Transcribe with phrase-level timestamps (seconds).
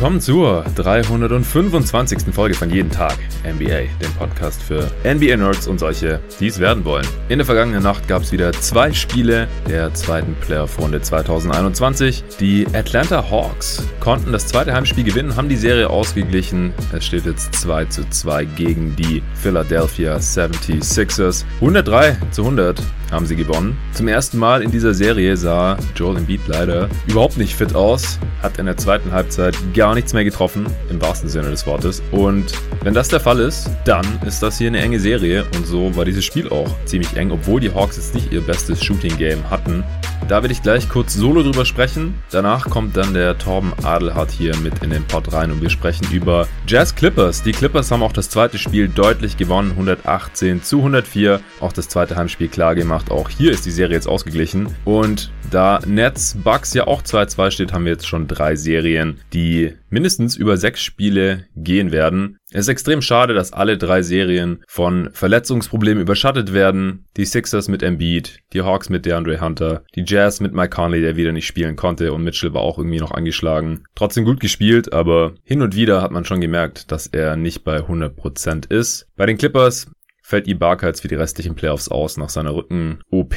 [0.00, 2.32] willkommen zur 325.
[2.32, 7.06] Folge von Jeden Tag NBA, dem Podcast für NBA-Nerds und solche, die es werden wollen.
[7.28, 12.24] In der vergangenen Nacht gab es wieder zwei Spiele der zweiten Playoff-Runde 2021.
[12.40, 16.72] Die Atlanta Hawks konnten das zweite Heimspiel gewinnen, haben die Serie ausgeglichen.
[16.94, 21.44] Es steht jetzt 2 zu 2 gegen die Philadelphia 76ers.
[21.56, 23.76] 103 zu 100 haben sie gewonnen.
[23.92, 28.58] Zum ersten Mal in dieser Serie sah Joel Embiid leider überhaupt nicht fit aus, hat
[28.58, 32.02] in der zweiten Halbzeit gar nichts mehr getroffen, im wahrsten Sinne des Wortes.
[32.10, 35.94] Und wenn das der Fall ist, dann ist das hier eine enge Serie und so
[35.96, 39.84] war dieses Spiel auch ziemlich eng, obwohl die Hawks jetzt nicht ihr bestes Shooting-Game hatten.
[40.30, 42.14] Da werde ich gleich kurz solo drüber sprechen.
[42.30, 46.06] Danach kommt dann der Torben Adelhardt hier mit in den Pod rein und wir sprechen
[46.12, 47.42] über Jazz Clippers.
[47.42, 51.40] Die Clippers haben auch das zweite Spiel deutlich gewonnen, 118 zu 104.
[51.58, 52.99] Auch das zweite Heimspiel klar gemacht.
[53.08, 54.68] Auch hier ist die Serie jetzt ausgeglichen.
[54.84, 59.74] Und da Nets Bucks ja auch 2-2 steht, haben wir jetzt schon drei Serien, die
[59.88, 62.38] mindestens über sechs Spiele gehen werden.
[62.52, 67.06] Es ist extrem schade, dass alle drei Serien von Verletzungsproblemen überschattet werden.
[67.16, 71.16] Die Sixers mit Embiid, die Hawks mit DeAndre Hunter, die Jazz mit Mike Conley, der
[71.16, 73.84] wieder nicht spielen konnte und Mitchell war auch irgendwie noch angeschlagen.
[73.94, 77.78] Trotzdem gut gespielt, aber hin und wieder hat man schon gemerkt, dass er nicht bei
[77.78, 79.06] 100% ist.
[79.16, 79.90] Bei den Clippers
[80.30, 83.34] fällt Ibaka jetzt für die restlichen Playoffs aus nach seiner Rücken-OP.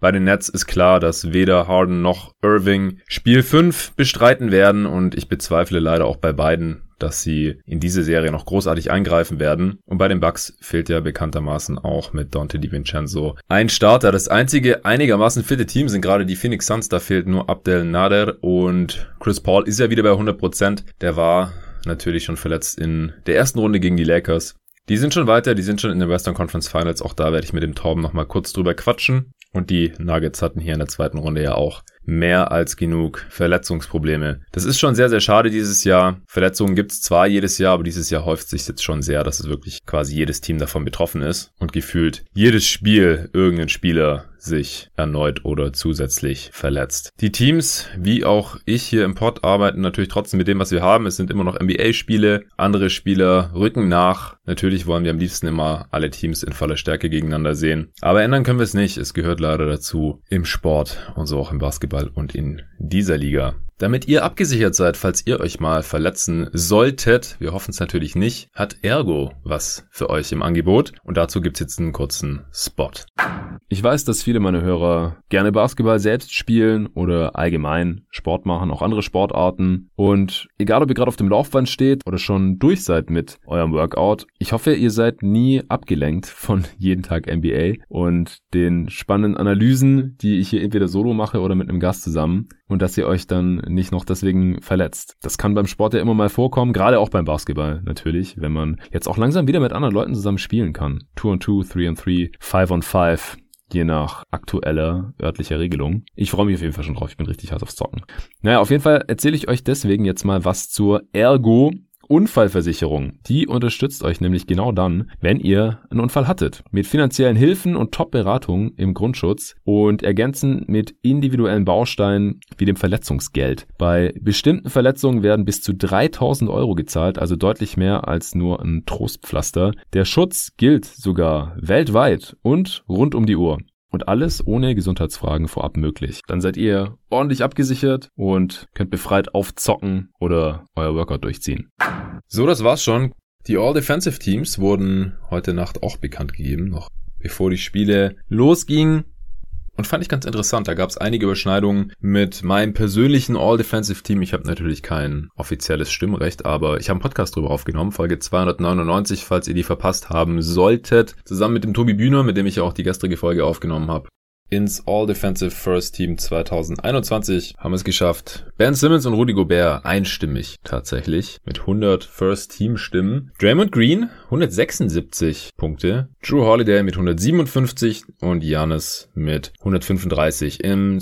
[0.00, 5.16] Bei den Nets ist klar, dass weder Harden noch Irving Spiel 5 bestreiten werden und
[5.16, 9.80] ich bezweifle leider auch bei beiden, dass sie in diese Serie noch großartig eingreifen werden.
[9.84, 14.12] Und bei den Bucks fehlt ja bekanntermaßen auch mit Dante DiVincenzo ein Starter.
[14.12, 16.88] Das einzige einigermaßen fitte Team sind gerade die Phoenix Suns.
[16.88, 20.84] Da fehlt nur Abdel Nader und Chris Paul ist ja wieder bei 100%.
[21.00, 21.52] Der war
[21.84, 24.54] natürlich schon verletzt in der ersten Runde gegen die Lakers.
[24.88, 27.02] Die sind schon weiter, die sind schon in den Western Conference Finals.
[27.02, 29.32] Auch da werde ich mit dem Torben nochmal kurz drüber quatschen.
[29.52, 34.42] Und die Nuggets hatten hier in der zweiten Runde ja auch mehr als genug Verletzungsprobleme.
[34.52, 36.20] Das ist schon sehr, sehr schade dieses Jahr.
[36.28, 39.48] Verletzungen gibt's zwar jedes Jahr, aber dieses Jahr häuft sich jetzt schon sehr, dass es
[39.48, 45.44] wirklich quasi jedes Team davon betroffen ist und gefühlt jedes Spiel irgendein Spieler sich erneut
[45.44, 47.12] oder zusätzlich verletzt.
[47.20, 50.82] Die Teams, wie auch ich hier im Pod, arbeiten natürlich trotzdem mit dem, was wir
[50.82, 51.06] haben.
[51.06, 52.44] Es sind immer noch NBA-Spiele.
[52.56, 54.36] Andere Spieler rücken nach.
[54.46, 57.92] Natürlich wollen wir am liebsten immer alle Teams in voller Stärke gegeneinander sehen.
[58.00, 58.96] Aber ändern können wir es nicht.
[58.96, 63.56] Es gehört leider dazu im Sport und so auch im Basketball und in dieser Liga.
[63.78, 68.48] Damit ihr abgesichert seid, falls ihr euch mal verletzen solltet, wir hoffen es natürlich nicht,
[68.54, 70.92] hat Ergo was für euch im Angebot.
[71.04, 72.90] Und dazu gibt's jetzt einen kurzen Spot.
[73.68, 78.80] Ich weiß, dass viele meiner Hörer gerne Basketball selbst spielen oder allgemein Sport machen, auch
[78.80, 79.90] andere Sportarten.
[79.94, 83.72] Und egal ob ihr gerade auf dem Laufband steht oder schon durch seid mit eurem
[83.72, 90.16] Workout, ich hoffe, ihr seid nie abgelenkt von jeden Tag NBA und den spannenden Analysen,
[90.22, 93.26] die ich hier entweder solo mache oder mit einem Gast zusammen und dass ihr euch
[93.26, 95.16] dann nicht noch deswegen verletzt.
[95.22, 98.80] Das kann beim Sport ja immer mal vorkommen, gerade auch beim Basketball natürlich, wenn man
[98.92, 101.04] jetzt auch langsam wieder mit anderen Leuten zusammen spielen kann.
[101.16, 103.36] 2 on 2, 3 on 3, 5 on 5
[103.72, 106.04] je nach aktueller örtlicher Regelung.
[106.14, 107.10] Ich freue mich auf jeden Fall schon drauf.
[107.10, 108.02] Ich bin richtig hart aufs Zocken.
[108.42, 111.72] Naja, auf jeden Fall erzähle ich euch deswegen jetzt mal was zur Ergo
[112.08, 116.62] Unfallversicherung, die unterstützt euch nämlich genau dann, wenn ihr einen Unfall hattet.
[116.70, 123.66] Mit finanziellen Hilfen und Top-Beratungen im Grundschutz und ergänzen mit individuellen Bausteinen wie dem Verletzungsgeld.
[123.78, 128.84] Bei bestimmten Verletzungen werden bis zu 3000 Euro gezahlt, also deutlich mehr als nur ein
[128.86, 129.72] Trostpflaster.
[129.92, 133.58] Der Schutz gilt sogar weltweit und rund um die Uhr.
[133.90, 136.22] Und alles ohne Gesundheitsfragen vorab möglich.
[136.26, 141.70] Dann seid ihr ordentlich abgesichert und könnt befreit aufzocken oder euer Workout durchziehen.
[142.26, 143.12] So, das war's schon.
[143.46, 146.88] Die All-Defensive Teams wurden heute Nacht auch bekannt gegeben, noch
[147.18, 149.04] bevor die Spiele losgingen.
[149.76, 150.68] Und fand ich ganz interessant.
[150.68, 154.22] Da gab es einige Überschneidungen mit meinem persönlichen All-Defensive-Team.
[154.22, 159.24] Ich habe natürlich kein offizielles Stimmrecht, aber ich habe einen Podcast drüber aufgenommen, Folge 299,
[159.24, 161.14] falls ihr die verpasst haben solltet.
[161.24, 164.08] Zusammen mit dem Tobi Bühner, mit dem ich auch die gestrige Folge aufgenommen habe
[164.50, 168.46] ins All-Defensive First Team 2021 haben es geschafft.
[168.56, 173.32] Ben Simmons und Rudy Gobert einstimmig tatsächlich mit 100 First Team Stimmen.
[173.38, 176.08] Draymond Green 176 Punkte.
[176.22, 180.62] Drew Holiday mit 157 und Giannis mit 135.
[180.62, 181.00] Im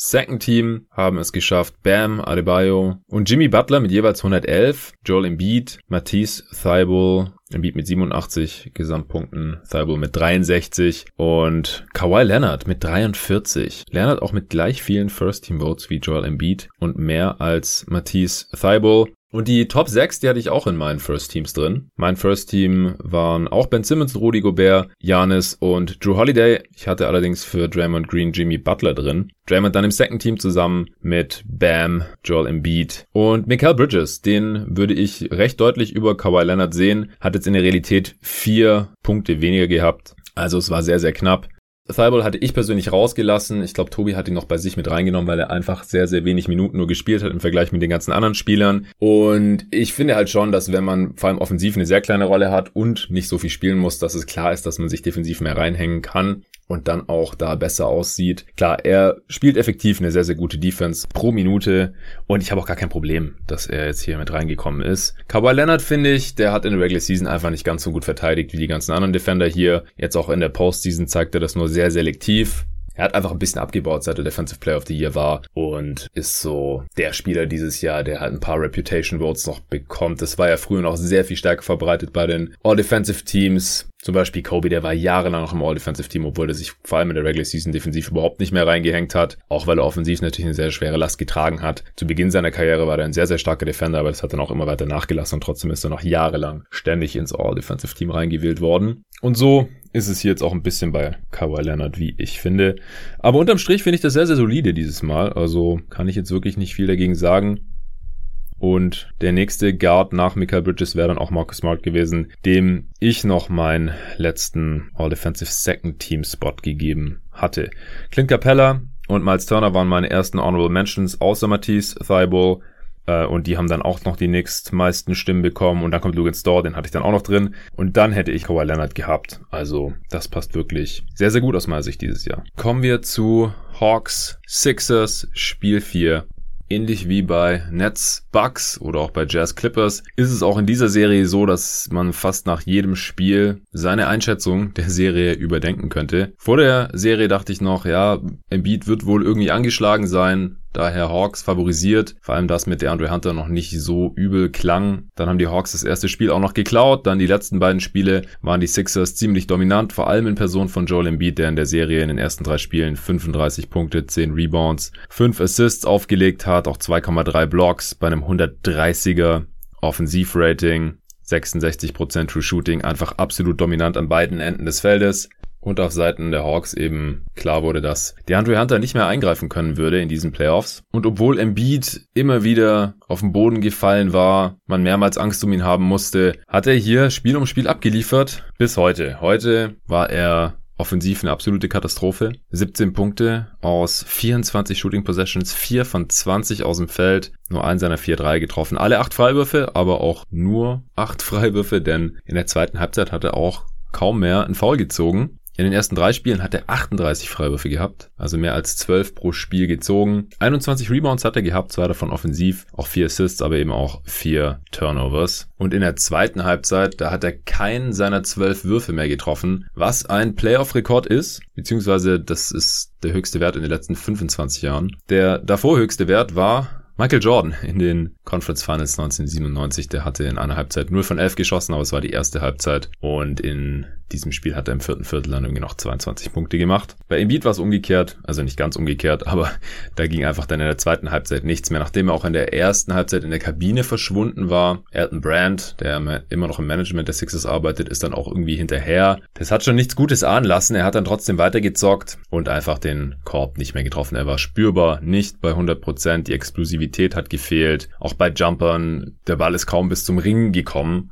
[0.00, 5.80] Second Team haben es geschafft Bam Adebayo und Jimmy Butler mit jeweils 111, Joel Embiid,
[5.88, 13.86] Matisse Thibault Embiid mit 87 Gesamtpunkten, Thibault mit 63 und Kawhi Leonard mit 43.
[13.90, 19.10] Leonard auch mit gleich vielen First-Team-Votes wie Joel Embiid und mehr als Matisse Thibault.
[19.30, 21.90] Und die Top 6, die hatte ich auch in meinen First Teams drin.
[21.96, 26.62] Mein First Team waren auch Ben Simmons, Rudy Gobert, Janis und Drew Holiday.
[26.74, 29.30] Ich hatte allerdings für Draymond Green Jimmy Butler drin.
[29.46, 34.22] Draymond dann im Second Team zusammen mit Bam, Joel Embiid und Mikael Bridges.
[34.22, 37.12] Den würde ich recht deutlich über Kawhi Leonard sehen.
[37.20, 40.14] Hat jetzt in der Realität vier Punkte weniger gehabt.
[40.34, 41.48] Also es war sehr, sehr knapp.
[41.88, 43.62] Thibault hatte ich persönlich rausgelassen.
[43.62, 46.24] Ich glaube, Tobi hat ihn noch bei sich mit reingenommen, weil er einfach sehr, sehr
[46.24, 48.86] wenig Minuten nur gespielt hat im Vergleich mit den ganzen anderen Spielern.
[48.98, 52.50] Und ich finde halt schon, dass wenn man vor allem offensiv eine sehr kleine Rolle
[52.50, 55.40] hat und nicht so viel spielen muss, dass es klar ist, dass man sich defensiv
[55.40, 58.46] mehr reinhängen kann und dann auch da besser aussieht.
[58.56, 61.94] Klar, er spielt effektiv eine sehr, sehr gute Defense pro Minute
[62.26, 65.16] und ich habe auch gar kein Problem, dass er jetzt hier mit reingekommen ist.
[65.26, 68.04] Kawhi Leonard finde ich, der hat in der Regular Season einfach nicht ganz so gut
[68.04, 69.84] verteidigt wie die ganzen anderen Defender hier.
[69.96, 72.66] Jetzt auch in der Postseason zeigt er das nur sehr selektiv.
[72.98, 76.08] Er hat einfach ein bisschen abgebaut, seit er Defensive Player of the Year war und
[76.14, 80.20] ist so der Spieler dieses Jahr, der halt ein paar Reputation Votes noch bekommt.
[80.20, 83.88] Das war ja früher noch sehr viel stärker verbreitet bei den All-Defensive Teams.
[84.00, 87.16] Zum Beispiel Kobe, der war jahrelang noch im All-Defensive-Team, obwohl er sich vor allem in
[87.16, 89.38] der Regular Season defensiv überhaupt nicht mehr reingehängt hat.
[89.48, 91.82] Auch weil er offensiv natürlich eine sehr schwere Last getragen hat.
[91.96, 94.40] Zu Beginn seiner Karriere war er ein sehr, sehr starker Defender, aber das hat dann
[94.40, 99.04] auch immer weiter nachgelassen und trotzdem ist er noch jahrelang ständig ins All-Defensive-Team reingewählt worden.
[99.20, 99.68] Und so
[99.98, 102.76] ist es hier jetzt auch ein bisschen bei Kawhi Leonard, wie ich finde.
[103.18, 105.32] Aber unterm Strich finde ich das sehr, sehr solide dieses Mal.
[105.32, 107.60] Also kann ich jetzt wirklich nicht viel dagegen sagen.
[108.58, 113.22] Und der nächste Guard nach Michael Bridges wäre dann auch Marcus Smart gewesen, dem ich
[113.22, 117.70] noch meinen letzten All-Defensive Second Team Spot gegeben hatte.
[118.10, 122.62] Clint Capella und Miles Turner waren meine ersten Honorable Mentions, außer Matisse Thibault.
[123.08, 125.82] Äh, und die haben dann auch noch die nächstmeisten Stimmen bekommen.
[125.82, 127.54] Und dann kommt Logan Store, den hatte ich dann auch noch drin.
[127.74, 129.40] Und dann hätte ich Kawhi Leonard gehabt.
[129.50, 132.44] Also das passt wirklich sehr, sehr gut aus meiner Sicht dieses Jahr.
[132.56, 136.26] Kommen wir zu Hawks Sixers Spiel 4
[136.70, 140.88] ähnlich wie bei Nets Bucks oder auch bei Jazz Clippers ist es auch in dieser
[140.88, 146.34] Serie so, dass man fast nach jedem Spiel seine Einschätzung der Serie überdenken könnte.
[146.36, 148.18] Vor der Serie dachte ich noch, ja,
[148.50, 152.14] Embiid wird wohl irgendwie angeschlagen sein daher Hawks favorisiert.
[152.20, 155.08] Vor allem das mit DeAndre Hunter noch nicht so übel klang.
[155.14, 157.06] Dann haben die Hawks das erste Spiel auch noch geklaut.
[157.06, 160.86] Dann die letzten beiden Spiele waren die Sixers ziemlich dominant, vor allem in Person von
[160.86, 164.92] Joel Embiid, der in der Serie in den ersten drei Spielen 35 Punkte, 10 Rebounds,
[165.08, 169.44] 5 Assists aufgelegt hat, auch 2,3 Blocks bei einem 130er
[169.80, 170.98] Offensivrating.
[171.26, 175.28] 66% True Shooting, einfach absolut dominant an beiden Enden des Feldes
[175.68, 179.76] und auf Seiten der Hawks eben klar wurde, dass DeAndre Hunter nicht mehr eingreifen können
[179.76, 180.82] würde in diesen Playoffs.
[180.92, 185.64] Und obwohl Embiid immer wieder auf den Boden gefallen war, man mehrmals Angst um ihn
[185.64, 189.20] haben musste, hat er hier Spiel um Spiel abgeliefert bis heute.
[189.20, 192.32] Heute war er offensiv eine absolute Katastrophe.
[192.50, 197.98] 17 Punkte aus 24 Shooting Possessions, 4 von 20 aus dem Feld, nur ein seiner
[197.98, 198.78] 4-3 getroffen.
[198.78, 203.34] Alle 8 Freiwürfe, aber auch nur 8 Freiwürfe, denn in der zweiten Halbzeit hat er
[203.34, 205.38] auch kaum mehr einen Foul gezogen.
[205.58, 209.32] In den ersten drei Spielen hat er 38 Freiwürfe gehabt, also mehr als 12 pro
[209.32, 210.28] Spiel gezogen.
[210.38, 214.60] 21 Rebounds hat er gehabt, zwei davon offensiv, auch vier Assists, aber eben auch vier
[214.70, 215.48] Turnovers.
[215.56, 220.06] Und in der zweiten Halbzeit, da hat er keinen seiner zwölf Würfe mehr getroffen, was
[220.06, 224.96] ein Playoff-Rekord ist, beziehungsweise das ist der höchste Wert in den letzten 25 Jahren.
[225.08, 230.36] Der davor höchste Wert war Michael Jordan in den Conference Finals 1997, der hatte in
[230.36, 234.32] einer Halbzeit 0 von 11 geschossen, aber es war die erste Halbzeit und in diesem
[234.32, 236.96] Spiel hat er im vierten Viertel dann irgendwie noch 22 Punkte gemacht.
[237.08, 239.50] Bei Embiid war es umgekehrt, also nicht ganz umgekehrt, aber
[239.96, 242.52] da ging einfach dann in der zweiten Halbzeit nichts mehr, nachdem er auch in der
[242.52, 244.82] ersten Halbzeit in der Kabine verschwunden war.
[244.90, 249.20] Elton Brand, der immer noch im Management der Sixers arbeitet, ist dann auch irgendwie hinterher.
[249.34, 253.16] Das hat schon nichts Gutes ahnen lassen, er hat dann trotzdem weitergezockt und einfach den
[253.24, 254.16] Korb nicht mehr getroffen.
[254.16, 256.28] Er war spürbar nicht bei 100%, Prozent.
[256.28, 261.10] die Explosivität hat gefehlt, auch bei Jumpern, der Ball ist kaum bis zum Ring gekommen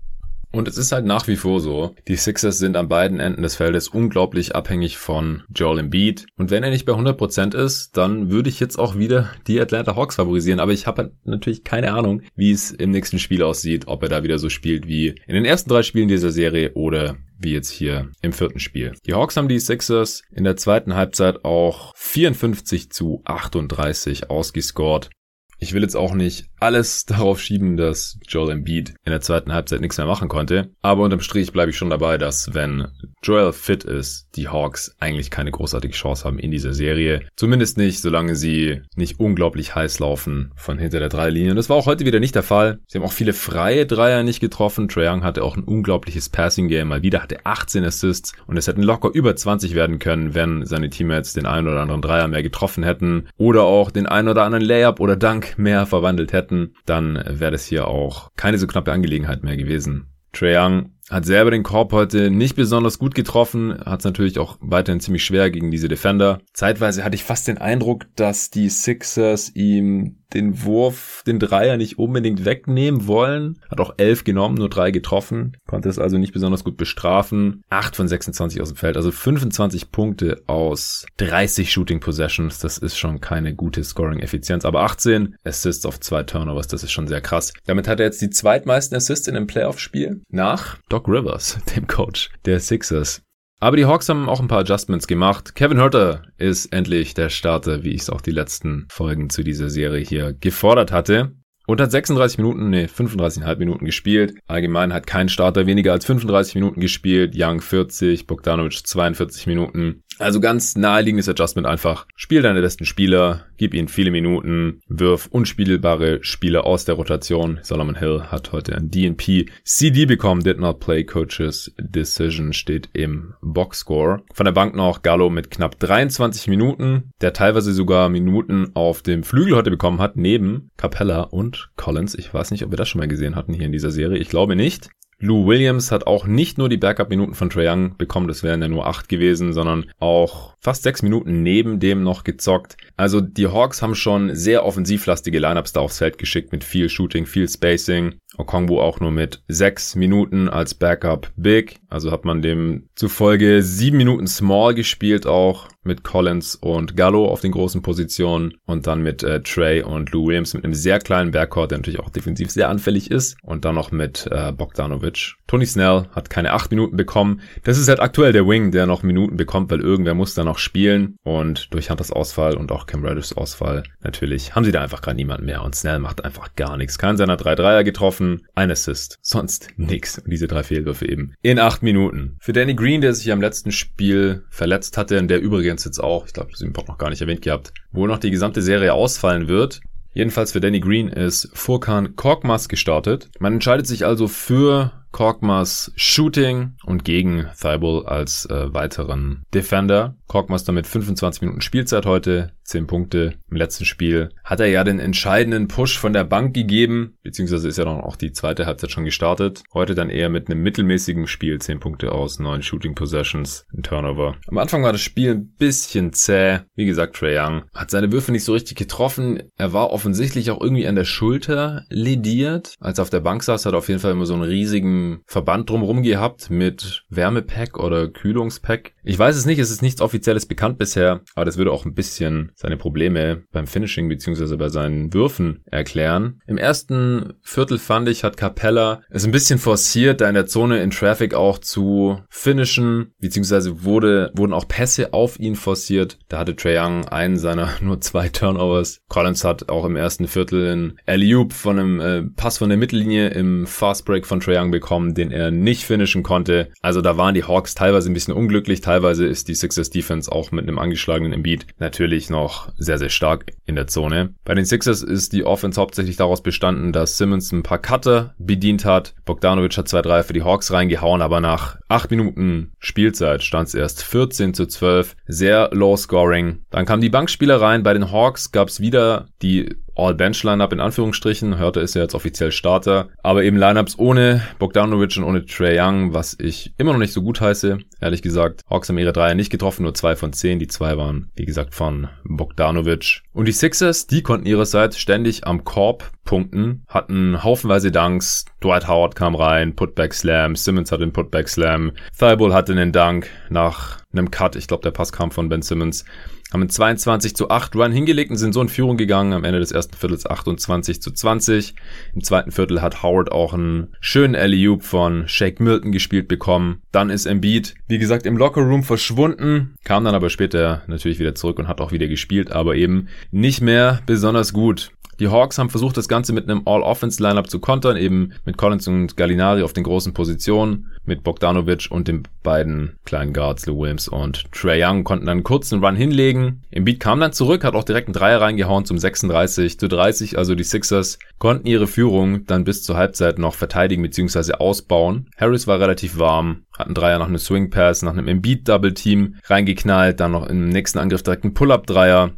[0.56, 3.56] und es ist halt nach wie vor so, die Sixers sind an beiden Enden des
[3.56, 6.26] Feldes unglaublich abhängig von Joel Embiid.
[6.38, 9.96] Und wenn er nicht bei 100% ist, dann würde ich jetzt auch wieder die Atlanta
[9.96, 10.60] Hawks favorisieren.
[10.60, 14.08] Aber ich habe halt natürlich keine Ahnung, wie es im nächsten Spiel aussieht, ob er
[14.08, 17.70] da wieder so spielt wie in den ersten drei Spielen dieser Serie oder wie jetzt
[17.70, 18.92] hier im vierten Spiel.
[19.06, 25.10] Die Hawks haben die Sixers in der zweiten Halbzeit auch 54 zu 38 ausgescored.
[25.58, 29.80] Ich will jetzt auch nicht alles darauf schieben, dass Joel Embiid in der zweiten Halbzeit
[29.80, 30.70] nichts mehr machen konnte.
[30.82, 32.88] Aber unterm Strich bleibe ich schon dabei, dass wenn
[33.22, 37.22] Joel fit ist, die Hawks eigentlich keine großartige Chance haben in dieser Serie.
[37.36, 41.50] Zumindest nicht, solange sie nicht unglaublich heiß laufen von hinter der Dreilinie.
[41.50, 42.78] Und das war auch heute wieder nicht der Fall.
[42.86, 44.88] Sie haben auch viele freie Dreier nicht getroffen.
[44.88, 46.88] Trae Young hatte auch ein unglaubliches Passing Game.
[46.88, 50.90] Mal wieder hatte 18 Assists und es hätten locker über 20 werden können, wenn seine
[50.90, 54.64] Teammates den einen oder anderen Dreier mehr getroffen hätten oder auch den einen oder anderen
[54.64, 58.92] Layup oder Dunk Dank mehr verwandelt hätten, dann wäre das hier auch keine so knappe
[58.92, 60.06] Angelegenheit mehr gewesen.
[60.32, 64.58] Trae Young hat selber den Korb heute nicht besonders gut getroffen, hat es natürlich auch
[64.60, 66.40] weiterhin ziemlich schwer gegen diese Defender.
[66.52, 71.98] Zeitweise hatte ich fast den Eindruck, dass die Sixers ihm den Wurf, den Dreier nicht
[71.98, 73.58] unbedingt wegnehmen wollen.
[73.70, 75.56] Hat auch elf genommen, nur drei getroffen.
[75.66, 77.62] Konnte es also nicht besonders gut bestrafen.
[77.70, 82.58] Acht von 26 aus dem Feld, also 25 Punkte aus 30 Shooting Possessions.
[82.58, 84.64] Das ist schon keine gute Scoring-Effizienz.
[84.64, 87.52] Aber 18 Assists auf zwei Turnovers, das ist schon sehr krass.
[87.66, 92.30] Damit hat er jetzt die zweitmeisten Assists in einem Playoff-Spiel nach Doc Rivers, dem Coach
[92.46, 93.20] der Sixers.
[93.60, 95.54] Aber die Hawks haben auch ein paar Adjustments gemacht.
[95.54, 99.68] Kevin Herter ist endlich der Starter, wie ich es auch die letzten Folgen zu dieser
[99.68, 101.32] Serie hier gefordert hatte.
[101.66, 104.38] Und hat 36 Minuten, nee, 35,5 Minuten gespielt.
[104.46, 107.34] Allgemein hat kein Starter weniger als 35 Minuten gespielt.
[107.36, 110.02] Young 40, Bogdanovic 42 Minuten.
[110.18, 112.06] Also ganz naheliegendes Adjustment einfach.
[112.16, 117.58] Spiel deine besten Spieler, gib ihnen viele Minuten, wirf unspielbare Spieler aus der Rotation.
[117.62, 123.34] Solomon Hill hat heute ein DNP CD bekommen, did not play coaches decision steht im
[123.42, 124.22] Boxscore.
[124.32, 129.22] Von der Bank noch Gallo mit knapp 23 Minuten, der teilweise sogar Minuten auf dem
[129.22, 132.14] Flügel heute bekommen hat, neben Capella und Collins.
[132.14, 134.18] Ich weiß nicht, ob wir das schon mal gesehen hatten hier in dieser Serie.
[134.18, 134.88] Ich glaube nicht.
[135.18, 138.68] Lou Williams hat auch nicht nur die Backup-Minuten von Trae Young bekommen, das wären ja
[138.68, 142.76] nur acht gewesen, sondern auch fast sechs Minuten neben dem noch gezockt.
[142.96, 147.24] Also die Hawks haben schon sehr offensivlastige Lineups da aufs Feld geschickt mit viel Shooting,
[147.24, 148.16] viel Spacing.
[148.38, 151.78] Okongwu auch nur mit sechs Minuten als Backup Big.
[151.88, 157.40] Also hat man dem zufolge sieben Minuten Small gespielt auch mit Collins und Gallo auf
[157.40, 161.30] den großen Positionen und dann mit äh, Trey und Lou Williams mit einem sehr kleinen
[161.30, 165.36] Backcourt, der natürlich auch defensiv sehr anfällig ist und dann noch mit äh, Bogdanovic.
[165.46, 167.40] Tony Snell hat keine acht Minuten bekommen.
[167.62, 170.58] Das ist halt aktuell der Wing, der noch Minuten bekommt, weil irgendwer muss da noch
[170.58, 175.02] spielen und durch Hunters Ausfall und auch Cam Reddish Ausfall natürlich haben sie da einfach
[175.02, 176.98] gerade niemanden mehr und Snell macht einfach gar nichts.
[176.98, 180.18] Kein seiner drei Dreier getroffen, ein Assist, sonst nix.
[180.18, 182.36] Und diese drei Fehlwürfe eben in acht Minuten.
[182.40, 186.26] Für Danny Green, der sich am letzten Spiel verletzt hatte und der übrigens jetzt auch,
[186.26, 188.92] ich glaube, das haben wir noch gar nicht erwähnt gehabt, wo noch die gesamte Serie
[188.94, 189.80] ausfallen wird.
[190.16, 193.28] Jedenfalls für Danny Green ist Furkan Korkmaz gestartet.
[193.38, 200.14] Man entscheidet sich also für Korkmaz Shooting und gegen Thibault als äh, weiteren Defender.
[200.26, 203.34] Korkmaz damit 25 Minuten Spielzeit heute, 10 Punkte.
[203.50, 207.78] Im letzten Spiel hat er ja den entscheidenden Push von der Bank gegeben, beziehungsweise ist
[207.78, 209.62] ja dann auch die zweite Halbzeit schon gestartet.
[209.72, 214.36] Heute dann eher mit einem mittelmäßigen Spiel, 10 Punkte aus 9 Shooting Possessions, ein Turnover.
[214.48, 216.58] Am Anfang war das Spiel ein bisschen zäh.
[216.74, 219.44] Wie gesagt, Trey Young hat seine Würfe nicht so richtig getroffen.
[219.56, 222.74] Er war offensichtlich auch irgendwie an der Schulter lediert.
[222.80, 225.05] Als er auf der Bank saß, hat er auf jeden Fall immer so einen riesigen
[225.26, 228.92] Verband drumherum gehabt mit Wärmepack oder Kühlungspack.
[229.02, 231.94] Ich weiß es nicht, es ist nichts Offizielles bekannt bisher, aber das würde auch ein
[231.94, 236.40] bisschen seine Probleme beim Finishing beziehungsweise bei seinen Würfen erklären.
[236.46, 240.82] Im ersten Viertel fand ich, hat Capella es ein bisschen forciert, da in der Zone
[240.82, 246.18] in Traffic auch zu finishen, beziehungsweise wurde, wurden auch Pässe auf ihn forciert.
[246.28, 249.00] Da hatte Trae Young einen seiner nur zwei Turnovers.
[249.08, 253.28] Collins hat auch im ersten Viertel einen alley von einem äh, Pass von der Mittellinie
[253.28, 256.68] im Fast Break von Trae Young bekommen, den er nicht finishen konnte.
[256.80, 260.52] Also da waren die Hawks teilweise ein bisschen unglücklich, teilweise ist die Sixers Defense auch
[260.52, 264.34] mit einem angeschlagenen Embiid natürlich noch sehr, sehr stark in der Zone.
[264.44, 268.84] Bei den Sixers ist die Offense hauptsächlich daraus bestanden, dass Simmons ein paar Cutter bedient
[268.84, 269.14] hat.
[269.24, 273.74] Bogdanovic hat zwei, drei für die Hawks reingehauen, aber nach acht Minuten Spielzeit stand es
[273.74, 275.16] erst 14 zu 12.
[275.26, 276.64] Sehr low scoring.
[276.70, 277.82] Dann kamen die Bankspieler rein.
[277.82, 281.58] Bei den Hawks gab es wieder die All-Bench-Lineup in Anführungsstrichen.
[281.58, 283.08] Hörte ist ja jetzt offiziell Starter.
[283.22, 287.22] Aber eben Lineups ohne Bogdanovic und ohne Trey Young, was ich immer noch nicht so
[287.22, 287.78] gut heiße.
[288.00, 290.58] Ehrlich gesagt, Hawks haben ihre Dreier nicht getroffen, nur zwei von zehn.
[290.58, 293.22] Die zwei waren, wie gesagt, von Bogdanovic.
[293.32, 298.44] Und die Sixers, die konnten ihrerseits ständig am Korb punkten, hatten haufenweise Dunks.
[298.62, 303.28] Dwight Howard kam rein, Putback Slam, Simmons hatte den Putback Slam, Thibault hatte einen Dunk
[303.48, 304.56] nach einem Cut.
[304.56, 306.04] Ich glaube, der Pass kam von Ben Simmons
[306.52, 309.32] haben einen 22 zu 8 Run hingelegt und sind so in Führung gegangen.
[309.32, 311.74] Am Ende des ersten Viertels 28 zu 20.
[312.14, 316.82] Im zweiten Viertel hat Howard auch einen schönen alley von Shake Milton gespielt bekommen.
[316.92, 321.58] Dann ist Embiid, wie gesagt, im Lockerroom verschwunden, kam dann aber später natürlich wieder zurück
[321.58, 324.90] und hat auch wieder gespielt, aber eben nicht mehr besonders gut.
[325.18, 329.16] Die Hawks haben versucht, das Ganze mit einem All-Offense-Lineup zu kontern, eben mit Collins und
[329.16, 334.44] Gallinari auf den großen Positionen, mit Bogdanovic und den beiden kleinen Guards, Lou Williams und
[334.52, 336.62] Trey Young, konnten dann einen kurzen Run hinlegen.
[336.70, 340.54] Embiid kam dann zurück, hat auch direkt einen Dreier reingehauen zum 36 zu 30, also
[340.54, 344.54] die Sixers konnten ihre Führung dann bis zur Halbzeit noch verteidigen bzw.
[344.54, 345.30] ausbauen.
[345.38, 348.92] Harris war relativ warm, hat einen Dreier nach einem Swing Pass, nach einem Embiid Double
[348.92, 352.32] Team reingeknallt, dann noch im nächsten Angriff direkt einen Pull-Up Dreier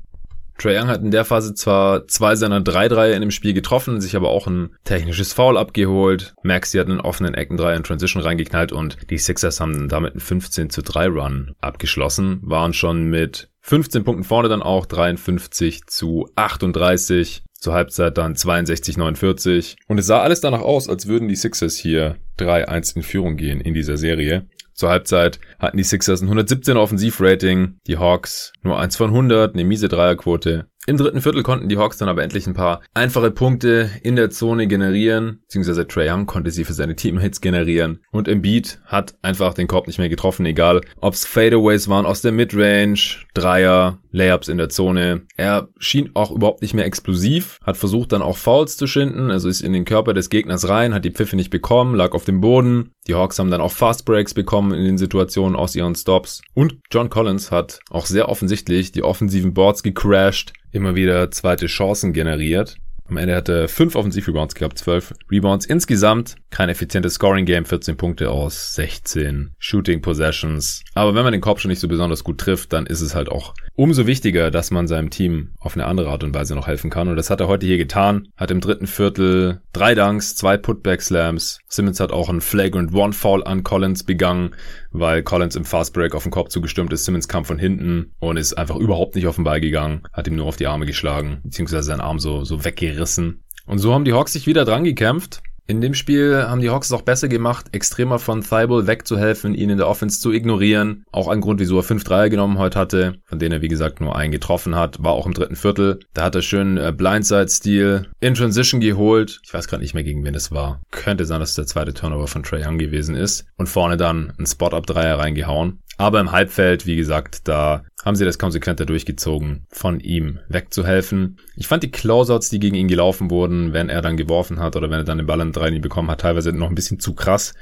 [0.59, 4.01] Trae Young hat in der Phase zwar zwei seiner drei Dreier in dem Spiel getroffen,
[4.01, 6.35] sich aber auch ein technisches Foul abgeholt.
[6.43, 10.71] Maxi hat einen offenen Eckendreier in Transition reingeknallt und die Sixers haben damit einen 15
[10.71, 17.45] zu 3 Run abgeschlossen, waren schon mit 15 Punkten vorne dann auch 53 zu 38.
[17.61, 19.77] Zur Halbzeit dann 62, 49.
[19.89, 23.61] Und es sah alles danach aus, als würden die Sixers hier 3-1 in Führung gehen
[23.61, 24.47] in dieser Serie.
[24.79, 29.65] Zur Halbzeit hatten die Sixers ein 117 Offensivrating, die Hawks nur 1 von 100, eine
[29.65, 30.69] miese Dreierquote.
[30.89, 34.31] Im dritten Viertel konnten die Hawks dann aber endlich ein paar einfache Punkte in der
[34.31, 39.53] Zone generieren, beziehungsweise Trae Young konnte sie für seine Teamhits generieren und Embiid hat einfach
[39.53, 44.57] den Korb nicht mehr getroffen, egal ob's Fadeaways waren aus der Midrange, Dreier, Layups in
[44.57, 45.27] der Zone.
[45.37, 49.51] Er schien auch überhaupt nicht mehr explosiv, hat versucht dann auch Fouls zu schinden, also
[49.51, 52.41] ist in den Körper des Gegners rein, hat die Pfiffe nicht bekommen, lag auf dem
[52.41, 52.93] Boden.
[53.07, 56.79] Die Hawks haben dann auch Fast Breaks bekommen in den Situationen aus ihren Stops und
[56.91, 62.77] John Collins hat auch sehr offensichtlich die offensiven Boards gecrashed, immer wieder zweite Chancen generiert.
[63.09, 66.37] Am Ende hatte er 5 Offensiv-Rebounds gehabt, 12 Rebounds insgesamt.
[66.51, 70.83] Kein effizientes Scoring-Game, 14 Punkte aus 16 Shooting-Possessions.
[70.95, 73.31] Aber wenn man den Korb schon nicht so besonders gut trifft, dann ist es halt
[73.31, 76.91] auch umso wichtiger, dass man seinem Team auf eine andere Art und Weise noch helfen
[76.91, 77.09] kann.
[77.09, 78.29] Und das hat er heute hier getan.
[78.37, 81.61] Hat im dritten Viertel drei Dunks, zwei Putback-Slams.
[81.69, 84.55] Simmons hat auch einen Flagrant One-Foul an Collins begangen,
[84.91, 87.05] weil Collins im Fastbreak auf den Korb zugestürmt ist.
[87.05, 90.03] Simmons kam von hinten und ist einfach überhaupt nicht auf den Ball gegangen.
[90.13, 93.43] Hat ihm nur auf die Arme geschlagen, beziehungsweise seinen Arm so, so weggerissen.
[93.67, 95.43] Und so haben die Hawks sich wieder dran gekämpft.
[95.71, 99.69] In dem Spiel haben die Hawks es auch besser gemacht, extremer von Thibault wegzuhelfen, ihn
[99.69, 101.05] in der Offense zu ignorieren.
[101.13, 104.01] Auch ein Grund, wieso er 5 Dreier genommen heute hatte, von denen er wie gesagt
[104.01, 106.01] nur einen getroffen hat, war auch im dritten Viertel.
[106.15, 109.41] Da hat er schön äh, Blindside-Stil in Transition geholt.
[109.45, 110.81] Ich weiß gerade nicht mehr, gegen wen es war.
[110.91, 113.45] Könnte sein, dass es der zweite Turnover von Trey Young gewesen ist.
[113.59, 115.81] Und vorne dann ein Spot-Up-Dreier reingehauen.
[115.99, 121.39] Aber im Halbfeld, wie gesagt, da haben sie das konsequenter durchgezogen, von ihm wegzuhelfen.
[121.57, 124.89] Ich fand die Closeouts, die gegen ihn gelaufen wurden, wenn er dann geworfen hat oder
[124.91, 127.53] wenn er dann den Ball an drei bekommen hat, teilweise noch ein bisschen zu krass,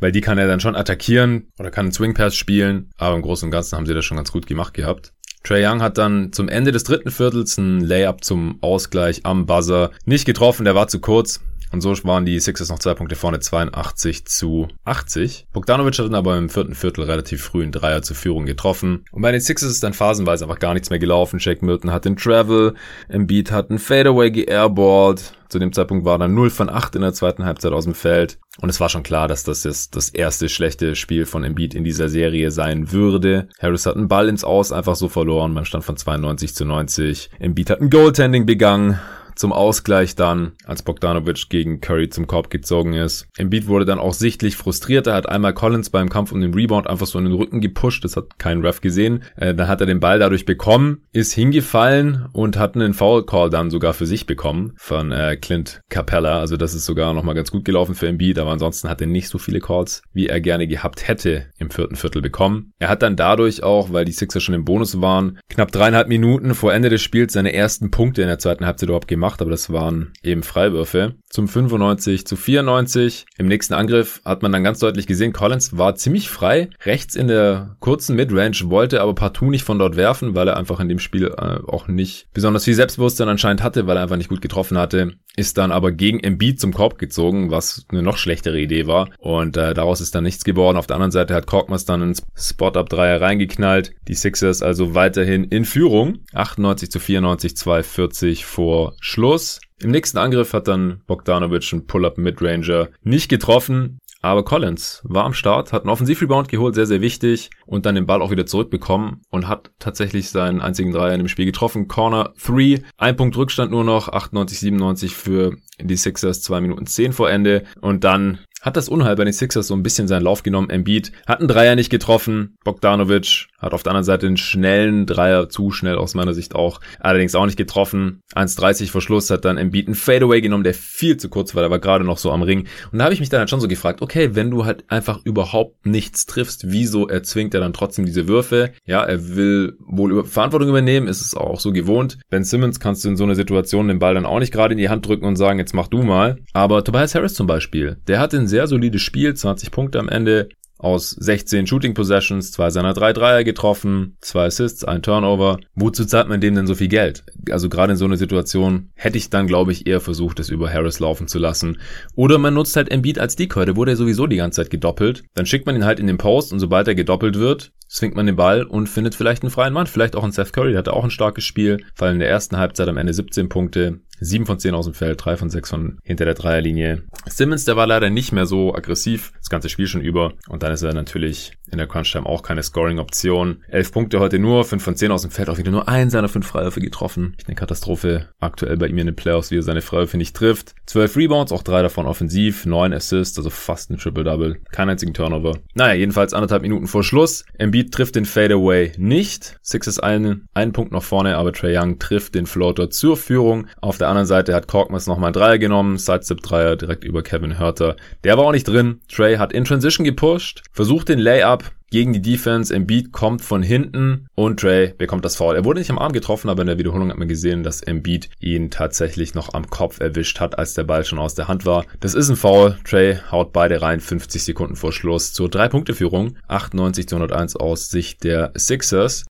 [0.00, 3.22] weil die kann er dann schon attackieren oder kann einen Swing Pass spielen, aber im
[3.22, 5.14] Großen und Ganzen haben sie das schon ganz gut gemacht gehabt.
[5.42, 9.92] Trey Young hat dann zum Ende des dritten Viertels ein Layup zum Ausgleich am Buzzer
[10.04, 11.40] nicht getroffen, der war zu kurz.
[11.72, 15.46] Und so waren die Sixers noch zwei Punkte vorne, 82 zu 80.
[15.52, 19.04] Bogdanovic hat dann aber im vierten Viertel relativ früh einen Dreier zur Führung getroffen.
[19.12, 21.40] Und bei den Sixers ist dann phasenweise einfach gar nichts mehr gelaufen.
[21.40, 22.74] Shake Milton hat den Travel,
[23.08, 25.34] Embiid hat einen Fadeaway geairballt.
[25.48, 28.38] Zu dem Zeitpunkt war dann 0 von 8 in der zweiten Halbzeit aus dem Feld.
[28.60, 31.84] Und es war schon klar, dass das jetzt das erste schlechte Spiel von Embiid in
[31.84, 33.48] dieser Serie sein würde.
[33.58, 35.54] Harris hat einen Ball ins Aus einfach so verloren.
[35.54, 37.30] Man stand von 92 zu 90.
[37.38, 38.98] Embiid hat ein Goaltending begangen
[39.38, 43.28] zum Ausgleich dann, als Bogdanovic gegen Curry zum Korb gezogen ist.
[43.38, 45.06] Embiid wurde dann auch sichtlich frustriert.
[45.06, 48.04] Er hat einmal Collins beim Kampf um den Rebound einfach so in den Rücken gepusht.
[48.04, 49.22] Das hat kein Ref gesehen.
[49.36, 53.48] Äh, dann hat er den Ball dadurch bekommen, ist hingefallen und hat einen Foul Call
[53.48, 56.40] dann sogar für sich bekommen von äh, Clint Capella.
[56.40, 59.28] Also das ist sogar nochmal ganz gut gelaufen für Embiid, aber ansonsten hat er nicht
[59.28, 62.72] so viele Calls, wie er gerne gehabt hätte im vierten Viertel bekommen.
[62.80, 66.56] Er hat dann dadurch auch, weil die Sixers schon im Bonus waren, knapp dreieinhalb Minuten
[66.56, 69.50] vor Ende des Spiels seine ersten Punkte in der zweiten Halbzeit überhaupt gemacht gemacht, aber
[69.50, 71.14] das waren eben Freiwürfe.
[71.28, 73.26] Zum 95 zu 94.
[73.36, 76.70] Im nächsten Angriff hat man dann ganz deutlich gesehen, Collins war ziemlich frei.
[76.84, 80.80] Rechts in der kurzen Midrange wollte aber partout nicht von dort werfen, weil er einfach
[80.80, 84.30] in dem Spiel äh, auch nicht besonders viel Selbstbewusstsein anscheinend hatte, weil er einfach nicht
[84.30, 85.12] gut getroffen hatte.
[85.38, 89.08] Ist dann aber gegen Embiid zum Korb gezogen, was eine noch schlechtere Idee war.
[89.20, 90.76] Und äh, daraus ist dann nichts geworden.
[90.76, 93.94] Auf der anderen Seite hat Korkmaz dann einen Spot-Up-Dreier reingeknallt.
[94.08, 96.24] Die Sixers also weiterhin in Führung.
[96.32, 99.60] 98 zu 94, 240 vor Schluss.
[99.80, 104.00] Im nächsten Angriff hat dann Bogdanovic einen Pull-Up Midranger nicht getroffen.
[104.20, 108.06] Aber Collins war am Start, hat einen Offensivrebound geholt, sehr, sehr wichtig, und dann den
[108.06, 111.86] Ball auch wieder zurückbekommen und hat tatsächlich seinen einzigen Dreier in dem Spiel getroffen.
[111.86, 117.12] Corner 3, ein Punkt Rückstand nur noch, 98, 97 für die Sixers, 2 Minuten 10
[117.12, 117.64] vor Ende.
[117.80, 120.70] Und dann hat das Unheil bei den Sixers so ein bisschen seinen Lauf genommen.
[120.70, 122.56] Embiid hat einen Dreier nicht getroffen.
[122.64, 126.80] Bogdanovic hat auf der anderen Seite einen schnellen Dreier, zu schnell aus meiner Sicht auch,
[127.00, 128.20] allerdings auch nicht getroffen.
[128.34, 131.70] 1,30 vor Schluss hat dann Embiid einen Fadeaway genommen, der viel zu kurz war, der
[131.70, 132.66] war gerade noch so am Ring.
[132.92, 135.20] Und da habe ich mich dann halt schon so gefragt, okay, wenn du halt einfach
[135.24, 138.72] überhaupt nichts triffst, wieso erzwingt er dann trotzdem diese Würfe?
[138.84, 142.18] Ja, er will wohl Verantwortung übernehmen, ist es auch so gewohnt.
[142.30, 144.78] Ben Simmons kannst du in so einer Situation den Ball dann auch nicht gerade in
[144.78, 146.38] die Hand drücken und sagen, jetzt mach du mal.
[146.52, 150.48] Aber Tobias Harris zum Beispiel, der hat ein sehr solides Spiel, 20 Punkte am Ende,
[150.78, 155.58] aus 16 Shooting Possessions, zwei seiner drei Dreier getroffen, zwei Assists, ein Turnover.
[155.74, 157.24] Wozu zahlt man dem denn so viel Geld?
[157.50, 160.72] Also gerade in so einer Situation hätte ich dann, glaube ich, eher versucht, es über
[160.72, 161.78] Harris laufen zu lassen.
[162.14, 165.24] Oder man nutzt halt Embiid als Decoy, da wurde er sowieso die ganze Zeit gedoppelt.
[165.34, 168.26] Dann schickt man ihn halt in den Post und sobald er gedoppelt wird, swingt man
[168.26, 170.92] den Ball und findet vielleicht einen freien Mann, vielleicht auch einen Seth Curry, der hatte
[170.92, 174.58] auch ein starkes Spiel, fallen in der ersten Halbzeit am Ende 17 Punkte, 7 von
[174.58, 177.02] 10 aus dem Feld, 3 von 6 von hinter der Dreierlinie.
[177.26, 180.32] Simmons, der war leider nicht mehr so aggressiv, das ganze Spiel schon über.
[180.48, 183.62] Und dann ist er natürlich in der Crunch-Time auch keine Scoring-Option.
[183.68, 186.28] 11 Punkte heute nur, 5 von 10 aus dem Feld, auch wieder nur ein seiner
[186.28, 187.36] 5 Freiwürfe getroffen.
[187.46, 190.74] Eine Katastrophe aktuell bei ihm in den Playoffs, wie er seine Freiwürfe nicht trifft.
[190.86, 194.60] 12 Rebounds, auch 3 davon offensiv, 9 Assists, also fast ein Triple-Double.
[194.70, 195.58] Kein einzigen Turnover.
[195.74, 197.44] Naja, jedenfalls anderthalb Minuten vor Schluss.
[197.58, 199.58] Embiid trifft den Fadeaway nicht.
[199.62, 203.66] Six ist einen, einen Punkt noch vorne, aber Trey Young trifft den Floater zur Führung.
[203.80, 207.96] Auf der anderen Seite hat Korkmaz nochmal Dreier genommen, Sidestep-Dreier direkt über Kevin Hörter.
[208.24, 209.00] Der war auch nicht drin.
[209.08, 211.57] Trey hat in Transition gepusht, versucht den Layup,
[211.90, 212.74] gegen die Defense.
[212.74, 215.56] Embiid kommt von hinten und Trey bekommt das Foul.
[215.56, 218.28] Er wurde nicht am Arm getroffen, aber in der Wiederholung hat man gesehen, dass Embiid
[218.40, 221.84] ihn tatsächlich noch am Kopf erwischt hat, als der Ball schon aus der Hand war.
[222.00, 222.76] Das ist ein Foul.
[222.84, 226.36] Trey haut beide rein, 50 Sekunden vor Schluss zur 3-Punkte-Führung.
[226.48, 229.24] 98 zu 101 aus Sicht der Sixers.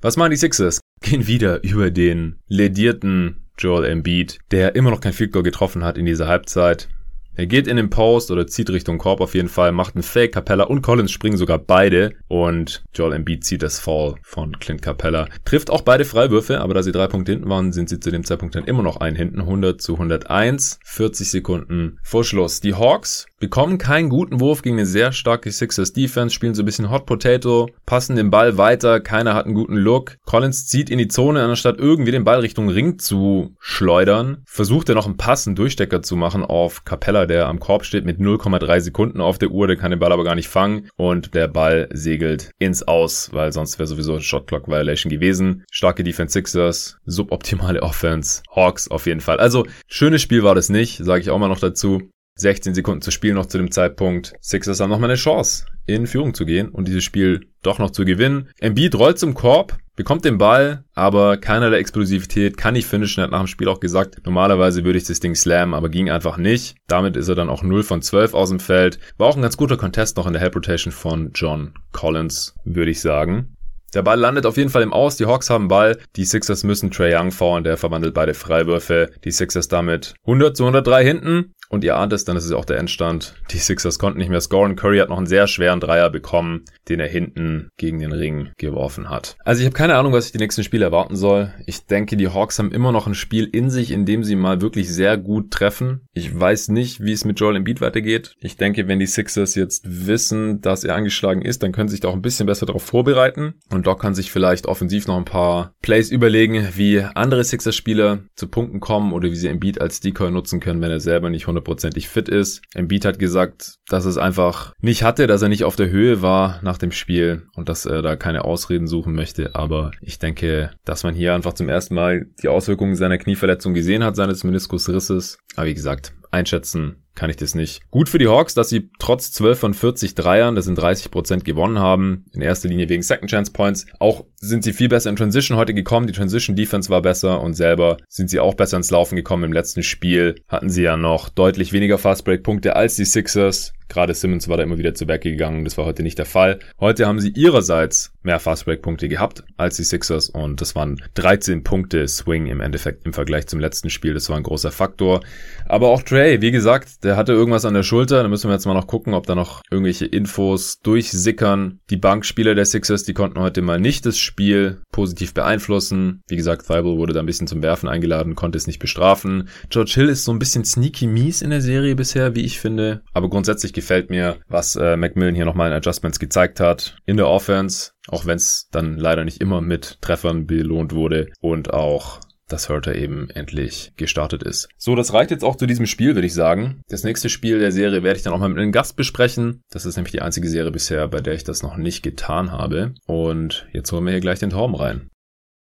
[0.00, 0.80] Was machen die Sixers?
[1.00, 5.96] Gehen wieder über den ledierten Joel Embiid, der immer noch kein Field Goal getroffen hat
[5.96, 6.88] in dieser Halbzeit.
[7.36, 10.32] Er geht in den Post oder zieht Richtung Korb auf jeden Fall, macht einen Fake.
[10.32, 15.26] Capella und Collins springen sogar beide und Joel Embiid zieht das Fall von Clint Capella.
[15.44, 18.24] Trifft auch beide Freiwürfe, aber da sie drei Punkte hinten waren, sind sie zu dem
[18.24, 19.40] Zeitpunkt dann immer noch ein hinten.
[19.40, 22.60] 100 zu 101, 40 Sekunden vor Schluss.
[22.60, 26.64] Die Hawks bekommen keinen guten Wurf gegen eine sehr starke Sixers Defense, spielen so ein
[26.64, 30.16] bisschen Hot Potato, passen den Ball weiter, keiner hat einen guten Look.
[30.24, 34.94] Collins zieht in die Zone, anstatt irgendwie den Ball Richtung Ring zu schleudern, versucht er
[34.94, 38.80] noch einen Pass, einen Durchstecker zu machen auf Capella, der am Korb steht mit 0,3
[38.80, 41.90] Sekunden auf der Uhr, der kann den Ball aber gar nicht fangen und der Ball
[41.92, 45.64] segelt ins Aus, weil sonst wäre sowieso Shot Clock Violation gewesen.
[45.70, 49.38] Starke Defense Sixers, suboptimale Offense, Hawks auf jeden Fall.
[49.38, 52.08] Also schönes Spiel war das nicht, sage ich auch mal noch dazu.
[52.44, 54.34] 16 Sekunden zu spielen noch zu dem Zeitpunkt.
[54.42, 58.04] Sixers haben nochmal eine Chance, in Führung zu gehen und dieses Spiel doch noch zu
[58.04, 58.50] gewinnen.
[58.60, 63.40] Embiid rollt zum Korb, bekommt den Ball, aber keinerlei Explosivität, kann nicht finishen, hat nach
[63.40, 66.76] dem Spiel auch gesagt, normalerweise würde ich das Ding slammen, aber ging einfach nicht.
[66.86, 68.98] Damit ist er dann auch 0 von 12 aus dem Feld.
[69.16, 72.90] War auch ein ganz guter Contest noch in der Help Rotation von John Collins, würde
[72.90, 73.56] ich sagen.
[73.94, 75.16] Der Ball landet auf jeden Fall im Aus.
[75.16, 75.98] Die Hawks haben Ball.
[76.16, 77.62] Die Sixers müssen Trey Young faulen.
[77.62, 79.10] Der verwandelt beide Freiwürfe.
[79.22, 81.54] Die Sixers damit 100 zu 103 hinten.
[81.74, 83.34] Und ihr ahnt es, dann ist es auch der Endstand.
[83.50, 84.76] Die Sixers konnten nicht mehr scoren.
[84.76, 89.10] Curry hat noch einen sehr schweren Dreier bekommen, den er hinten gegen den Ring geworfen
[89.10, 89.36] hat.
[89.44, 91.52] Also ich habe keine Ahnung, was ich die nächsten Spiele erwarten soll.
[91.66, 94.60] Ich denke, die Hawks haben immer noch ein Spiel in sich, in dem sie mal
[94.60, 96.02] wirklich sehr gut treffen.
[96.12, 98.36] Ich weiß nicht, wie es mit Joel Embiid weitergeht.
[98.38, 102.02] Ich denke, wenn die Sixers jetzt wissen, dass er angeschlagen ist, dann können sie sich
[102.02, 103.54] da auch ein bisschen besser darauf vorbereiten.
[103.72, 108.46] Und Doc kann sich vielleicht offensiv noch ein paar Plays überlegen, wie andere Sixers-Spieler zu
[108.46, 112.08] Punkten kommen oder wie sie Embiid als Decoy nutzen können, wenn er selber nicht hundertprozentig
[112.08, 112.62] fit ist.
[112.74, 116.60] Embiid hat gesagt, dass es einfach nicht hatte, dass er nicht auf der Höhe war
[116.62, 119.54] nach dem Spiel und dass er da keine Ausreden suchen möchte.
[119.54, 124.04] Aber ich denke, dass man hier einfach zum ersten Mal die Auswirkungen seiner Knieverletzung gesehen
[124.04, 125.38] hat, seines Meniskusrisses.
[125.56, 127.88] Aber wie gesagt, einschätzen kann ich das nicht.
[127.90, 131.44] Gut für die Hawks, dass sie trotz 12 von 40 Dreiern, das sind 30 Prozent
[131.44, 132.24] gewonnen haben.
[132.32, 133.86] In erster Linie wegen Second Chance Points.
[133.98, 136.06] Auch sind sie viel besser in Transition heute gekommen.
[136.06, 139.44] Die Transition Defense war besser und selber sind sie auch besser ins Laufen gekommen.
[139.44, 143.72] Im letzten Spiel hatten sie ja noch deutlich weniger Fastbreak Punkte als die Sixers.
[143.88, 145.64] Gerade Simmons war da immer wieder zu Werke gegangen.
[145.64, 146.58] Das war heute nicht der Fall.
[146.80, 152.08] Heute haben sie ihrerseits mehr Fastbreak-Punkte gehabt als die Sixers und das waren 13 Punkte
[152.08, 154.14] Swing im Endeffekt im Vergleich zum letzten Spiel.
[154.14, 155.20] Das war ein großer Faktor.
[155.66, 158.22] Aber auch Trey, wie gesagt, der hatte irgendwas an der Schulter.
[158.22, 161.80] Da müssen wir jetzt mal noch gucken, ob da noch irgendwelche Infos durchsickern.
[161.90, 166.22] Die Bankspieler der Sixers, die konnten heute mal nicht das Spiel positiv beeinflussen.
[166.28, 169.48] Wie gesagt, Thibault wurde da ein bisschen zum Werfen eingeladen, konnte es nicht bestrafen.
[169.68, 173.02] George Hill ist so ein bisschen sneaky mies in der Serie bisher, wie ich finde.
[173.12, 176.96] Aber grundsätzlich gefällt mir, was äh, Macmillan hier nochmal in Adjustments gezeigt hat.
[177.04, 181.72] In der Offense, auch wenn es dann leider nicht immer mit Treffern belohnt wurde und
[181.72, 184.68] auch dass Hurter eben endlich gestartet ist.
[184.76, 186.82] So, das reicht jetzt auch zu diesem Spiel, würde ich sagen.
[186.88, 189.62] Das nächste Spiel der Serie werde ich dann auch mal mit einem Gast besprechen.
[189.70, 192.94] Das ist nämlich die einzige Serie bisher, bei der ich das noch nicht getan habe.
[193.06, 195.08] Und jetzt holen wir hier gleich den Torben rein.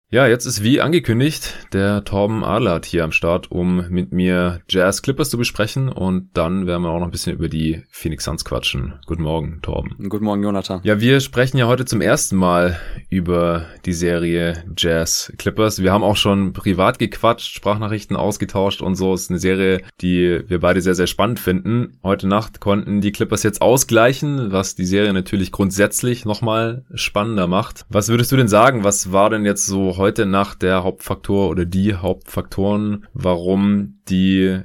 [0.09, 5.01] Ja, jetzt ist wie angekündigt der Torben Adlert hier am Start, um mit mir Jazz
[5.01, 8.45] Clippers zu besprechen und dann werden wir auch noch ein bisschen über die Phoenix Suns
[8.45, 8.93] quatschen.
[9.05, 9.97] Guten Morgen, Torben.
[10.07, 10.79] Guten Morgen, Jonathan.
[10.83, 15.83] Ja, wir sprechen ja heute zum ersten Mal über die Serie Jazz Clippers.
[15.83, 19.13] Wir haben auch schon privat gequatscht, Sprachnachrichten ausgetauscht und so.
[19.13, 21.99] Es ist eine Serie, die wir beide sehr, sehr spannend finden.
[22.01, 27.85] Heute Nacht konnten die Clippers jetzt ausgleichen, was die Serie natürlich grundsätzlich nochmal spannender macht.
[27.89, 28.85] Was würdest du denn sagen?
[28.85, 34.62] Was war denn jetzt so heute nach der Hauptfaktor oder die Hauptfaktoren, warum die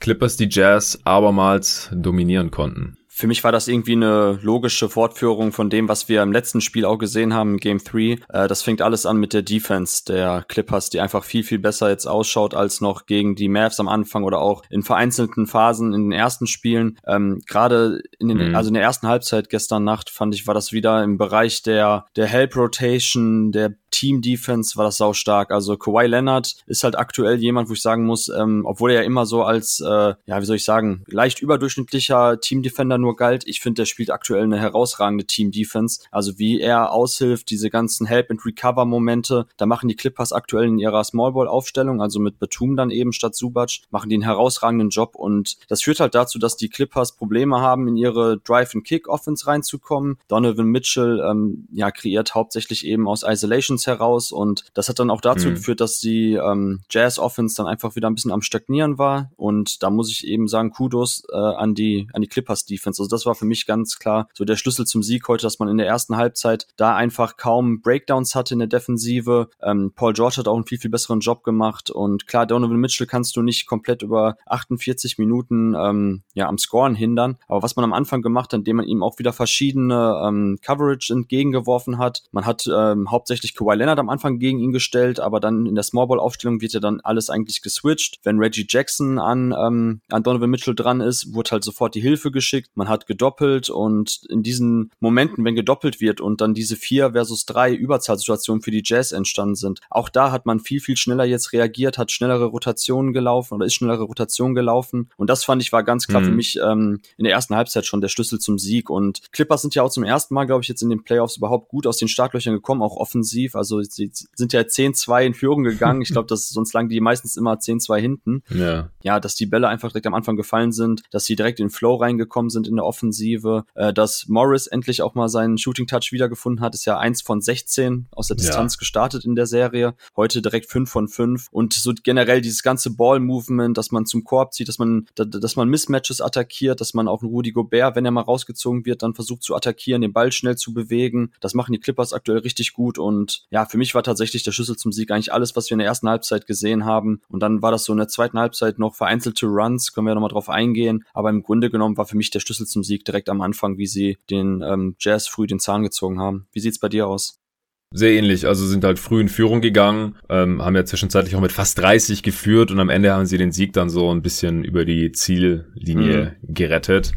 [0.00, 2.96] Clippers die Jazz abermals dominieren konnten?
[3.16, 6.84] für mich war das irgendwie eine logische Fortführung von dem, was wir im letzten Spiel
[6.84, 8.18] auch gesehen haben, in Game 3.
[8.28, 11.88] Äh, das fängt alles an mit der Defense der Clippers, die einfach viel, viel besser
[11.88, 16.10] jetzt ausschaut als noch gegen die Mavs am Anfang oder auch in vereinzelten Phasen in
[16.10, 16.98] den ersten Spielen.
[17.06, 18.54] Ähm, Gerade in den, mhm.
[18.54, 22.04] also in der ersten Halbzeit gestern Nacht fand ich, war das wieder im Bereich der,
[22.16, 25.50] der Help Rotation, der Team Defense war das sau stark.
[25.50, 29.06] Also Kawhi Leonard ist halt aktuell jemand, wo ich sagen muss, ähm, obwohl er ja
[29.06, 33.44] immer so als, äh, ja, wie soll ich sagen, leicht überdurchschnittlicher Team Defender nur galt.
[33.46, 36.02] Ich finde, der spielt aktuell eine herausragende Team Defense.
[36.10, 40.66] Also wie er aushilft, diese ganzen Help and Recover Momente, da machen die Clippers aktuell
[40.66, 44.24] in ihrer Small Ball Aufstellung, also mit Batum dann eben statt Subac, machen die einen
[44.24, 48.74] herausragenden Job und das führt halt dazu, dass die Clippers Probleme haben, in ihre Drive
[48.74, 50.18] and Kick Offense reinzukommen.
[50.28, 55.20] Donovan Mitchell ähm, ja kreiert hauptsächlich eben aus Isolations heraus und das hat dann auch
[55.20, 55.54] dazu mhm.
[55.54, 59.82] geführt, dass die ähm, Jazz Offense dann einfach wieder ein bisschen am stagnieren war und
[59.82, 63.02] da muss ich eben sagen Kudos äh, an die an die Clippers Defense.
[63.02, 65.68] Also das war für mich ganz klar so der Schlüssel zum Sieg heute, dass man
[65.68, 69.48] in der ersten Halbzeit da einfach kaum Breakdowns hatte in der Defensive.
[69.62, 73.06] Ähm, Paul George hat auch einen viel viel besseren Job gemacht und klar Donovan Mitchell
[73.06, 77.84] kannst du nicht komplett über 48 Minuten ähm, ja am Scoren hindern, aber was man
[77.84, 82.46] am Anfang gemacht hat, indem man ihm auch wieder verschiedene ähm, Coverage entgegengeworfen hat, man
[82.46, 86.60] hat ähm, hauptsächlich Kawhi Leonard am Anfang gegen ihn gestellt, aber dann in der Smallball-Aufstellung
[86.60, 88.18] wird ja dann alles eigentlich geswitcht.
[88.22, 92.30] Wenn Reggie Jackson an, ähm, an Donovan Mitchell dran ist, wurde halt sofort die Hilfe
[92.30, 92.70] geschickt.
[92.74, 97.44] Man hat gedoppelt und in diesen Momenten, wenn gedoppelt wird und dann diese vier versus
[97.44, 101.52] drei Überzahlsituationen für die Jazz entstanden sind, auch da hat man viel, viel schneller jetzt
[101.52, 105.10] reagiert, hat schnellere Rotationen gelaufen oder ist schnellere Rotation gelaufen.
[105.16, 106.26] Und das fand ich war ganz klar mhm.
[106.26, 108.90] für mich ähm, in der ersten Halbzeit schon der Schlüssel zum Sieg.
[108.90, 111.68] Und Clippers sind ja auch zum ersten Mal, glaube ich, jetzt in den Playoffs überhaupt
[111.68, 113.55] gut aus den Startlöchern gekommen, auch offensiv.
[113.56, 116.02] Also sie sind ja 10-2 in Führung gegangen.
[116.02, 118.42] Ich glaube, dass sonst lagen die meistens immer 10-2 hinten.
[118.48, 118.90] Ja.
[119.02, 121.70] ja, dass die Bälle einfach direkt am Anfang gefallen sind, dass sie direkt in den
[121.70, 126.12] Flow reingekommen sind in der Offensive, äh, dass Morris endlich auch mal seinen Shooting Touch
[126.12, 128.78] wiedergefunden hat, ist ja eins von 16 aus der Distanz ja.
[128.78, 129.94] gestartet in der Serie.
[130.16, 134.24] Heute direkt 5 von 5 und so generell dieses ganze Ball Movement, dass man zum
[134.24, 138.04] Korb zieht, dass man dass man Mismatches attackiert, dass man auch einen Rudy Gobert, wenn
[138.04, 141.32] er mal rausgezogen wird, dann versucht zu attackieren, den Ball schnell zu bewegen.
[141.40, 144.76] Das machen die Clippers aktuell richtig gut und ja, für mich war tatsächlich der Schlüssel
[144.76, 147.20] zum Sieg eigentlich alles, was wir in der ersten Halbzeit gesehen haben.
[147.28, 150.30] Und dann war das so in der zweiten Halbzeit noch vereinzelte Runs, können wir nochmal
[150.30, 151.04] drauf eingehen.
[151.14, 153.86] Aber im Grunde genommen war für mich der Schlüssel zum Sieg direkt am Anfang, wie
[153.86, 156.48] sie den ähm, Jazz früh den Zahn gezogen haben.
[156.52, 157.38] Wie sieht's bei dir aus?
[157.92, 161.52] Sehr ähnlich, also sind halt früh in Führung gegangen, ähm, haben ja zwischenzeitlich auch mit
[161.52, 164.84] fast 30 geführt und am Ende haben sie den Sieg dann so ein bisschen über
[164.84, 166.54] die Ziellinie mhm.
[166.54, 167.12] gerettet.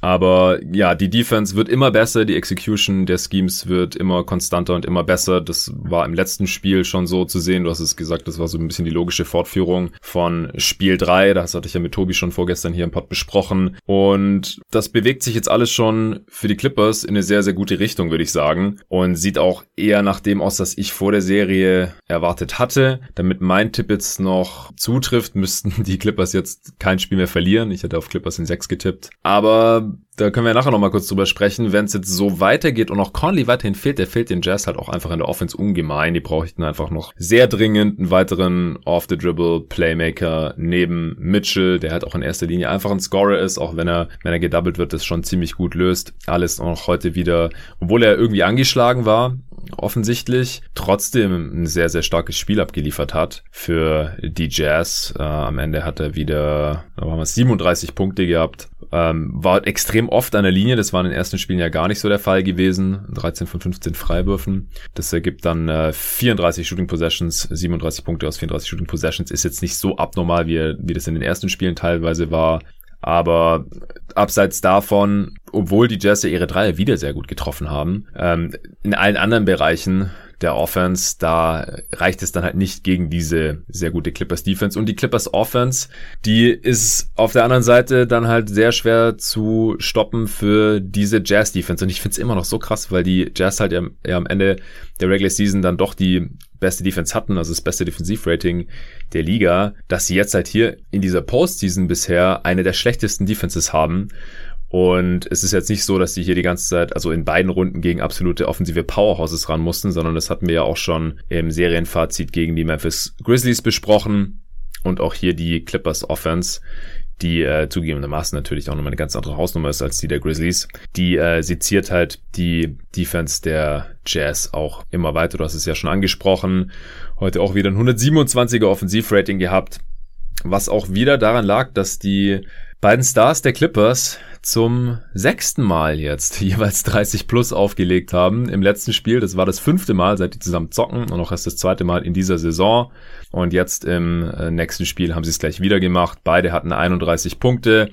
[0.00, 4.84] Aber ja, die Defense wird immer besser, die Execution der Schemes wird immer konstanter und
[4.84, 5.40] immer besser.
[5.40, 7.64] Das war im letzten Spiel schon so zu sehen.
[7.64, 11.34] Du hast es gesagt, das war so ein bisschen die logische Fortführung von Spiel 3.
[11.34, 13.76] Das hatte ich ja mit Tobi schon vorgestern hier im Pod besprochen.
[13.86, 17.78] Und das bewegt sich jetzt alles schon für die Clippers in eine sehr, sehr gute
[17.78, 18.80] Richtung, würde ich sagen.
[18.88, 23.00] Und sieht auch eher nach dem aus, dass ich vor der Serie erwartet hatte.
[23.14, 27.70] Damit mein Tipp jetzt noch zutrifft, müssten die Clippers jetzt kein Spiel mehr verlieren.
[27.70, 29.10] Ich hatte auf Clippers in 6 getippt.
[29.22, 31.72] Aber da können wir nachher nochmal kurz drüber sprechen.
[31.72, 34.76] Wenn es jetzt so weitergeht und auch Conley weiterhin fehlt, der fehlt den Jazz halt
[34.76, 36.12] auch einfach in der Offense ungemein.
[36.12, 42.22] Die bräuchten einfach noch sehr dringend einen weiteren Off-the-Dribble-Playmaker neben Mitchell, der halt auch in
[42.22, 45.24] erster Linie einfach ein Scorer ist, auch wenn er, wenn er gedoubled wird, das schon
[45.24, 46.12] ziemlich gut löst.
[46.26, 47.48] Alles auch heute wieder,
[47.80, 49.38] obwohl er irgendwie angeschlagen war,
[49.76, 55.14] offensichtlich trotzdem ein sehr, sehr starkes Spiel abgeliefert hat für die Jazz.
[55.18, 58.69] Äh, am Ende hat er wieder da haben wir 37 Punkte gehabt.
[58.92, 61.86] Ähm, war extrem oft an der Linie, das war in den ersten Spielen ja gar
[61.86, 63.06] nicht so der Fall gewesen.
[63.14, 64.68] 13 von 15 Freiwürfen.
[64.94, 69.30] Das ergibt dann äh, 34 Shooting Possessions, 37 Punkte aus 34 Shooting Possessions.
[69.30, 72.60] Ist jetzt nicht so abnormal, wie, wie das in den ersten Spielen teilweise war.
[73.00, 73.64] Aber
[74.14, 78.94] abseits davon, obwohl die Jazz ja ihre Dreier wieder sehr gut getroffen haben, ähm, in
[78.94, 81.16] allen anderen Bereichen der Offense.
[81.18, 84.78] Da reicht es dann halt nicht gegen diese sehr gute Clippers Defense.
[84.78, 85.88] Und die Clippers Offense,
[86.24, 91.52] die ist auf der anderen Seite dann halt sehr schwer zu stoppen für diese Jazz
[91.52, 91.84] Defense.
[91.84, 94.26] Und ich finde es immer noch so krass, weil die Jazz halt ja, ja am
[94.26, 94.56] Ende
[95.00, 96.28] der Regular Season dann doch die
[96.60, 98.68] beste Defense hatten, also das beste Defensivrating
[99.14, 103.72] der Liga, dass sie jetzt halt hier in dieser Postseason bisher eine der schlechtesten Defenses
[103.72, 104.08] haben.
[104.70, 107.50] Und es ist jetzt nicht so, dass sie hier die ganze Zeit, also in beiden
[107.50, 111.50] Runden gegen absolute offensive Powerhouses ran mussten, sondern das hatten wir ja auch schon im
[111.50, 114.42] Serienfazit gegen die Memphis Grizzlies besprochen
[114.84, 116.60] und auch hier die Clippers Offense,
[117.20, 120.68] die äh, zugegebenermaßen natürlich auch nochmal eine ganz andere Hausnummer ist als die der Grizzlies.
[120.94, 125.36] Die äh, seziert halt die Defense der Jazz auch immer weiter.
[125.36, 126.70] Du hast es ja schon angesprochen.
[127.18, 129.80] Heute auch wieder ein 127er Offensivrating gehabt,
[130.44, 132.46] was auch wieder daran lag, dass die
[132.80, 138.92] beiden Stars der Clippers zum sechsten Mal jetzt jeweils 30 plus aufgelegt haben im letzten
[138.92, 139.20] Spiel.
[139.20, 142.04] Das war das fünfte Mal, seit die zusammen zocken und auch erst das zweite Mal
[142.04, 142.90] in dieser Saison.
[143.30, 146.20] Und jetzt im äh, nächsten Spiel haben sie es gleich wieder gemacht.
[146.24, 147.90] Beide hatten 31 Punkte.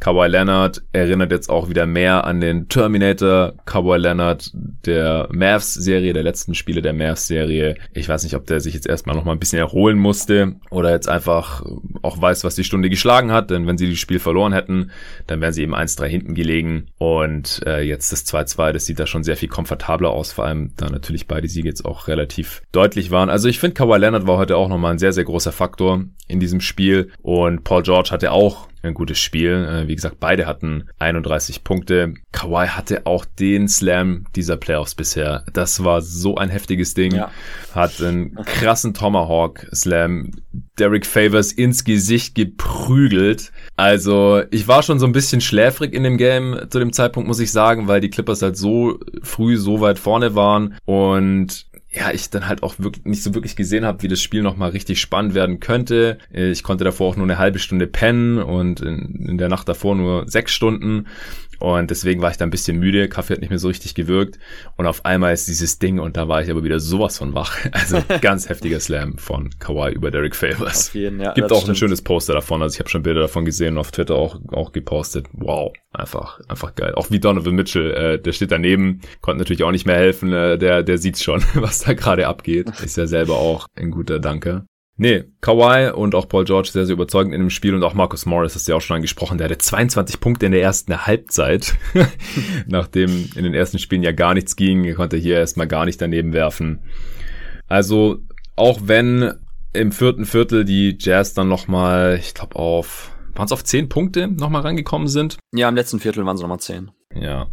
[0.00, 4.50] Kawhi Leonard erinnert jetzt auch wieder mehr an den Terminator Kawhi Leonard
[4.86, 7.76] der Mavs-Serie, der letzten Spiele der Mavs-Serie.
[7.92, 10.90] Ich weiß nicht, ob der sich jetzt erstmal noch mal ein bisschen erholen musste oder
[10.90, 11.62] jetzt einfach
[12.00, 14.90] auch weiß, was die Stunde geschlagen hat, denn wenn sie das Spiel verloren hätten,
[15.26, 19.06] dann wären sie eben 1-3 hinten gelegen und äh, jetzt das 2-2, das sieht da
[19.06, 23.10] schon sehr viel komfortabler aus, vor allem da natürlich beide Siege jetzt auch relativ deutlich
[23.10, 23.28] waren.
[23.28, 26.40] Also ich finde, Kawhi Leonard war heute auch nochmal ein sehr, sehr großer Faktor in
[26.40, 29.52] diesem Spiel und Paul George hatte auch ein gutes Spiel.
[29.52, 32.14] Äh, wie gesagt, beide hatten 31 Punkte.
[32.32, 35.44] Kawhi hatte auch den Slam dieser Playoffs bisher.
[35.52, 37.14] Das war so ein heftiges Ding.
[37.14, 37.30] Ja.
[37.74, 40.32] Hat einen krassen Tomahawk Slam
[40.78, 43.52] Derek Favors ins Gesicht geprügelt.
[43.76, 47.40] Also ich war schon so ein bisschen schläfrig in dem Game zu dem Zeitpunkt, muss
[47.40, 52.30] ich sagen, weil die Clippers halt so früh so weit vorne waren und ja, ich
[52.30, 55.34] dann halt auch wirklich nicht so wirklich gesehen habe, wie das Spiel nochmal richtig spannend
[55.34, 56.18] werden könnte.
[56.32, 59.96] Ich konnte davor auch nur eine halbe Stunde pennen und in, in der Nacht davor
[59.96, 61.06] nur sechs Stunden.
[61.60, 64.38] Und deswegen war ich da ein bisschen müde, Kaffee hat nicht mehr so richtig gewirkt.
[64.76, 67.56] Und auf einmal ist dieses Ding und da war ich aber wieder sowas von wach.
[67.72, 70.88] Also ganz heftiger Slam von Kawhi über Derek Favors.
[70.88, 71.70] Auf jeden, ja, Gibt auch stimmt.
[71.70, 72.62] ein schönes Poster davon.
[72.62, 75.26] Also ich habe schon Bilder davon gesehen und auf Twitter auch, auch gepostet.
[75.32, 76.94] Wow, einfach, einfach geil.
[76.94, 80.32] Auch wie Donovan Mitchell, äh, der steht daneben, konnte natürlich auch nicht mehr helfen.
[80.32, 82.70] Äh, der, der sieht schon, was da gerade abgeht.
[82.82, 84.64] Ist ja selber auch ein guter Danke.
[85.00, 88.26] Nee, Kawhi und auch Paul George sehr, sehr überzeugend in dem Spiel und auch Marcus
[88.26, 91.74] Morris hast du ja auch schon angesprochen, der hatte 22 Punkte in der ersten Halbzeit,
[92.66, 96.02] nachdem in den ersten Spielen ja gar nichts ging, er konnte hier erstmal gar nicht
[96.02, 96.82] daneben werfen.
[97.66, 98.18] Also,
[98.56, 99.32] auch wenn
[99.72, 104.28] im vierten Viertel die Jazz dann nochmal, ich glaube auf, waren es auf 10 Punkte
[104.28, 105.38] nochmal rangekommen sind?
[105.54, 106.90] Ja, im letzten Viertel waren es nochmal 10.
[107.14, 107.48] Ja,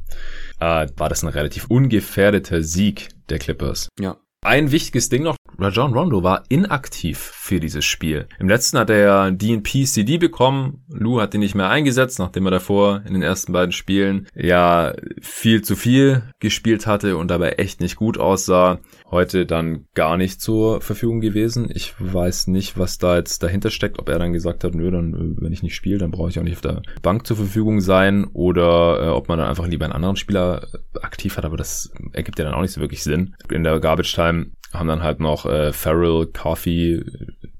[0.59, 3.87] äh, war das ein relativ ungefährdeter Sieg der Clippers.
[3.97, 4.17] Ja.
[4.45, 8.27] Ein wichtiges Ding noch, Rajon Rondo war inaktiv für dieses Spiel.
[8.39, 10.83] Im letzten hat er ja DNP CD bekommen.
[10.87, 14.93] Lou hat ihn nicht mehr eingesetzt, nachdem er davor in den ersten beiden Spielen ja
[15.19, 18.79] viel zu viel gespielt hatte und dabei echt nicht gut aussah.
[19.09, 21.69] Heute dann gar nicht zur Verfügung gewesen.
[21.73, 25.37] Ich weiß nicht, was da jetzt dahinter steckt, ob er dann gesagt hat, nö, dann,
[25.39, 28.25] wenn ich nicht spiele, dann brauche ich auch nicht auf der Bank zur Verfügung sein
[28.33, 30.67] oder äh, ob man dann einfach lieber einen anderen Spieler
[31.01, 33.33] aktiv hat, aber das ergibt ja dann auch nicht so wirklich Sinn.
[33.49, 34.36] In der Garbage Time
[34.73, 37.01] haben dann halt noch äh, Farrell, Coffee,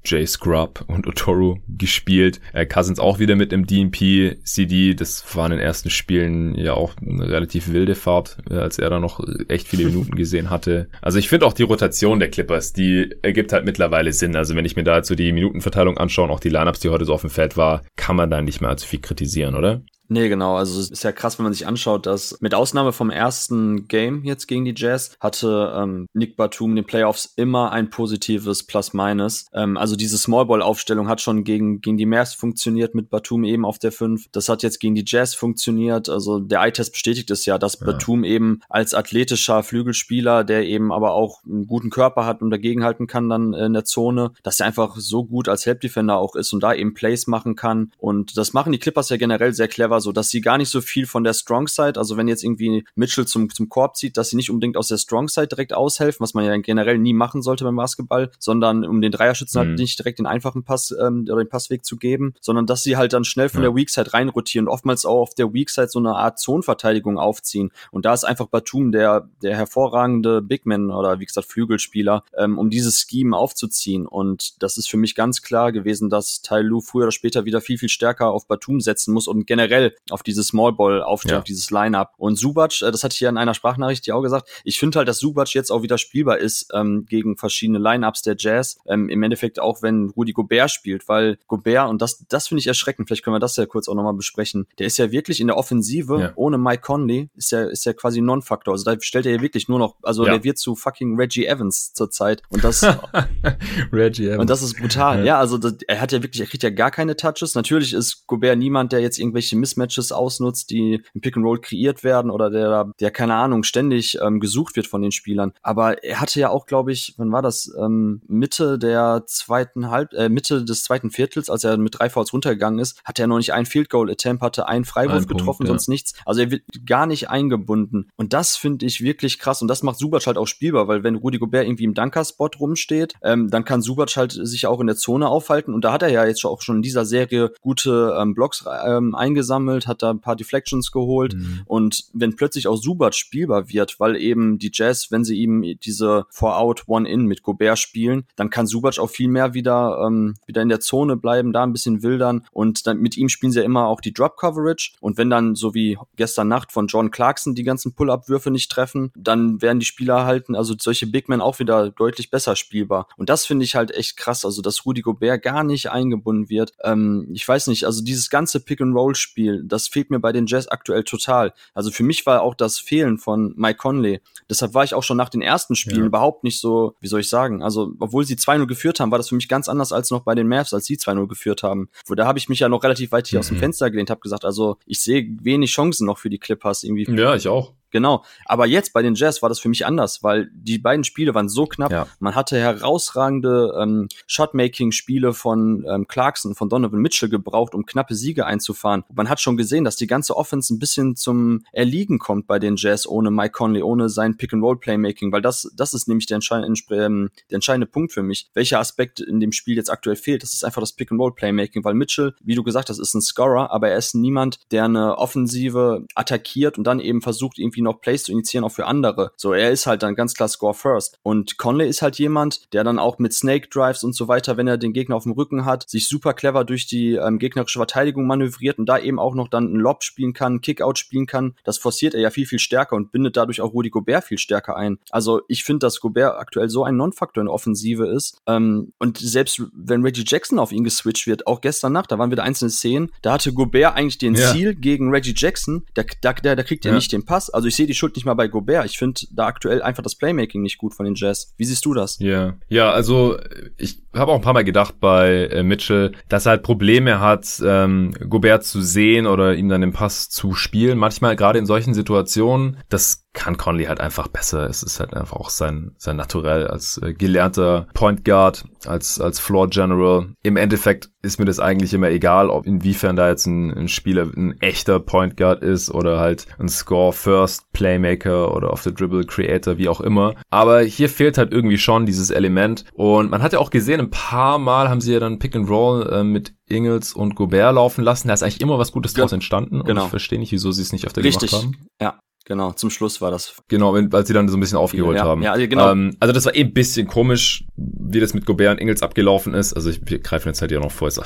[0.04, 2.40] Jay Scrub und Otoro gespielt.
[2.52, 4.94] Äh, Cousins auch wieder mit im DNP-CD.
[4.94, 8.90] Das war in den ersten Spielen ja auch eine relativ wilde Fahrt, äh, als er
[8.90, 10.88] da noch echt viele Minuten gesehen hatte.
[11.02, 14.36] Also ich finde auch die Rotation der Clippers, die ergibt halt mittlerweile Sinn.
[14.36, 16.90] Also wenn ich mir da jetzt so die Minutenverteilung anschaue und auch die Lineups, die
[16.90, 19.82] heute so auf dem Feld war, kann man da nicht mehr allzu viel kritisieren, oder?
[20.10, 20.56] Nee, genau.
[20.56, 24.24] Also es ist ja krass, wenn man sich anschaut, dass mit Ausnahme vom ersten Game
[24.24, 29.46] jetzt gegen die Jazz hatte ähm, Nick Batum in den Playoffs immer ein positives Plus-Minus.
[29.52, 33.78] Ähm, also diese Smallball-Aufstellung hat schon gegen, gegen die Mavs funktioniert mit Batum eben auf
[33.78, 34.28] der 5.
[34.32, 36.08] Das hat jetzt gegen die Jazz funktioniert.
[36.08, 37.86] Also der Eye-Test bestätigt es ja, dass ja.
[37.86, 43.06] Batum eben als athletischer Flügelspieler, der eben aber auch einen guten Körper hat und dagegenhalten
[43.08, 46.62] kann dann in der Zone, dass er einfach so gut als Help-Defender auch ist und
[46.62, 47.92] da eben Plays machen kann.
[47.98, 50.70] Und das machen die Clippers ja generell sehr clever war, so dass sie gar nicht
[50.70, 54.16] so viel von der Strong Side, also wenn jetzt irgendwie Mitchell zum, zum Korb zieht,
[54.16, 57.12] dass sie nicht unbedingt aus der Strong Side direkt aushelfen, was man ja generell nie
[57.12, 59.72] machen sollte beim Basketball, sondern um den Dreierschützen halt mhm.
[59.72, 62.96] halt nicht direkt den einfachen Pass ähm, oder den Passweg zu geben, sondern dass sie
[62.96, 63.68] halt dann schnell von ja.
[63.68, 67.18] der Weak Side reinrotieren und oftmals auch auf der Weak Side so eine Art Zonenverteidigung
[67.18, 67.70] aufziehen.
[67.90, 72.70] Und da ist einfach Batum der, der hervorragende Bigman oder wie gesagt Flügelspieler, ähm, um
[72.70, 74.06] dieses Scheme aufzuziehen.
[74.06, 77.60] Und das ist für mich ganz klar gewesen, dass Tai Lu früher oder später wieder
[77.60, 81.36] viel, viel stärker auf Batum setzen muss und generell generell auf diese Small Ball aufstellung,
[81.36, 81.38] ja.
[81.38, 82.14] auf dieses Line-Up.
[82.16, 84.98] Und Subac, äh, das hatte ich ja in einer Sprachnachricht ja auch gesagt, ich finde
[84.98, 88.78] halt, dass Subac jetzt auch wieder spielbar ist ähm, gegen verschiedene Line-Ups der Jazz.
[88.86, 92.66] Ähm, Im Endeffekt auch, wenn Rudy Gobert spielt, weil Gobert, und das, das finde ich
[92.66, 95.48] erschreckend, vielleicht können wir das ja kurz auch nochmal besprechen, der ist ja wirklich in
[95.48, 96.32] der Offensive, ja.
[96.36, 98.72] ohne Mike Conley, ist ja, ist ja quasi Non-Faktor.
[98.72, 100.32] Also da stellt er ja wirklich nur noch, also ja.
[100.32, 102.42] der wird zu fucking Reggie Evans zurzeit.
[102.48, 102.82] Und das,
[103.92, 104.40] Reggie Evans.
[104.40, 105.24] Und das ist brutal.
[105.24, 107.54] Ja, also das, er hat ja wirklich, er kriegt ja gar keine Touches.
[107.54, 112.04] Natürlich ist Gobert niemand, der jetzt irgendwelche Mismatches ausnutzt, die im Pick and Roll kreiert
[112.04, 115.52] werden oder der, der keine Ahnung, ständig ähm, gesucht wird von den Spielern.
[115.62, 117.72] Aber er hatte ja auch, glaube ich, wann war das?
[117.78, 122.32] Ähm, Mitte der zweiten Halb, äh, Mitte des zweiten Viertels, als er mit drei Fouls
[122.32, 125.58] runtergegangen ist, hatte er noch nicht ein Field Goal Attempt, hatte einen Freiwurf ein getroffen,
[125.58, 126.14] Punkt, sonst nichts.
[126.24, 128.10] Also er wird gar nicht eingebunden.
[128.16, 129.62] Und das finde ich wirklich krass.
[129.62, 133.14] Und das macht Subac halt auch spielbar, weil wenn Rudi Gobert irgendwie im Dunker-Spot rumsteht,
[133.22, 135.74] ähm, dann kann Subac halt sich auch in der Zone aufhalten.
[135.74, 139.14] Und da hat er ja jetzt auch schon in dieser Serie gute ähm, Blocks ähm,
[139.14, 141.34] eingesammelt, hat da ein paar Deflections geholt.
[141.34, 141.62] Mhm.
[141.66, 146.26] Und wenn plötzlich auch Subac spielbar wird, weil eben die Jazz, wenn sie ihm diese
[146.30, 150.68] Four-Out, One-In mit Gobert spielen, dann kann Subac auch viel mehr wieder, ähm, wieder in
[150.68, 152.46] der Zone bleiben, da ein bisschen wildern.
[152.52, 154.92] Und dann mit ihm spielen sie ja immer auch die Drop-Coverage.
[155.00, 159.12] Und wenn dann, so wie gestern Nacht von John Clarkson, die ganzen Pull-Up-Würfe nicht treffen,
[159.16, 163.08] dann werden die Spieler halten, also solche Big Men auch wieder deutlich besser spielbar.
[163.16, 166.72] Und das finde ich halt echt krass, also dass Rudy Gobert gar nicht eingebunden wird.
[166.82, 171.04] Ähm, ich weiß nicht, also dieses ganze Pick-and-Roll-Spiel, das fehlt mir bei den Jazz aktuell
[171.04, 171.52] total.
[171.74, 174.20] Also für mich war auch das Fehlen von Mike Conley.
[174.48, 176.06] Deshalb war ich auch schon nach den ersten Spielen ja.
[176.06, 179.28] überhaupt nicht so, wie soll ich sagen, also obwohl sie 2-0 geführt haben, war das
[179.28, 181.88] für mich ganz anders als noch bei den Mavs, als sie 2-0 geführt haben.
[182.06, 183.40] Wo da habe ich mich ja noch relativ weit hier mhm.
[183.40, 183.60] aus dem mhm.
[183.60, 187.06] Fenster gelehnt, habe gesagt, also ich sehe wenig Chancen noch für die Clippers irgendwie.
[187.10, 187.72] Ja, ich auch.
[187.90, 188.24] Genau.
[188.44, 191.48] Aber jetzt bei den Jazz war das für mich anders, weil die beiden Spiele waren
[191.48, 191.90] so knapp.
[191.90, 192.06] Ja.
[192.20, 198.46] Man hatte herausragende ähm, Shotmaking-Spiele von ähm, Clarkson, von Donovan Mitchell gebraucht, um knappe Siege
[198.46, 199.04] einzufahren.
[199.12, 202.76] Man hat schon gesehen, dass die ganze Offense ein bisschen zum Erliegen kommt bei den
[202.76, 207.30] Jazz ohne Mike Conley, ohne sein Pick-and-Roll-Playmaking, weil das, das ist nämlich der, entscheidende, ähm,
[207.50, 208.48] der entscheidende Punkt für mich.
[208.54, 212.34] Welcher Aspekt in dem Spiel jetzt aktuell fehlt, das ist einfach das Pick-and-Roll-Playmaking, weil Mitchell,
[212.42, 216.78] wie du gesagt hast, ist ein Scorer, aber er ist niemand, der eine Offensive attackiert
[216.78, 219.32] und dann eben versucht, irgendwie irgendwie noch Plays zu initiieren, auch für andere.
[219.36, 221.18] So, er ist halt dann ganz klar Score First.
[221.22, 224.66] Und Conley ist halt jemand, der dann auch mit Snake Drives und so weiter, wenn
[224.66, 228.26] er den Gegner auf dem Rücken hat, sich super clever durch die ähm, gegnerische Verteidigung
[228.26, 231.54] manövriert und da eben auch noch dann einen Lob spielen kann, Kickout spielen kann.
[231.64, 234.76] Das forciert er ja viel, viel stärker und bindet dadurch auch Rudy Gobert viel stärker
[234.76, 234.98] ein.
[235.10, 238.38] Also ich finde, dass Gobert aktuell so ein Non-Faktor in der Offensive ist.
[238.46, 242.30] Ähm, und selbst wenn Reggie Jackson auf ihn geswitcht wird, auch gestern Nacht, da waren
[242.30, 244.52] wieder einzelne Szenen, da hatte Gobert eigentlich den ja.
[244.52, 246.96] Ziel gegen Reggie Jackson, da, da, da kriegt er ja.
[246.96, 247.50] nicht den Pass.
[247.50, 248.86] Also ich sehe die Schuld nicht mal bei Gobert.
[248.86, 251.54] Ich finde da aktuell einfach das Playmaking nicht gut von den Jazz.
[251.56, 252.18] Wie siehst du das?
[252.18, 252.58] Ja, yeah.
[252.68, 253.38] ja, also
[253.76, 257.62] ich habe auch ein paar Mal gedacht bei äh, Mitchell, dass er halt Probleme hat,
[257.64, 260.98] ähm, Gobert zu sehen oder ihm dann den Pass zu spielen.
[260.98, 264.68] Manchmal gerade in solchen Situationen, das kann Conley halt einfach besser.
[264.68, 269.38] Es ist halt einfach auch sein, sein Naturell als äh, gelernter Point Guard, als, als
[269.38, 270.26] Floor General.
[270.42, 274.24] Im Endeffekt ist mir das eigentlich immer egal, ob inwiefern da jetzt ein, ein Spieler
[274.24, 279.24] ein echter Point Guard ist oder halt ein Score First Playmaker oder auf the Dribble
[279.24, 280.34] Creator, wie auch immer.
[280.50, 282.86] Aber hier fehlt halt irgendwie schon dieses Element.
[282.94, 285.70] Und man hat ja auch gesehen, ein paar Mal haben sie ja dann Pick and
[285.70, 288.26] Roll äh, mit Ingels und Gobert laufen lassen.
[288.26, 289.84] Da ist eigentlich immer was Gutes draus entstanden.
[289.84, 290.00] Genau.
[290.00, 291.50] Und ich verstehe nicht, wieso sie es nicht auf der Richtig.
[291.50, 291.76] gemacht haben.
[292.00, 292.18] Ja,
[292.48, 293.56] Genau, zum Schluss war das.
[293.68, 295.42] Genau, weil sie dann so ein bisschen aufgeholt ja, haben.
[295.42, 295.92] Ja, genau.
[295.92, 299.52] Ähm, also das war eh ein bisschen komisch, wie das mit Gobert und Ingels abgelaufen
[299.52, 299.74] ist.
[299.74, 301.18] Also ich greife jetzt halt ja noch vor, ist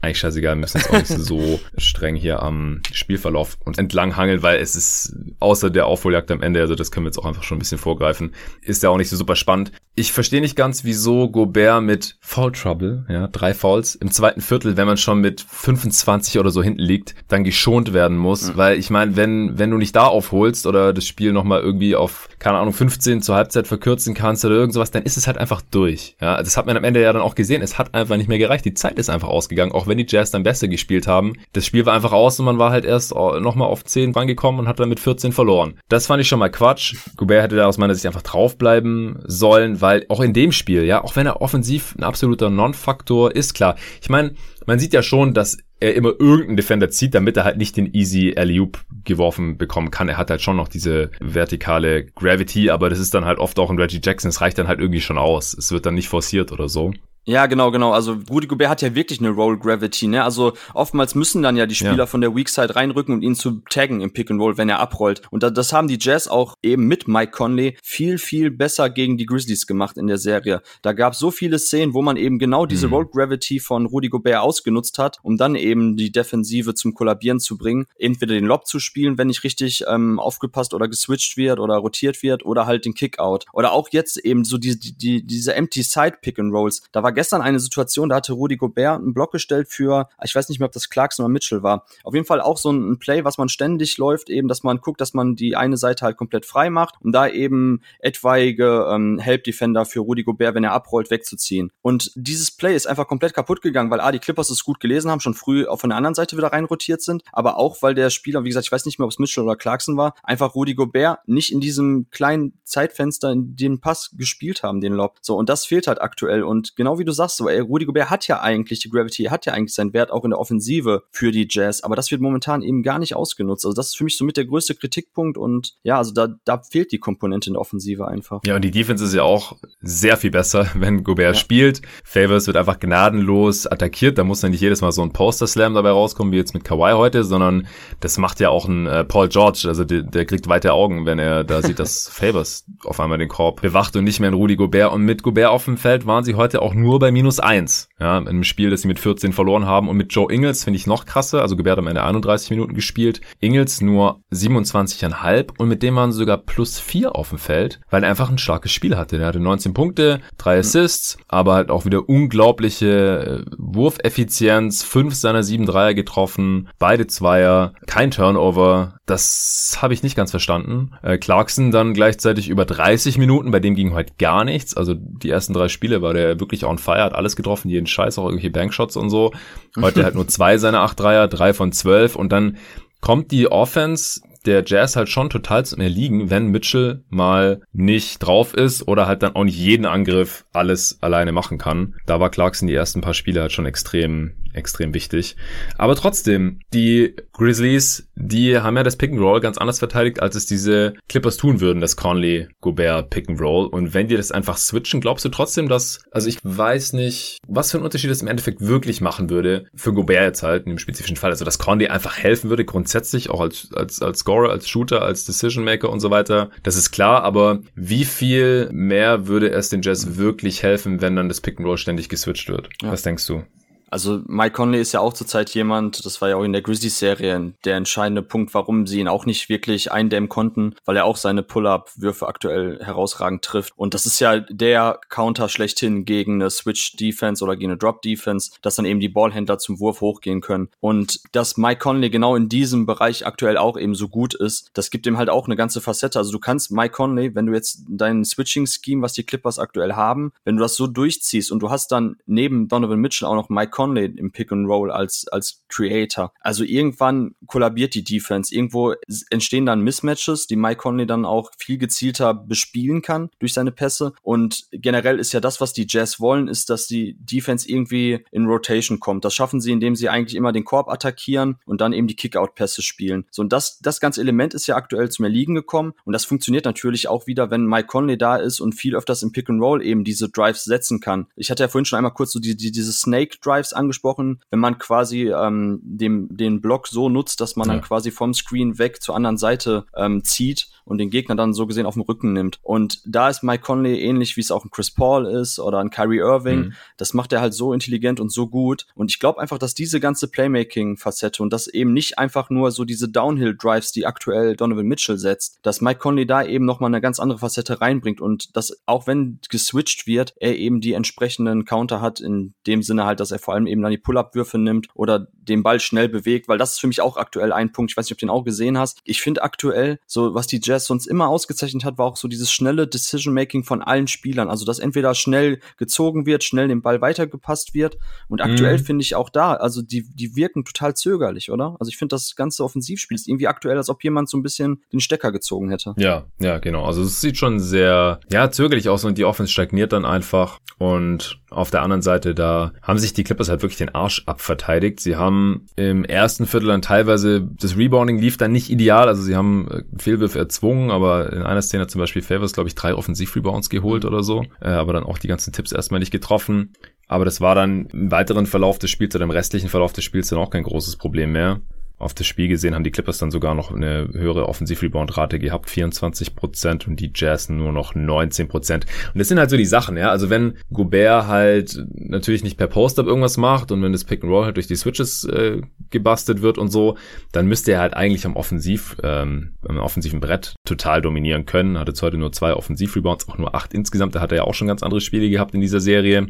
[0.00, 4.42] eigentlich scheißegal, wir müssen jetzt auch nicht so streng hier am Spielverlauf und entlang hangeln,
[4.42, 7.42] weil es ist außer der Aufholjagd am Ende, also das können wir jetzt auch einfach
[7.42, 8.32] schon ein bisschen vorgreifen,
[8.62, 9.72] ist ja auch nicht so super spannend.
[9.96, 14.76] Ich verstehe nicht ganz, wieso Gobert mit Foul Trouble, ja, drei Fouls im zweiten Viertel,
[14.76, 18.56] wenn man schon mit 25 oder so hinten liegt, dann geschont werden muss, mhm.
[18.56, 22.28] weil ich meine, wenn wenn du nicht da aufholst oder das Spiel nochmal irgendwie auf
[22.38, 26.16] keine Ahnung 15 zur Halbzeit verkürzen kannst oder irgendwas, dann ist es halt einfach durch.
[26.20, 27.62] Ja, das hat man am Ende ja dann auch gesehen.
[27.62, 28.64] Es hat einfach nicht mehr gereicht.
[28.64, 31.34] Die Zeit ist einfach ausgegangen, auch wenn die Jazz dann besser gespielt haben.
[31.52, 34.60] Das Spiel war einfach aus und man war halt erst oh, nochmal auf 10 rangekommen
[34.60, 35.78] und hat dann mit 14 verloren.
[35.88, 36.96] Das fand ich schon mal Quatsch.
[37.16, 41.02] Gobert hätte da aus meiner Sicht einfach draufbleiben sollen, weil auch in dem Spiel, ja,
[41.02, 43.76] auch wenn er offensiv ein absoluter Non-Faktor ist, klar.
[44.00, 44.34] Ich meine,
[44.66, 47.94] man sieht ja schon, dass er immer irgendeinen Defender zieht, damit er halt nicht den
[47.94, 48.68] easy alley
[49.04, 50.08] geworfen bekommen kann.
[50.08, 53.70] Er hat halt schon noch diese vertikale Gravity, aber das ist dann halt oft auch
[53.70, 54.28] ein Reggie Jackson.
[54.28, 55.54] Es reicht dann halt irgendwie schon aus.
[55.54, 56.92] Es wird dann nicht forciert oder so.
[57.28, 57.92] Ja, genau, genau.
[57.92, 60.24] Also Rudy Gobert hat ja wirklich eine Roll Gravity, ne?
[60.24, 62.06] Also oftmals müssen dann ja die Spieler ja.
[62.06, 64.80] von der Weak Side reinrücken und ihn zu taggen im Pick and Roll, wenn er
[64.80, 65.20] abrollt.
[65.30, 69.26] Und das haben die Jazz auch eben mit Mike Conley viel, viel besser gegen die
[69.26, 70.62] Grizzlies gemacht in der Serie.
[70.80, 72.94] Da gab es so viele Szenen, wo man eben genau diese mhm.
[72.94, 77.58] Roll Gravity von Rudy Gobert ausgenutzt hat, um dann eben die Defensive zum Kollabieren zu
[77.58, 77.88] bringen.
[77.98, 82.22] Entweder den Lob zu spielen, wenn nicht richtig ähm, aufgepasst oder geswitcht wird oder rotiert
[82.22, 83.44] wird, oder halt den Kickout.
[83.52, 86.80] Oder auch jetzt eben so die, die, diese Empty Side Pick and Rolls.
[86.90, 90.48] Da war gestern eine Situation, da hatte Rudy Gobert einen Block gestellt für, ich weiß
[90.50, 91.84] nicht mehr, ob das Clarkson oder Mitchell war.
[92.04, 95.00] Auf jeden Fall auch so ein Play, was man ständig läuft, eben, dass man guckt,
[95.00, 99.42] dass man die eine Seite halt komplett frei macht, um da eben etwaige ähm, Help
[99.42, 101.72] Defender für Rudy Gobert, wenn er abrollt, wegzuziehen.
[101.82, 105.10] Und dieses Play ist einfach komplett kaputt gegangen, weil A, die Clippers es gut gelesen
[105.10, 108.10] haben, schon früh auch von der anderen Seite wieder reinrotiert sind, aber auch, weil der
[108.10, 110.76] Spieler, wie gesagt, ich weiß nicht mehr, ob es Mitchell oder Clarkson war, einfach Rudy
[110.76, 115.16] Gobert nicht in diesem kleinen Zeitfenster in den Pass gespielt haben, den Lob.
[115.20, 116.44] So, und das fehlt halt aktuell.
[116.44, 119.46] Und genau wie du sagst, so, ey, Rudy Gobert hat ja eigentlich die Gravity, hat
[119.46, 122.62] ja eigentlich seinen Wert auch in der Offensive für die Jazz, aber das wird momentan
[122.62, 123.64] eben gar nicht ausgenutzt.
[123.64, 126.62] Also das ist für mich so mit der größte Kritikpunkt und ja, also da, da
[126.62, 128.40] fehlt die Komponente in der Offensive einfach.
[128.44, 131.40] Ja, und die Defense ist ja auch sehr viel besser, wenn Gobert ja.
[131.40, 131.82] spielt.
[132.04, 135.90] Favors wird einfach gnadenlos attackiert, da muss dann nicht jedes Mal so ein Poster-Slam dabei
[135.90, 137.66] rauskommen, wie jetzt mit Kawhi heute, sondern
[138.00, 141.18] das macht ja auch ein äh, Paul George, also der, der kriegt weite Augen, wenn
[141.18, 144.56] er da sieht, dass Favors auf einmal den Korb bewacht und nicht mehr in Rudy
[144.56, 147.88] Gobert und mit Gobert auf dem Feld waren sie heute auch nur bei minus eins.
[148.00, 149.88] Ja, in einem Spiel, das sie mit 14 verloren haben.
[149.88, 151.42] Und mit Joe Ingles finde ich noch krasser.
[151.42, 153.20] Also Gebärd am Ende 31 Minuten gespielt.
[153.40, 158.04] Ingles nur 27,5 und mit dem waren sie sogar plus 4 auf dem Feld, weil
[158.04, 159.18] er einfach ein starkes Spiel hatte.
[159.18, 164.84] Der hatte 19 Punkte, 3 Assists, aber halt auch wieder unglaubliche äh, Wurfeffizienz.
[164.84, 168.98] 5 seiner 7 Dreier getroffen, beide Zweier, kein Turnover.
[169.06, 170.90] Das habe ich nicht ganz verstanden.
[171.02, 174.76] Äh, Clarkson dann gleichzeitig über 30 Minuten, bei dem ging heute gar nichts.
[174.76, 178.18] Also die ersten drei Spiele war der wirklich on fire, hat alles getroffen, jeden Scheiß,
[178.18, 179.32] auch irgendwelche Bankshots und so.
[179.80, 182.56] Heute halt nur zwei seiner acht Dreier, drei von zwölf und dann
[183.00, 188.54] kommt die Offense der Jazz halt schon total zum Erliegen, wenn Mitchell mal nicht drauf
[188.54, 191.94] ist oder halt dann auch nicht jeden Angriff alles alleine machen kann.
[192.06, 195.36] Da war Clarkson die ersten paar Spiele halt schon extrem extrem wichtig.
[195.76, 200.34] Aber trotzdem, die Grizzlies, die haben ja das Pick and Roll ganz anders verteidigt, als
[200.34, 203.66] es diese Clippers tun würden, das Conley Gobert Pick and Roll.
[203.66, 207.70] Und wenn die das einfach switchen, glaubst du trotzdem, dass, also ich weiß nicht, was
[207.70, 210.78] für einen Unterschied es im Endeffekt wirklich machen würde, für Gobert jetzt halt in dem
[210.78, 211.30] spezifischen Fall.
[211.30, 215.24] Also, dass Conley einfach helfen würde, grundsätzlich auch als, als, als Scorer, als Shooter, als
[215.24, 216.50] Decision Maker und so weiter.
[216.62, 221.28] Das ist klar, aber wie viel mehr würde es den Jazz wirklich helfen, wenn dann
[221.28, 222.68] das Pick and Roll ständig geswitcht wird?
[222.82, 222.92] Ja.
[222.92, 223.44] Was denkst du?
[223.90, 227.54] Also Mike Conley ist ja auch zurzeit jemand, das war ja auch in der Grizzlies-Serie
[227.64, 231.42] der entscheidende Punkt, warum sie ihn auch nicht wirklich eindämmen konnten, weil er auch seine
[231.42, 233.72] Pull-Up-Würfe aktuell herausragend trifft.
[233.76, 238.76] Und das ist ja der Counter schlechthin gegen eine Switch-Defense oder gegen eine Drop-Defense, dass
[238.76, 240.68] dann eben die Ballhändler zum Wurf hochgehen können.
[240.80, 244.90] Und dass Mike Conley genau in diesem Bereich aktuell auch eben so gut ist, das
[244.90, 246.18] gibt ihm halt auch eine ganze Facette.
[246.18, 250.32] Also du kannst Mike Conley, wenn du jetzt dein Switching-Scheme, was die Clippers aktuell haben,
[250.44, 253.77] wenn du das so durchziehst und du hast dann neben Donovan Mitchell auch noch Mike
[253.78, 256.32] Conley im Pick and Roll als, als Creator.
[256.40, 258.52] Also irgendwann kollabiert die Defense.
[258.52, 258.94] Irgendwo
[259.30, 264.14] entstehen dann Mismatches, die Mike Conley dann auch viel gezielter bespielen kann durch seine Pässe.
[264.22, 268.46] Und generell ist ja das, was die Jazz wollen, ist, dass die Defense irgendwie in
[268.46, 269.24] Rotation kommt.
[269.24, 272.82] Das schaffen sie, indem sie eigentlich immer den Korb attackieren und dann eben die Kickout-Pässe
[272.82, 273.26] spielen.
[273.30, 275.92] So, und das, das ganze Element ist ja aktuell zum Erliegen gekommen.
[276.04, 279.30] Und das funktioniert natürlich auch wieder, wenn Mike Conley da ist und viel öfters im
[279.30, 281.28] Pick and Roll eben diese Drives setzen kann.
[281.36, 284.40] Ich hatte ja vorhin schon einmal kurz so die, die, diese Snake Drives Drives angesprochen,
[284.50, 287.74] wenn man quasi ähm, dem, den Block so nutzt, dass man ja.
[287.74, 291.66] dann quasi vom Screen weg zur anderen Seite ähm, zieht und den Gegner dann so
[291.66, 292.58] gesehen auf den Rücken nimmt.
[292.62, 295.90] Und da ist Mike Conley ähnlich, wie es auch ein Chris Paul ist oder ein
[295.90, 296.58] Kyrie Irving.
[296.58, 296.72] Mhm.
[296.96, 298.86] Das macht er halt so intelligent und so gut.
[298.94, 302.84] Und ich glaube einfach, dass diese ganze Playmaking-Facette und das eben nicht einfach nur so
[302.84, 307.20] diese Downhill-Drives, die aktuell Donovan Mitchell setzt, dass Mike Conley da eben nochmal eine ganz
[307.20, 312.20] andere Facette reinbringt und dass auch wenn geswitcht wird, er eben die entsprechenden Counter hat,
[312.20, 315.62] in dem Sinne halt, dass er vor allem eben dann die Pull-Up-Würfe nimmt oder den
[315.62, 317.92] Ball schnell bewegt, weil das ist für mich auch aktuell ein Punkt.
[317.92, 319.00] Ich weiß nicht, ob du den auch gesehen hast.
[319.04, 322.50] Ich finde aktuell, so was die Jazz sonst immer ausgezeichnet hat, war auch so dieses
[322.50, 324.48] schnelle Decision-Making von allen Spielern.
[324.48, 327.98] Also, dass entweder schnell gezogen wird, schnell den Ball weitergepasst wird.
[328.28, 328.84] Und aktuell mhm.
[328.84, 331.76] finde ich auch da, also die, die wirken total zögerlich, oder?
[331.80, 334.82] Also ich finde das ganze Offensivspiel ist irgendwie aktuell, als ob jemand so ein bisschen
[334.92, 335.94] den Stecker gezogen hätte.
[335.96, 336.84] Ja, ja, genau.
[336.84, 341.40] Also es sieht schon sehr, ja, zögerlich aus und die Offense stagniert dann einfach und
[341.50, 345.00] Auf der anderen Seite, da haben sich die Clippers halt wirklich den Arsch abverteidigt.
[345.00, 349.34] Sie haben im ersten Viertel dann teilweise, das Rebounding lief dann nicht ideal, also sie
[349.34, 353.70] haben äh, Fehlwürfe erzwungen, aber in einer Szene zum Beispiel Favors, glaube ich, drei Offensiv-Rebounds
[353.70, 356.74] geholt oder so, äh, aber dann auch die ganzen Tipps erstmal nicht getroffen.
[357.06, 360.28] Aber das war dann im weiteren Verlauf des Spiels oder im restlichen Verlauf des Spiels
[360.28, 361.60] dann auch kein großes Problem mehr
[361.98, 366.36] auf das Spiel gesehen haben die Clippers dann sogar noch eine höhere Offensiv-Rebound-Rate gehabt, 24
[366.36, 368.86] Prozent und die Jazz nur noch 19 Prozent.
[369.12, 370.10] Und das sind halt so die Sachen, ja.
[370.10, 374.32] Also wenn Gobert halt natürlich nicht per Post-Up irgendwas macht und wenn das Pick and
[374.32, 376.96] Roll halt durch die Switches äh, gebastelt wird und so,
[377.32, 381.78] dann müsste er halt eigentlich am Offensiv, ähm, am offensiven Brett total dominieren können.
[381.78, 384.14] Hat jetzt heute nur zwei Offensiv-Rebounds, auch nur acht insgesamt.
[384.14, 386.28] Da hat er ja auch schon ganz andere Spiele gehabt in dieser Serie.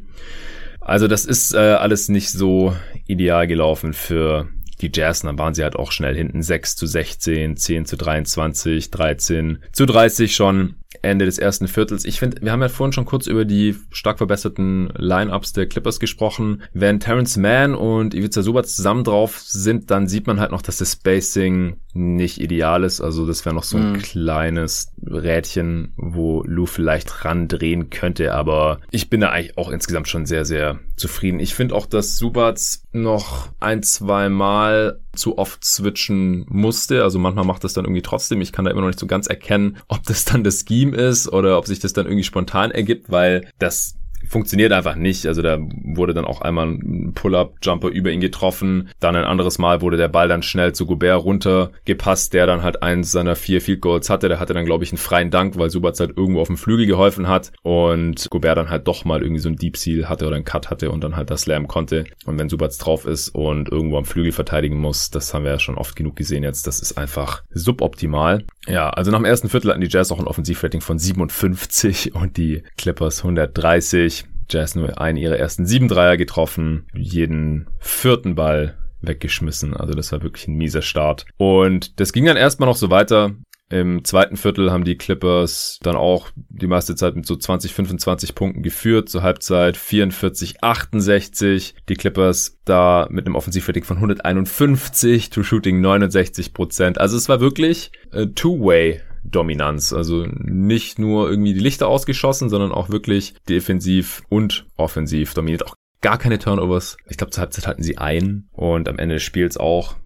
[0.80, 2.74] Also das ist äh, alles nicht so
[3.06, 4.48] ideal gelaufen für
[4.80, 8.90] die Jazz, dann waren sie halt auch schnell hinten 6 zu 16, 10 zu 23,
[8.90, 10.74] 13 zu 30 schon.
[11.02, 12.04] Ende des ersten Viertels.
[12.06, 16.00] Ich finde, wir haben ja vorhin schon kurz über die stark verbesserten Lineups der Clippers
[16.00, 16.62] gesprochen.
[16.72, 20.78] Wenn Terrence Mann und Ivica Subac zusammen drauf sind, dann sieht man halt noch, dass
[20.78, 23.00] das Spacing nicht ideal ist.
[23.00, 23.98] Also das wäre noch so ein mm.
[23.98, 28.34] kleines Rädchen, wo Lou vielleicht randrehen könnte.
[28.34, 31.40] Aber ich bin da eigentlich auch insgesamt schon sehr, sehr zufrieden.
[31.40, 32.58] Ich finde auch, dass Subac
[32.92, 37.02] noch ein, zwei Mal zu oft switchen musste.
[37.02, 38.40] Also manchmal macht das dann irgendwie trotzdem.
[38.40, 41.30] Ich kann da immer noch nicht so ganz erkennen, ob das dann das Scheme ist
[41.32, 45.26] oder ob sich das dann irgendwie spontan ergibt, weil das funktioniert einfach nicht.
[45.26, 48.90] Also da wurde dann auch einmal ein Pull-up-Jumper über ihn getroffen.
[49.00, 52.82] Dann ein anderes Mal wurde der Ball dann schnell zu Gobert runtergepasst, der dann halt
[52.82, 54.28] eins seiner vier Field Goals hatte.
[54.28, 56.86] Der hatte dann, glaube ich, einen freien Dank, weil Subac halt irgendwo auf dem Flügel
[56.86, 60.36] geholfen hat und Gobert dann halt doch mal irgendwie so ein Deep Seal hatte oder
[60.36, 62.04] einen Cut hatte und dann halt das Slam konnte.
[62.26, 65.58] Und wenn Subac drauf ist und irgendwo am Flügel verteidigen muss, das haben wir ja
[65.58, 68.44] schon oft genug gesehen jetzt, das ist einfach suboptimal.
[68.66, 72.36] Ja, also nach dem ersten Viertel hatten die Jazz auch ein Offensivrating von 57 und
[72.36, 74.07] die Clippers 130.
[74.50, 79.76] Jazz nur einen ihrer ersten sieben Dreier getroffen, jeden vierten Ball weggeschmissen.
[79.76, 81.24] Also das war wirklich ein mieser Start.
[81.36, 83.32] Und das ging dann erstmal noch so weiter.
[83.70, 88.34] Im zweiten Viertel haben die Clippers dann auch die meiste Zeit mit so 20, 25
[88.34, 89.10] Punkten geführt.
[89.10, 91.74] Zur Halbzeit 44, 68.
[91.86, 96.98] Die Clippers da mit einem Offensivrating von 151, True Shooting 69 Prozent.
[96.98, 97.92] Also es war wirklich
[98.34, 99.92] Two-Way Dominanz.
[99.92, 105.66] Also nicht nur irgendwie die Lichter ausgeschossen, sondern auch wirklich defensiv und offensiv dominiert.
[105.66, 106.96] Auch gar keine Turnovers.
[107.08, 109.96] Ich glaube, zur Halbzeit hatten sie einen und am Ende des Spiels auch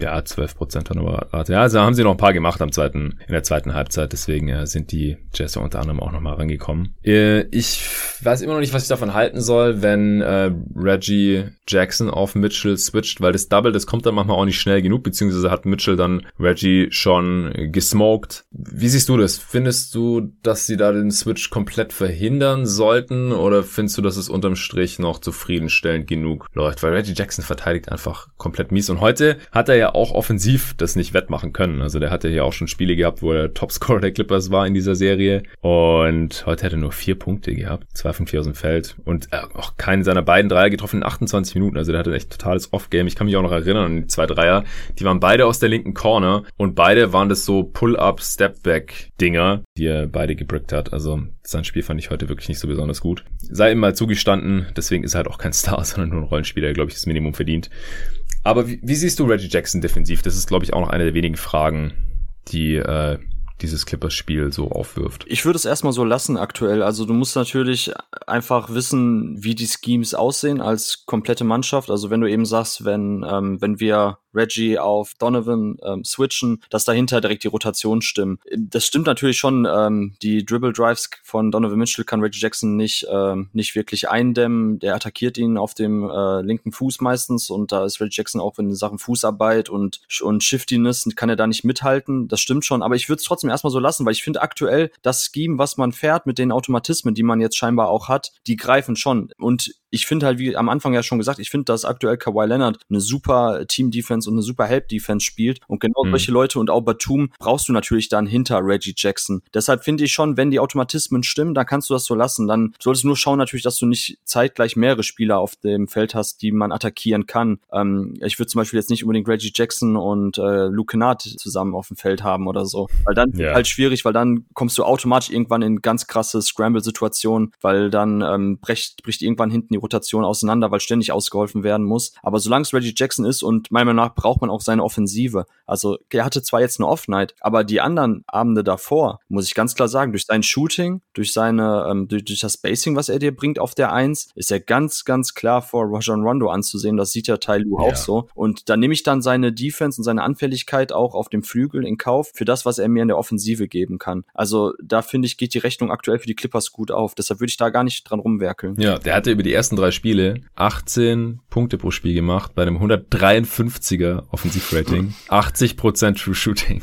[0.00, 1.52] ja, 12 Prozent Turnover-Rate.
[1.52, 4.12] Ja, also haben sie noch ein paar gemacht am zweiten, in der zweiten Halbzeit.
[4.12, 6.94] Deswegen äh, sind die Jazz unter anderem auch nochmal rangekommen.
[7.04, 7.82] Äh, ich
[8.22, 12.76] weiß immer noch nicht, was ich davon halten soll, wenn äh, Reggie Jackson auf Mitchell
[12.76, 15.96] switcht, weil das Double, das kommt dann manchmal auch nicht schnell genug, beziehungsweise hat Mitchell
[15.96, 18.44] dann Reggie schon gesmoked.
[18.50, 19.38] Wie siehst du das?
[19.38, 24.28] Findest du, dass sie da den Switch komplett verhindern sollten oder findest du, dass es
[24.28, 26.82] unterm Strich noch zufriedenstellend genug läuft?
[26.82, 30.96] Weil Reggie Jackson verteidigt einfach komplett mies und heute hat er ja auch offensiv das
[30.96, 31.82] nicht wettmachen können.
[31.82, 34.74] Also der hatte ja auch schon Spiele gehabt, wo er Topscorer der Clippers war in
[34.74, 35.42] dieser Serie.
[35.60, 37.86] Und heute hat er nur vier Punkte gehabt.
[37.94, 38.96] Zwei von vier aus dem Feld.
[39.04, 41.76] Und äh, auch keinen seiner beiden Dreier getroffen in 28 Minuten.
[41.76, 43.06] Also der hatte echt totales Off-Game.
[43.06, 44.64] Ich kann mich auch noch erinnern an die zwei Dreier.
[44.98, 46.44] Die waren beide aus der linken Corner.
[46.56, 50.92] Und beide waren das so Pull-Up, Step-Back-Dinger, die er beide gebrickt hat.
[50.92, 53.24] Also sein Spiel fand ich heute wirklich nicht so besonders gut.
[53.38, 54.66] Sei ihm mal zugestanden.
[54.76, 57.06] Deswegen ist er halt auch kein Star, sondern nur ein Rollenspieler, der, glaube ich, das
[57.06, 57.70] Minimum verdient.
[58.46, 60.22] Aber wie, wie siehst du Reggie Jackson defensiv?
[60.22, 61.92] Das ist, glaube ich, auch noch eine der wenigen Fragen,
[62.46, 63.18] die äh,
[63.60, 65.24] dieses Clippers-Spiel so aufwirft.
[65.28, 66.82] Ich würde es erstmal so lassen aktuell.
[66.82, 67.92] Also du musst natürlich
[68.26, 71.90] einfach wissen, wie die Schemes aussehen als komplette Mannschaft.
[71.90, 76.84] Also wenn du eben sagst, wenn, ähm, wenn wir Reggie auf Donovan ähm, switchen, dass
[76.84, 78.38] dahinter direkt die Rotation stimmen.
[78.56, 79.66] Das stimmt natürlich schon.
[79.66, 84.78] Ähm, die Dribble Drives von Donovan Mitchell kann Reggie Jackson nicht, ähm, nicht wirklich eindämmen.
[84.78, 88.58] Der attackiert ihn auf dem äh, linken Fuß meistens und da ist Reggie Jackson auch
[88.58, 92.28] in Sachen Fußarbeit und, und Shiftiness kann er da nicht mithalten.
[92.28, 92.82] Das stimmt schon.
[92.82, 95.76] Aber ich würde es trotzdem erstmal so lassen, weil ich finde aktuell das Scheme, was
[95.76, 99.30] man fährt mit den Automatismen, die man jetzt scheinbar auch hat, die greifen schon.
[99.38, 102.46] Und ich finde halt, wie am Anfang ja schon gesagt, ich finde, dass aktuell Kawhi
[102.46, 105.60] Leonard eine super Team-Defense und eine super Help-Defense spielt.
[105.66, 106.10] Und genau mhm.
[106.10, 109.42] solche Leute und auch Batum brauchst du natürlich dann hinter Reggie Jackson.
[109.54, 112.46] Deshalb finde ich schon, wenn die Automatismen stimmen, dann kannst du das so lassen.
[112.46, 116.14] Dann solltest du nur schauen natürlich, dass du nicht zeitgleich mehrere Spieler auf dem Feld
[116.14, 117.58] hast, die man attackieren kann.
[117.72, 121.74] Ähm, ich würde zum Beispiel jetzt nicht unbedingt Reggie Jackson und äh, Luke Kennard zusammen
[121.74, 122.88] auf dem Feld haben oder so.
[123.04, 123.54] Weil dann yeah.
[123.54, 128.58] halt schwierig, weil dann kommst du automatisch irgendwann in ganz krasse Scramble-Situationen, weil dann ähm,
[128.58, 132.12] bricht, bricht irgendwann hinten die Rotation auseinander, weil ständig ausgeholfen werden muss.
[132.22, 135.46] Aber solange es Reggie Jackson ist und meiner Meinung nach braucht man auch seine Offensive.
[135.66, 139.74] Also er hatte zwar jetzt eine Off-Night, aber die anderen Abende davor, muss ich ganz
[139.74, 143.34] klar sagen, durch sein Shooting, durch seine, ähm, durch, durch das Spacing, was er dir
[143.34, 146.96] bringt auf der Eins, ist er ganz, ganz klar vor Rajon Rondo anzusehen.
[146.96, 147.86] Das sieht ja Tai Lu ja.
[147.86, 148.28] auch so.
[148.34, 151.98] Und da nehme ich dann seine Defense und seine Anfälligkeit auch auf dem Flügel in
[151.98, 154.24] Kauf für das, was er mir in der Offensive geben kann.
[154.34, 157.14] Also da finde ich, geht die Rechnung aktuell für die Clippers gut auf.
[157.14, 158.80] Deshalb würde ich da gar nicht dran rumwerkeln.
[158.80, 162.80] Ja, der hatte über die ersten drei Spiele 18 Punkte pro Spiel gemacht bei einem
[163.96, 165.14] 153er Offensivrating.
[165.28, 166.80] 80% True Shooting.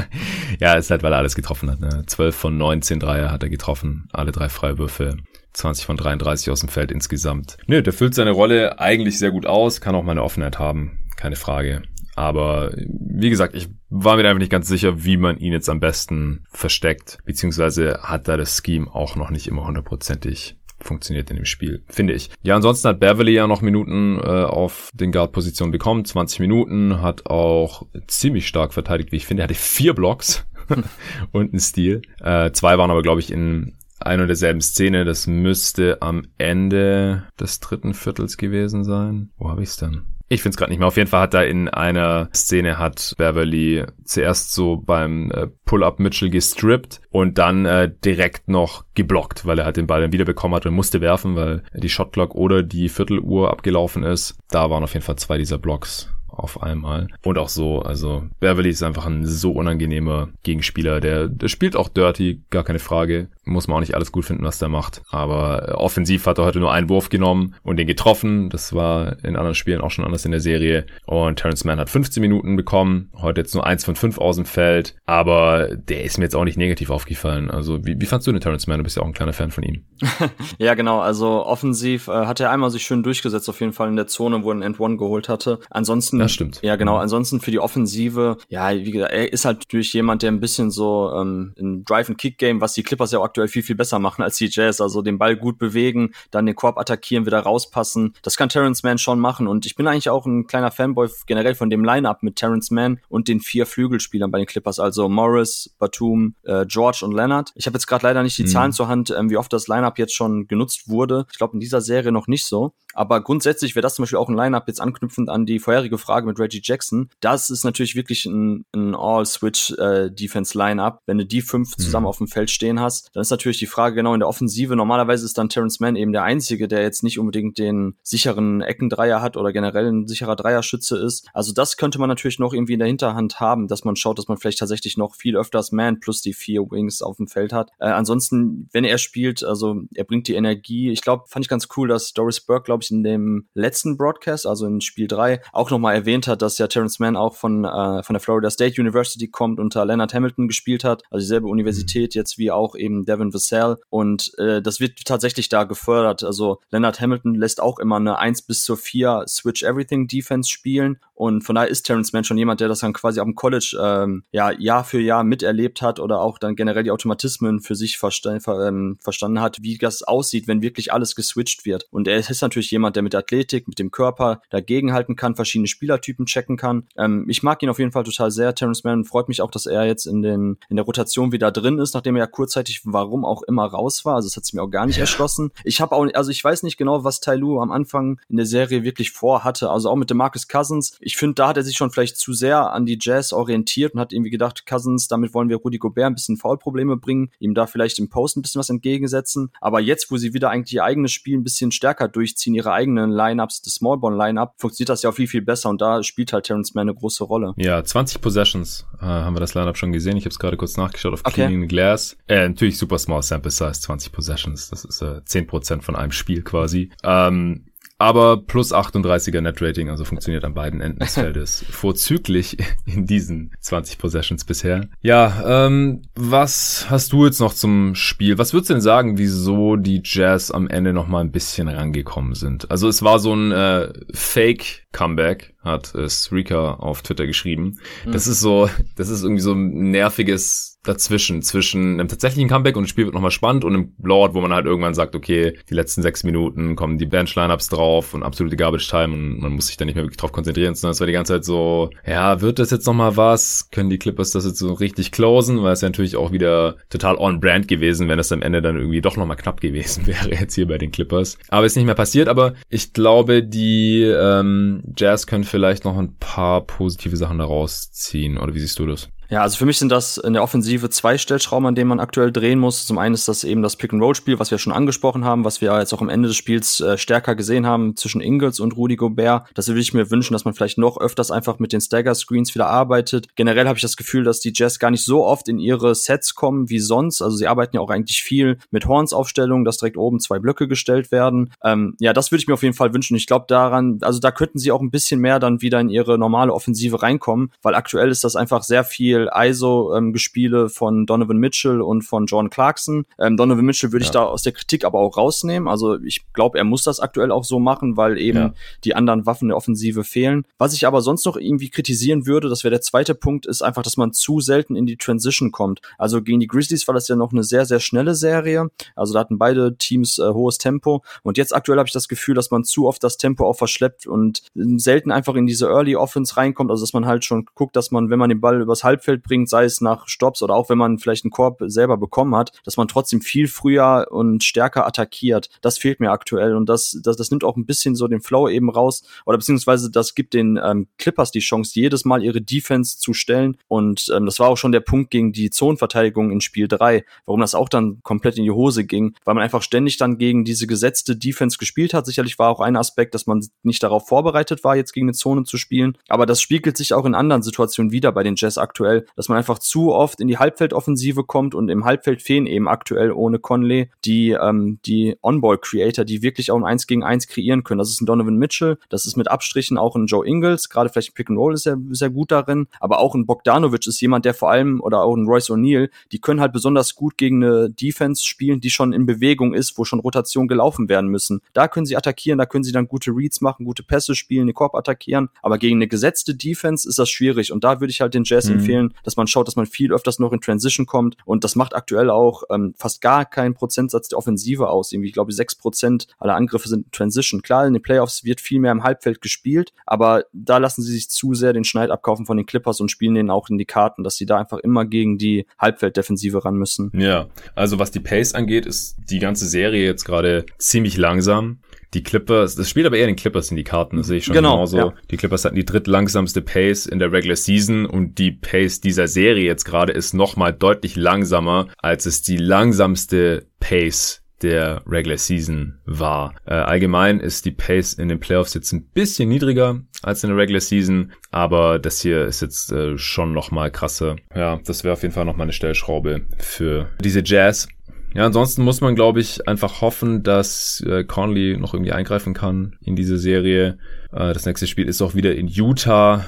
[0.60, 1.80] ja, ist halt, weil er alles getroffen hat.
[1.80, 2.04] Ne?
[2.06, 4.08] 12 von 19 Dreier hat er getroffen.
[4.12, 5.16] Alle drei Freiwürfe.
[5.54, 7.58] 20 von 33 aus dem Feld insgesamt.
[7.66, 10.98] Nö, der füllt seine Rolle eigentlich sehr gut aus, kann auch mal eine Offenheit haben,
[11.16, 11.82] keine Frage.
[12.14, 15.80] Aber wie gesagt, ich war mir einfach nicht ganz sicher, wie man ihn jetzt am
[15.80, 21.44] besten versteckt, beziehungsweise hat da das Scheme auch noch nicht immer hundertprozentig funktioniert in dem
[21.44, 22.30] Spiel, finde ich.
[22.42, 27.26] Ja, ansonsten hat Beverly ja noch Minuten äh, auf den Guard-Positionen bekommen, 20 Minuten, hat
[27.26, 29.42] auch ziemlich stark verteidigt, wie ich finde.
[29.42, 30.46] Er hatte vier Blocks
[31.32, 32.02] und einen Steal.
[32.20, 35.04] Äh, zwei waren aber, glaube ich, in ein und derselben Szene.
[35.04, 39.30] Das müsste am Ende des dritten Viertels gewesen sein.
[39.36, 40.02] Wo habe ich es denn?
[40.32, 40.88] Ich finde es gerade nicht mehr.
[40.88, 46.00] Auf jeden Fall hat da in einer Szene hat Beverly zuerst so beim äh, Pull-Up
[46.00, 50.24] Mitchell gestrippt und dann äh, direkt noch geblockt, weil er halt den Ball dann wieder
[50.24, 54.38] bekommen hat und musste werfen, weil die Shotclock oder die Vierteluhr abgelaufen ist.
[54.48, 57.08] Da waren auf jeden Fall zwei dieser Blocks auf einmal.
[57.22, 61.00] Und auch so, also Beverly ist einfach ein so unangenehmer Gegenspieler.
[61.00, 63.28] Der, der spielt auch dirty, gar keine Frage.
[63.44, 65.02] Muss man auch nicht alles gut finden, was der macht.
[65.10, 68.50] Aber äh, offensiv hat er heute nur einen Wurf genommen und den getroffen.
[68.50, 70.86] Das war in anderen Spielen auch schon anders in der Serie.
[71.06, 73.10] Und Terrence Mann hat 15 Minuten bekommen.
[73.20, 74.94] Heute jetzt nur eins von fünf aus dem Feld.
[75.04, 77.50] Aber der ist mir jetzt auch nicht negativ aufgefallen.
[77.50, 78.78] Also wie, wie fandst du den Terrence Mann?
[78.78, 79.84] Du bist ja auch ein kleiner Fan von ihm.
[80.58, 81.00] ja, genau.
[81.00, 84.42] Also offensiv äh, hat er einmal sich schön durchgesetzt, auf jeden Fall in der Zone,
[84.44, 85.58] wo er einen End-One geholt hatte.
[85.70, 86.60] Ansonsten das stimmt.
[86.62, 86.96] Ja, genau.
[86.96, 90.70] Ansonsten für die Offensive, ja, wie gesagt, er ist halt natürlich jemand, der ein bisschen
[90.70, 94.36] so ähm, ein Drive-and-Kick-Game, was die Clippers ja auch aktuell viel, viel besser machen als
[94.36, 94.80] die Jazz.
[94.80, 98.14] Also den Ball gut bewegen, dann den Korb attackieren, wieder rauspassen.
[98.22, 99.46] Das kann Terrence Mann schon machen.
[99.46, 103.00] Und ich bin eigentlich auch ein kleiner Fanboy generell von dem Line-Up mit Terrence Mann
[103.08, 107.52] und den vier Flügelspielern bei den Clippers, also Morris, Batum, äh, George und Leonard.
[107.54, 108.48] Ich habe jetzt gerade leider nicht die mhm.
[108.48, 111.26] Zahlen zur Hand, ähm, wie oft das Line-Up jetzt schon genutzt wurde.
[111.30, 112.72] Ich glaube in dieser Serie noch nicht so.
[112.94, 116.26] Aber grundsätzlich wäre das zum Beispiel auch ein Line-Up jetzt anknüpfend an die vorherige Frage
[116.26, 117.08] mit Reggie Jackson.
[117.20, 121.00] Das ist natürlich wirklich ein, ein All-Switch-Defense-Line-Up.
[121.06, 121.82] Wenn du die fünf mhm.
[121.82, 124.76] zusammen auf dem Feld stehen hast, dann ist natürlich die Frage genau in der Offensive.
[124.76, 129.22] Normalerweise ist dann Terrence Mann eben der Einzige, der jetzt nicht unbedingt den sicheren Eckendreier
[129.22, 131.28] hat oder generell ein sicherer Dreierschütze ist.
[131.32, 134.28] Also das könnte man natürlich noch irgendwie in der Hinterhand haben, dass man schaut, dass
[134.28, 137.70] man vielleicht tatsächlich noch viel öfters Man plus die vier Wings auf dem Feld hat.
[137.78, 140.90] Äh, ansonsten, wenn er spielt, also er bringt die Energie.
[140.90, 144.46] Ich glaube, fand ich ganz cool, dass Doris Burke, glaube ich, in dem letzten Broadcast,
[144.46, 148.02] also in Spiel 3, auch nochmal erwähnt hat, dass ja Terrence Mann auch von, äh,
[148.02, 152.38] von der Florida State University kommt, unter Leonard Hamilton gespielt hat, also dieselbe Universität jetzt
[152.38, 153.76] wie auch eben Devin Vassell.
[153.88, 156.22] Und äh, das wird tatsächlich da gefördert.
[156.22, 160.98] Also Leonard Hamilton lässt auch immer eine 1 bis zur 4 Switch Everything Defense spielen
[161.22, 164.24] und von daher ist Terrence Mann schon jemand, der das dann quasi am College ähm,
[164.32, 168.40] ja Jahr für Jahr miterlebt hat oder auch dann generell die Automatismen für sich versta
[168.40, 171.86] ver ähm, verstanden hat, wie das aussieht, wenn wirklich alles geswitcht wird.
[171.92, 176.26] Und er ist natürlich jemand, der mit Athletik, mit dem Körper dagegenhalten kann, verschiedene Spielertypen
[176.26, 176.88] checken kann.
[176.96, 179.04] Ähm, ich mag ihn auf jeden Fall total sehr, Terrence Mann.
[179.04, 182.16] Freut mich auch, dass er jetzt in, den, in der Rotation wieder drin ist, nachdem
[182.16, 184.16] er ja kurzzeitig, warum auch immer, raus war.
[184.16, 185.52] Also das hat sich mir auch gar nicht erschlossen.
[185.62, 188.46] Ich habe auch, also ich weiß nicht genau, was Tai Lu am Anfang in der
[188.46, 189.70] Serie wirklich vorhatte.
[189.70, 190.98] Also auch mit dem Marcus Cousins.
[190.98, 193.92] Ich ich finde, da hat er sich schon vielleicht zu sehr an die Jazz orientiert
[193.92, 197.52] und hat irgendwie gedacht, Cousins, damit wollen wir Rudy Gobert ein bisschen Foulprobleme bringen, ihm
[197.52, 199.50] da vielleicht im Post ein bisschen was entgegensetzen.
[199.60, 203.10] Aber jetzt, wo sie wieder eigentlich ihr eigenes Spiel ein bisschen stärker durchziehen, ihre eigenen
[203.10, 206.46] Lineups, das Smallball Lineup, funktioniert das ja auch viel, viel besser und da spielt halt
[206.46, 207.52] Terrence Mann eine große Rolle.
[207.58, 210.16] Ja, 20 Possessions äh, haben wir das Lineup schon gesehen.
[210.16, 211.46] Ich habe es gerade kurz nachgeschaut auf okay.
[211.46, 212.16] Cleaning Glass.
[212.26, 214.70] Äh, natürlich super small sample size, 20 Possessions.
[214.70, 216.90] Das ist äh, 10% von einem Spiel quasi.
[217.04, 217.66] Ähm,
[218.02, 223.52] aber plus 38er Net Rating, also funktioniert an beiden Enden des Feldes vorzüglich in diesen
[223.60, 224.88] 20 Possessions bisher.
[225.02, 228.38] Ja, ähm, was hast du jetzt noch zum Spiel?
[228.38, 232.34] Was würdest du denn sagen, wieso die Jazz am Ende noch mal ein bisschen rangekommen
[232.34, 232.68] sind?
[232.72, 237.78] Also es war so ein äh, Fake Comeback, hat äh, Srika auf Twitter geschrieben.
[238.04, 238.12] Mhm.
[238.12, 242.84] Das ist so, das ist irgendwie so ein nerviges dazwischen, zwischen einem tatsächlichen Comeback und
[242.84, 245.74] das Spiel wird nochmal spannend und einem Blowout, wo man halt irgendwann sagt, okay, die
[245.74, 249.84] letzten sechs Minuten kommen die Bench-Lineups drauf und absolute Garbage-Time und man muss sich da
[249.84, 252.70] nicht mehr wirklich drauf konzentrieren, sondern es war die ganze Zeit so, ja, wird das
[252.70, 253.68] jetzt nochmal was?
[253.70, 255.62] Können die Clippers das jetzt so richtig closen?
[255.62, 259.00] Weil es ja natürlich auch wieder total on-brand gewesen, wenn es am Ende dann irgendwie
[259.00, 261.38] doch nochmal knapp gewesen wäre jetzt hier bei den Clippers.
[261.48, 266.16] Aber ist nicht mehr passiert, aber ich glaube, die ähm, Jazz können vielleicht noch ein
[266.16, 268.38] paar positive Sachen daraus ziehen?
[268.38, 269.10] Oder wie siehst du das?
[269.32, 272.30] Ja, also für mich sind das in der Offensive zwei Stellschrauben, an denen man aktuell
[272.30, 272.84] drehen muss.
[272.84, 275.94] Zum einen ist das eben das Pick-and-Roll-Spiel, was wir schon angesprochen haben, was wir jetzt
[275.94, 279.48] auch am Ende des Spiels äh, stärker gesehen haben zwischen Ingles und Rudy Gobert.
[279.54, 282.66] Das würde ich mir wünschen, dass man vielleicht noch öfters einfach mit den Stagger-Screens wieder
[282.66, 283.34] arbeitet.
[283.34, 286.34] Generell habe ich das Gefühl, dass die Jazz gar nicht so oft in ihre Sets
[286.34, 287.22] kommen wie sonst.
[287.22, 291.10] Also sie arbeiten ja auch eigentlich viel mit Horns-Aufstellungen, dass direkt oben zwei Blöcke gestellt
[291.10, 291.54] werden.
[291.64, 293.16] Ähm, ja, das würde ich mir auf jeden Fall wünschen.
[293.16, 296.18] Ich glaube daran, also da könnten sie auch ein bisschen mehr dann wieder in ihre
[296.18, 301.80] normale Offensive reinkommen, weil aktuell ist das einfach sehr viel ISO-Gespiele ähm, von Donovan Mitchell
[301.80, 303.04] und von John Clarkson.
[303.18, 304.08] Ähm, Donovan Mitchell würde ja.
[304.08, 305.68] ich da aus der Kritik aber auch rausnehmen.
[305.68, 308.54] Also ich glaube, er muss das aktuell auch so machen, weil eben ja.
[308.84, 310.44] die anderen Waffen der Offensive fehlen.
[310.58, 313.82] Was ich aber sonst noch irgendwie kritisieren würde, das wäre der zweite Punkt, ist einfach,
[313.82, 315.80] dass man zu selten in die Transition kommt.
[315.98, 318.68] Also gegen die Grizzlies war das ja noch eine sehr, sehr schnelle Serie.
[318.96, 321.02] Also da hatten beide Teams äh, hohes Tempo.
[321.22, 324.06] Und jetzt aktuell habe ich das Gefühl, dass man zu oft das Tempo auch verschleppt
[324.06, 326.70] und selten einfach in diese Early Offense reinkommt.
[326.70, 329.48] Also dass man halt schon guckt, dass man, wenn man den Ball übers Halbfeld bringt,
[329.48, 332.76] sei es nach Stops oder auch wenn man vielleicht einen Korb selber bekommen hat, dass
[332.76, 335.48] man trotzdem viel früher und stärker attackiert.
[335.60, 338.48] Das fehlt mir aktuell und das, das, das nimmt auch ein bisschen so den Flow
[338.48, 342.98] eben raus oder beziehungsweise das gibt den ähm, Clippers die Chance, jedes Mal ihre Defense
[342.98, 346.68] zu stellen und ähm, das war auch schon der Punkt gegen die Zonenverteidigung in Spiel
[346.68, 350.18] 3, warum das auch dann komplett in die Hose ging, weil man einfach ständig dann
[350.18, 352.06] gegen diese gesetzte Defense gespielt hat.
[352.06, 355.44] Sicherlich war auch ein Aspekt, dass man nicht darauf vorbereitet war, jetzt gegen eine Zone
[355.44, 358.91] zu spielen, aber das spiegelt sich auch in anderen Situationen wieder bei den Jazz aktuell,
[359.16, 363.12] dass man einfach zu oft in die Halbfeldoffensive kommt und im Halbfeld fehlen eben aktuell
[363.12, 367.78] ohne Conley die, ähm, die On-Ball-Creator, die wirklich auch ein 1 gegen 1 kreieren können.
[367.78, 371.10] Das ist ein Donovan Mitchell, das ist mit Abstrichen auch ein Joe Ingles, gerade vielleicht
[371.10, 374.24] ein Pick and Roll ist er sehr gut darin, aber auch ein Bogdanovic ist jemand,
[374.24, 377.70] der vor allem, oder auch ein Royce O'Neal, die können halt besonders gut gegen eine
[377.70, 381.40] Defense spielen, die schon in Bewegung ist, wo schon Rotation gelaufen werden müssen.
[381.52, 384.54] Da können sie attackieren, da können sie dann gute Reads machen, gute Pässe spielen, den
[384.54, 388.14] Korb attackieren, aber gegen eine gesetzte Defense ist das schwierig und da würde ich halt
[388.14, 388.56] den Jazz mhm.
[388.56, 391.16] empfehlen, dass man schaut, dass man viel öfters noch in Transition kommt.
[391.24, 394.92] Und das macht aktuell auch ähm, fast gar keinen Prozentsatz der Offensive aus.
[394.92, 397.42] Irgendwie, ich glaube, sechs Prozent aller Angriffe sind in Transition.
[397.42, 401.10] Klar, in den Playoffs wird viel mehr im Halbfeld gespielt, aber da lassen sie sich
[401.10, 404.04] zu sehr den Schneid abkaufen von den Clippers und spielen denen auch in die Karten,
[404.04, 406.90] dass sie da einfach immer gegen die Halbfelddefensive ran müssen.
[406.94, 411.58] Ja, also was die Pace angeht, ist die ganze Serie jetzt gerade ziemlich langsam
[411.94, 414.34] die Clippers, das spielt aber eher den Clippers in die Karten, das sehe ich schon
[414.34, 414.76] genau, genauso.
[414.76, 414.94] Ja.
[415.10, 419.44] Die Clippers hatten die drittlangsamste Pace in der Regular Season und die Pace dieser Serie
[419.44, 426.34] jetzt gerade ist nochmal deutlich langsamer, als es die langsamste Pace der Regular Season war.
[426.46, 430.38] Äh, allgemein ist die Pace in den Playoffs jetzt ein bisschen niedriger als in der
[430.38, 434.16] Regular Season, aber das hier ist jetzt äh, schon nochmal krasser.
[434.34, 437.68] Ja, das wäre auf jeden Fall nochmal eine Stellschraube für diese Jazz.
[438.14, 442.76] Ja, ansonsten muss man, glaube ich, einfach hoffen, dass äh, Conley noch irgendwie eingreifen kann
[442.82, 443.78] in diese Serie.
[444.12, 446.26] Äh, das nächste Spiel ist auch wieder in Utah.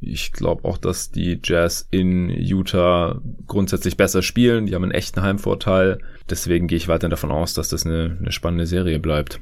[0.00, 4.66] Ich glaube auch, dass die Jazz in Utah grundsätzlich besser spielen.
[4.66, 5.98] Die haben einen echten Heimvorteil.
[6.30, 9.40] Deswegen gehe ich weiter davon aus, dass das eine, eine spannende Serie bleibt.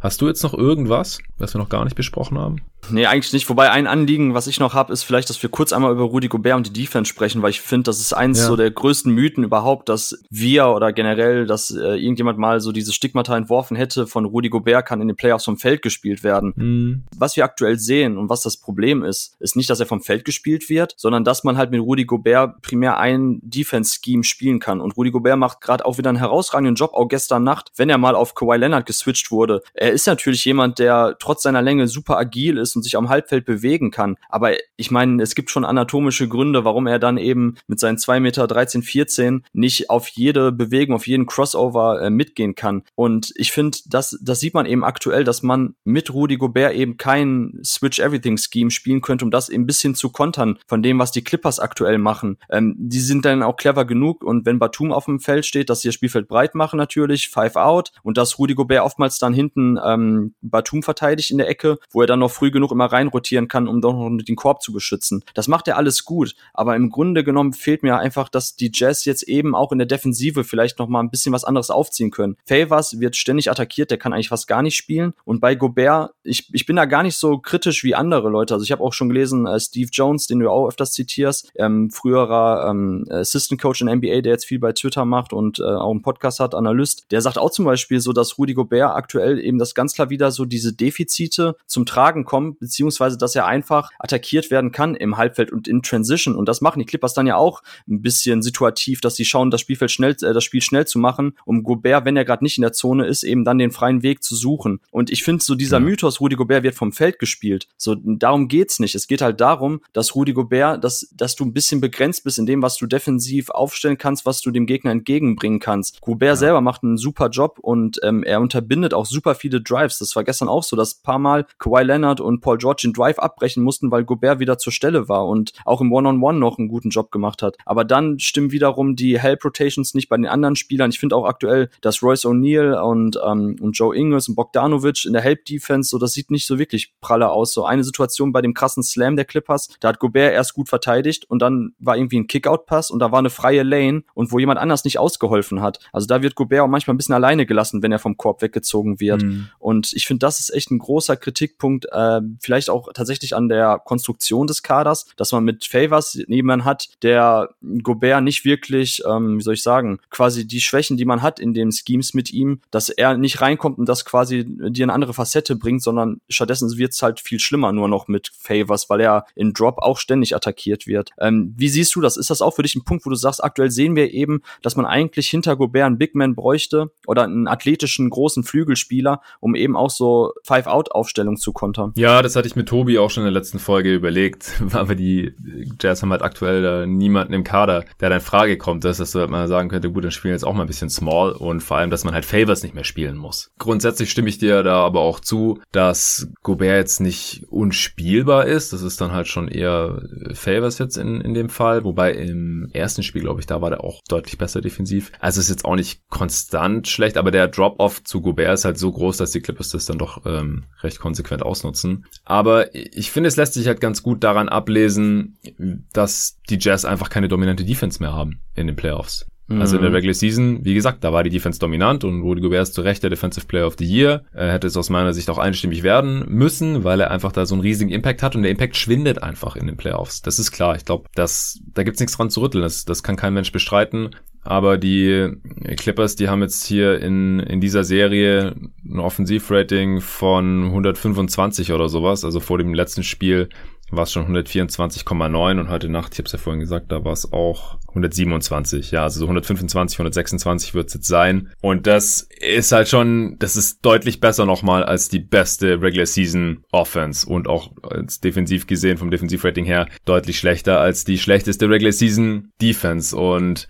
[0.00, 2.62] Hast du jetzt noch irgendwas, was wir noch gar nicht besprochen haben?
[2.90, 3.48] Nee, eigentlich nicht.
[3.48, 6.28] Wobei ein Anliegen, was ich noch habe, ist vielleicht, dass wir kurz einmal über Rudi
[6.28, 8.46] Gobert und die Defense sprechen, weil ich finde, das ist eins ja.
[8.46, 12.94] so der größten Mythen überhaupt, dass wir oder generell, dass äh, irgendjemand mal so dieses
[12.94, 16.52] Stigmata entworfen hätte, von Rudi Gobert kann in den Playoffs vom Feld gespielt werden.
[16.56, 17.04] Mhm.
[17.16, 20.24] Was wir aktuell sehen und was das Problem ist, ist nicht, dass er vom Feld
[20.24, 24.80] gespielt wird, sondern dass man halt mit Rudi Gobert primär ein Defense-Scheme spielen kann.
[24.80, 27.98] Und Rudi Gobert macht gerade auch wieder einen herausragenden Job, auch gestern Nacht, wenn er
[27.98, 29.62] mal auf Kawhi Leonard geswitcht wurde.
[29.74, 33.44] Er ist natürlich jemand, der trotz seiner Länge super agil ist und sich am Halbfeld
[33.44, 34.16] bewegen kann.
[34.28, 38.20] Aber ich meine, es gibt schon anatomische Gründe, warum er dann eben mit seinen zwei
[38.20, 42.82] Meter 13, 14 nicht auf jede Bewegung, auf jeden Crossover äh, mitgehen kann.
[42.94, 46.96] Und ich finde, das, das sieht man eben aktuell, dass man mit Rudy Gobert eben
[46.96, 50.98] kein Switch Everything Scheme spielen könnte, um das eben ein bisschen zu kontern von dem,
[50.98, 52.38] was die Clippers aktuell machen.
[52.50, 55.80] Ähm, die sind dann auch clever genug und wenn Batum auf dem Feld steht, dass
[55.80, 59.78] sie das Spielfeld breit machen natürlich, five out und dass Rudy Gobert oftmals dann hinten
[59.84, 63.48] ähm, Batum verteidigt in der Ecke, wo er dann noch früh genug immer rein reinrotieren
[63.48, 65.24] kann, um doch noch den Korb zu beschützen.
[65.34, 69.04] Das macht er alles gut, aber im Grunde genommen fehlt mir einfach, dass die Jazz
[69.04, 72.36] jetzt eben auch in der Defensive vielleicht noch mal ein bisschen was anderes aufziehen können.
[72.46, 76.48] Favors wird ständig attackiert, der kann eigentlich fast gar nicht spielen und bei Gobert, ich,
[76.52, 78.54] ich bin da gar nicht so kritisch wie andere Leute.
[78.54, 81.90] Also ich habe auch schon gelesen, äh, Steve Jones, den du auch öfters zitierst, ähm,
[81.90, 85.90] früherer ähm, Assistant Coach in NBA, der jetzt viel bei Twitter macht und äh, auch
[85.90, 89.58] einen Podcast hat, Analyst, der sagt auch zum Beispiel so, dass Rudy Gobert aktuell eben
[89.58, 94.50] das ganz klar wieder so diese Defizite zum Tragen kommt, beziehungsweise dass er einfach attackiert
[94.50, 96.36] werden kann im Halbfeld und in Transition.
[96.36, 99.60] Und das machen die Clippers dann ja auch ein bisschen situativ, dass sie schauen, das
[99.60, 102.62] Spielfeld schnell, äh, das Spiel schnell zu machen, um Gobert, wenn er gerade nicht in
[102.62, 104.80] der Zone ist, eben dann den freien Weg zu suchen.
[104.90, 105.84] Und ich finde so dieser ja.
[105.84, 108.94] Mythos, Rudy Gobert wird vom Feld gespielt, so darum geht's nicht.
[108.94, 112.46] Es geht halt darum, dass Rudy Gobert, dass, dass du ein bisschen begrenzt bist in
[112.46, 116.00] dem, was du defensiv aufstellen kannst, was du dem Gegner entgegenbringen kannst.
[116.00, 116.36] Gobert ja.
[116.36, 119.98] selber macht einen super Job und ähm, er unterbindet auch super viele Drives.
[119.98, 123.18] Das war gestern auch so, dass paar Mal Kawhi Leonard und Paul George den Drive
[123.18, 126.58] abbrechen mussten, weil Gobert wieder zur Stelle war und auch im One-on-One -on -One noch
[126.58, 127.56] einen guten Job gemacht hat.
[127.64, 130.90] Aber dann stimmen wiederum die Help Rotations nicht bei den anderen Spielern.
[130.90, 135.12] Ich finde auch aktuell, dass Royce O'Neal und, ähm, und Joe Ingles und Bogdanovic in
[135.12, 137.52] der Help Defense, so das sieht nicht so wirklich pralle aus.
[137.52, 141.24] So eine Situation bei dem krassen Slam der Clippers, da hat Gobert erst gut verteidigt
[141.28, 144.58] und dann war irgendwie ein Kickout-Pass und da war eine freie Lane und wo jemand
[144.58, 145.78] anders nicht ausgeholfen hat.
[145.92, 149.00] Also da wird Gobert auch manchmal ein bisschen alleine gelassen, wenn er vom Korb weggezogen
[149.00, 149.22] wird.
[149.22, 149.48] Mhm.
[149.58, 153.80] Und ich finde, das ist echt ein großer Kritikpunkt, äh, vielleicht auch tatsächlich an der
[153.84, 157.50] Konstruktion des Kaders, dass man mit Favors jemanden hat, der
[157.82, 161.54] Gobert nicht wirklich, ähm, wie soll ich sagen, quasi die Schwächen, die man hat in
[161.54, 165.56] den Schemes mit ihm, dass er nicht reinkommt und das quasi dir eine andere Facette
[165.56, 169.52] bringt, sondern stattdessen wird es halt viel schlimmer nur noch mit Favors, weil er in
[169.52, 171.10] Drop auch ständig attackiert wird.
[171.18, 172.16] Ähm, wie siehst du das?
[172.16, 174.76] Ist das auch für dich ein Punkt, wo du sagst, aktuell sehen wir eben, dass
[174.76, 179.76] man eigentlich hinter Gobert einen Big Man bräuchte oder einen athletischen großen Flügelspieler, um eben
[179.76, 181.92] auch so Five-Out-Aufstellungen zu kontern?
[181.96, 185.34] Ja, das hatte ich mit Tobi auch schon in der letzten Folge überlegt, aber die
[185.80, 189.14] Jazz haben halt aktuell da niemanden im Kader, der dann in Frage kommt, dass, dass
[189.14, 191.90] man sagen könnte, gut, dann spielen jetzt auch mal ein bisschen small und vor allem,
[191.90, 193.50] dass man halt Favors nicht mehr spielen muss.
[193.58, 198.72] Grundsätzlich stimme ich dir da aber auch zu, dass Gobert jetzt nicht unspielbar ist.
[198.72, 200.02] Das ist dann halt schon eher
[200.34, 201.84] Favors jetzt in, in dem Fall.
[201.84, 205.12] Wobei im ersten Spiel, glaube ich, da war der auch deutlich besser defensiv.
[205.20, 208.92] Also ist jetzt auch nicht konstant schlecht, aber der Drop-Off zu Gobert ist halt so
[208.92, 212.06] groß, dass die Clippers das dann doch ähm, recht konsequent ausnutzen.
[212.24, 215.38] Aber ich finde, es lässt sich halt ganz gut daran ablesen,
[215.92, 219.26] dass die Jazz einfach keine dominante Defense mehr haben in den Playoffs.
[219.50, 219.96] Also in der mhm.
[219.96, 223.02] Regular Season, wie gesagt, da war die Defense dominant und Rudy Gobert ist zu Recht
[223.02, 224.24] der Defensive Player of the Year.
[224.34, 227.54] Er hätte es aus meiner Sicht auch einstimmig werden müssen, weil er einfach da so
[227.54, 230.20] einen riesigen Impact hat und der Impact schwindet einfach in den Playoffs.
[230.20, 230.76] Das ist klar.
[230.76, 232.62] Ich glaube, da gibt's nichts dran zu rütteln.
[232.62, 234.10] Das, das kann kein Mensch bestreiten.
[234.48, 235.30] Aber die
[235.76, 242.24] Clippers, die haben jetzt hier in, in dieser Serie ein Offensivrating von 125 oder sowas.
[242.24, 243.50] Also vor dem letzten Spiel
[243.90, 247.12] war es schon 124,9 und heute Nacht, ich habe es ja vorhin gesagt, da war
[247.12, 251.50] es auch 127, ja, also so 125, 126 wird es jetzt sein.
[251.60, 256.64] Und das ist halt schon, das ist deutlich besser nochmal als die beste Regular Season
[256.72, 261.92] Offense und auch als defensiv gesehen, vom Defensivrating her, deutlich schlechter als die schlechteste Regular
[261.92, 263.16] Season Defense.
[263.16, 263.68] Und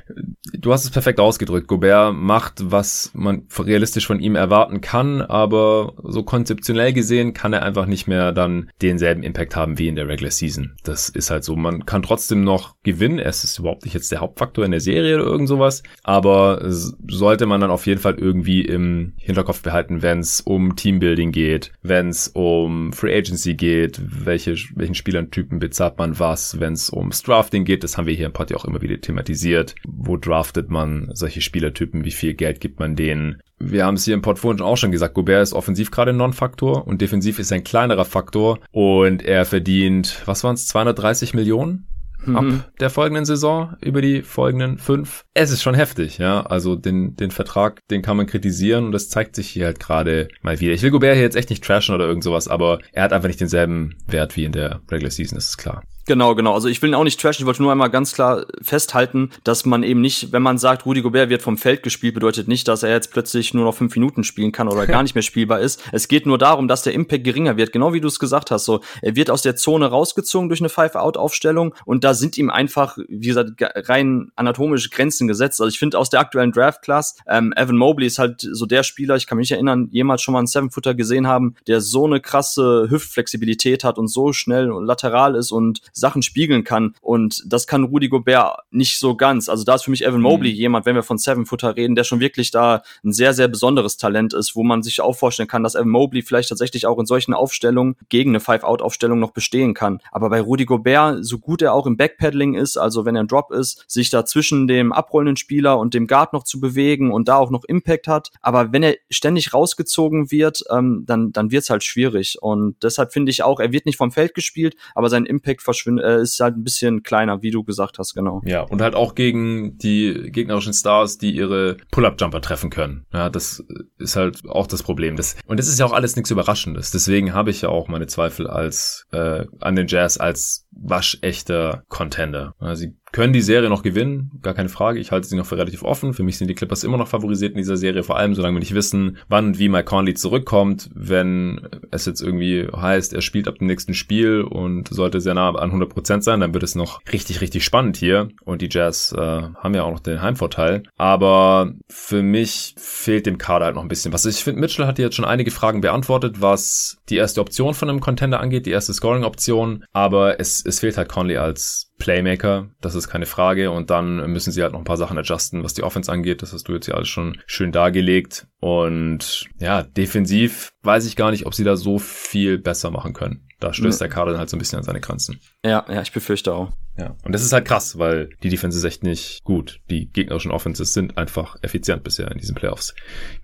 [0.52, 1.68] du hast es perfekt ausgedrückt.
[1.68, 7.62] Gobert macht, was man realistisch von ihm erwarten kann, aber so konzeptionell gesehen kann er
[7.62, 10.76] einfach nicht mehr dann denselben Impact haben wie in der Regular Season.
[10.84, 11.56] Das ist halt so.
[11.56, 13.18] Man kann trotzdem noch gewinnen.
[13.18, 15.82] Es ist überhaupt nicht jetzt der Hauptfaktor in der Serie oder irgend sowas.
[16.02, 21.32] Aber sollte man dann auf jeden Fall irgendwie im Hinterkopf behalten, wenn es um Teambuilding
[21.32, 26.92] geht, wenn es um Free Agency geht, welche, welchen Spielertypen bezahlt man was, wenn es
[26.92, 29.74] ums Drafting geht, das haben wir hier im ja auch immer wieder thematisiert.
[29.86, 32.04] Wo draftet man solche Spielertypen?
[32.04, 33.42] Wie viel Geld gibt man denen?
[33.60, 36.86] wir haben es hier im Portfolio auch schon gesagt, Gobert ist offensiv gerade ein Non-Faktor
[36.86, 41.86] und defensiv ist ein kleinerer Faktor und er verdient, was waren es, 230 Millionen?
[42.24, 42.36] Mhm.
[42.36, 45.24] ab der folgenden Saison über die folgenden fünf.
[45.34, 46.42] Es ist schon heftig, ja.
[46.42, 50.28] Also den, den Vertrag, den kann man kritisieren und das zeigt sich hier halt gerade
[50.42, 50.72] mal wieder.
[50.72, 53.28] Ich will Gobert hier jetzt echt nicht trashen oder irgend sowas, aber er hat einfach
[53.28, 55.82] nicht denselben Wert wie in der Regular Season, das ist klar.
[56.08, 56.54] Genau, genau.
[56.54, 59.66] Also ich will ihn auch nicht trashen, ich wollte nur einmal ganz klar festhalten, dass
[59.66, 62.82] man eben nicht, wenn man sagt, Rudy Gobert wird vom Feld gespielt, bedeutet nicht, dass
[62.82, 65.82] er jetzt plötzlich nur noch fünf Minuten spielen kann oder gar nicht mehr spielbar ist.
[65.92, 68.64] Es geht nur darum, dass der Impact geringer wird, genau wie du es gesagt hast.
[68.64, 72.96] So, er wird aus der Zone rausgezogen durch eine Five-Out-Aufstellung und da sind ihm einfach,
[73.06, 75.60] wie gesagt, rein anatomische Grenzen gesetzt.
[75.60, 79.16] Also ich finde aus der aktuellen Draft-Class, ähm, Evan Mobley ist halt so der Spieler,
[79.16, 82.86] ich kann mich erinnern, jemals schon mal einen Seven-Footer gesehen haben, der so eine krasse
[82.88, 86.94] Hüftflexibilität hat und so schnell und lateral ist und Sachen spiegeln kann.
[87.00, 89.48] Und das kann Rudy Gobert nicht so ganz.
[89.48, 90.56] Also da ist für mich Evan Mobley mhm.
[90.56, 93.96] jemand, wenn wir von Seven Footer reden, der schon wirklich da ein sehr, sehr besonderes
[93.96, 97.06] Talent ist, wo man sich auch vorstellen kann, dass Evan Mobley vielleicht tatsächlich auch in
[97.06, 100.00] solchen Aufstellungen gegen eine Five-Out-Aufstellung noch bestehen kann.
[100.12, 103.28] Aber bei Rudy Gobert, so gut er auch im Backpedaling ist, also wenn er ein
[103.28, 107.28] Drop ist, sich da zwischen dem abrollenden Spieler und dem Guard noch zu bewegen und
[107.28, 108.30] da auch noch Impact hat.
[108.40, 112.38] Aber wenn er ständig rausgezogen wird, ähm, dann, dann wird's halt schwierig.
[112.40, 115.87] Und deshalb finde ich auch, er wird nicht vom Feld gespielt, aber sein Impact verschwindet
[115.88, 118.42] geschwind äh, ist halt ein bisschen kleiner, wie du gesagt hast, genau.
[118.44, 123.06] Ja, und halt auch gegen die gegnerischen Stars, die ihre Pull-Up-Jumper treffen können.
[123.12, 123.64] Ja, das
[123.98, 125.16] ist halt auch das Problem.
[125.16, 126.90] Das, und das ist ja auch alles nichts Überraschendes.
[126.90, 132.54] Deswegen habe ich ja auch meine Zweifel als äh, an den Jazz als waschechter Contender.
[132.60, 134.98] Ja, sie können die Serie noch gewinnen, gar keine Frage.
[134.98, 136.14] Ich halte sie noch für relativ offen.
[136.14, 138.60] Für mich sind die Clippers immer noch favorisiert in dieser Serie, vor allem solange wir
[138.60, 140.90] nicht wissen, wann und wie Mike Conley zurückkommt.
[140.94, 145.50] Wenn es jetzt irgendwie heißt, er spielt ab dem nächsten Spiel und sollte sehr nah
[145.50, 148.28] an 100% sein, dann wird es noch richtig, richtig spannend hier.
[148.44, 150.82] Und die Jazz äh, haben ja auch noch den Heimvorteil.
[150.96, 154.26] Aber für mich fehlt dem Kader halt noch ein bisschen was.
[154.26, 158.00] Ich finde, Mitchell hat jetzt schon einige Fragen beantwortet, was die erste Option von einem
[158.00, 159.84] Contender angeht, die erste Scoring-Option.
[159.92, 163.70] Aber es, es fehlt halt Conley als Playmaker, das ist keine Frage.
[163.70, 166.42] Und dann müssen sie halt noch ein paar Sachen adjusten, was die Offense angeht.
[166.42, 168.46] Das hast du jetzt ja alles schon schön dargelegt.
[168.60, 173.48] Und ja, defensiv weiß ich gar nicht, ob sie da so viel besser machen können.
[173.60, 175.40] Da stößt der Kader dann halt so ein bisschen an seine Grenzen.
[175.64, 176.70] Ja, ja, ich befürchte auch.
[176.96, 179.80] Ja, und das ist halt krass, weil die Defense ist echt nicht gut.
[179.90, 182.94] Die gegnerischen Offenses sind einfach effizient bisher in diesen Playoffs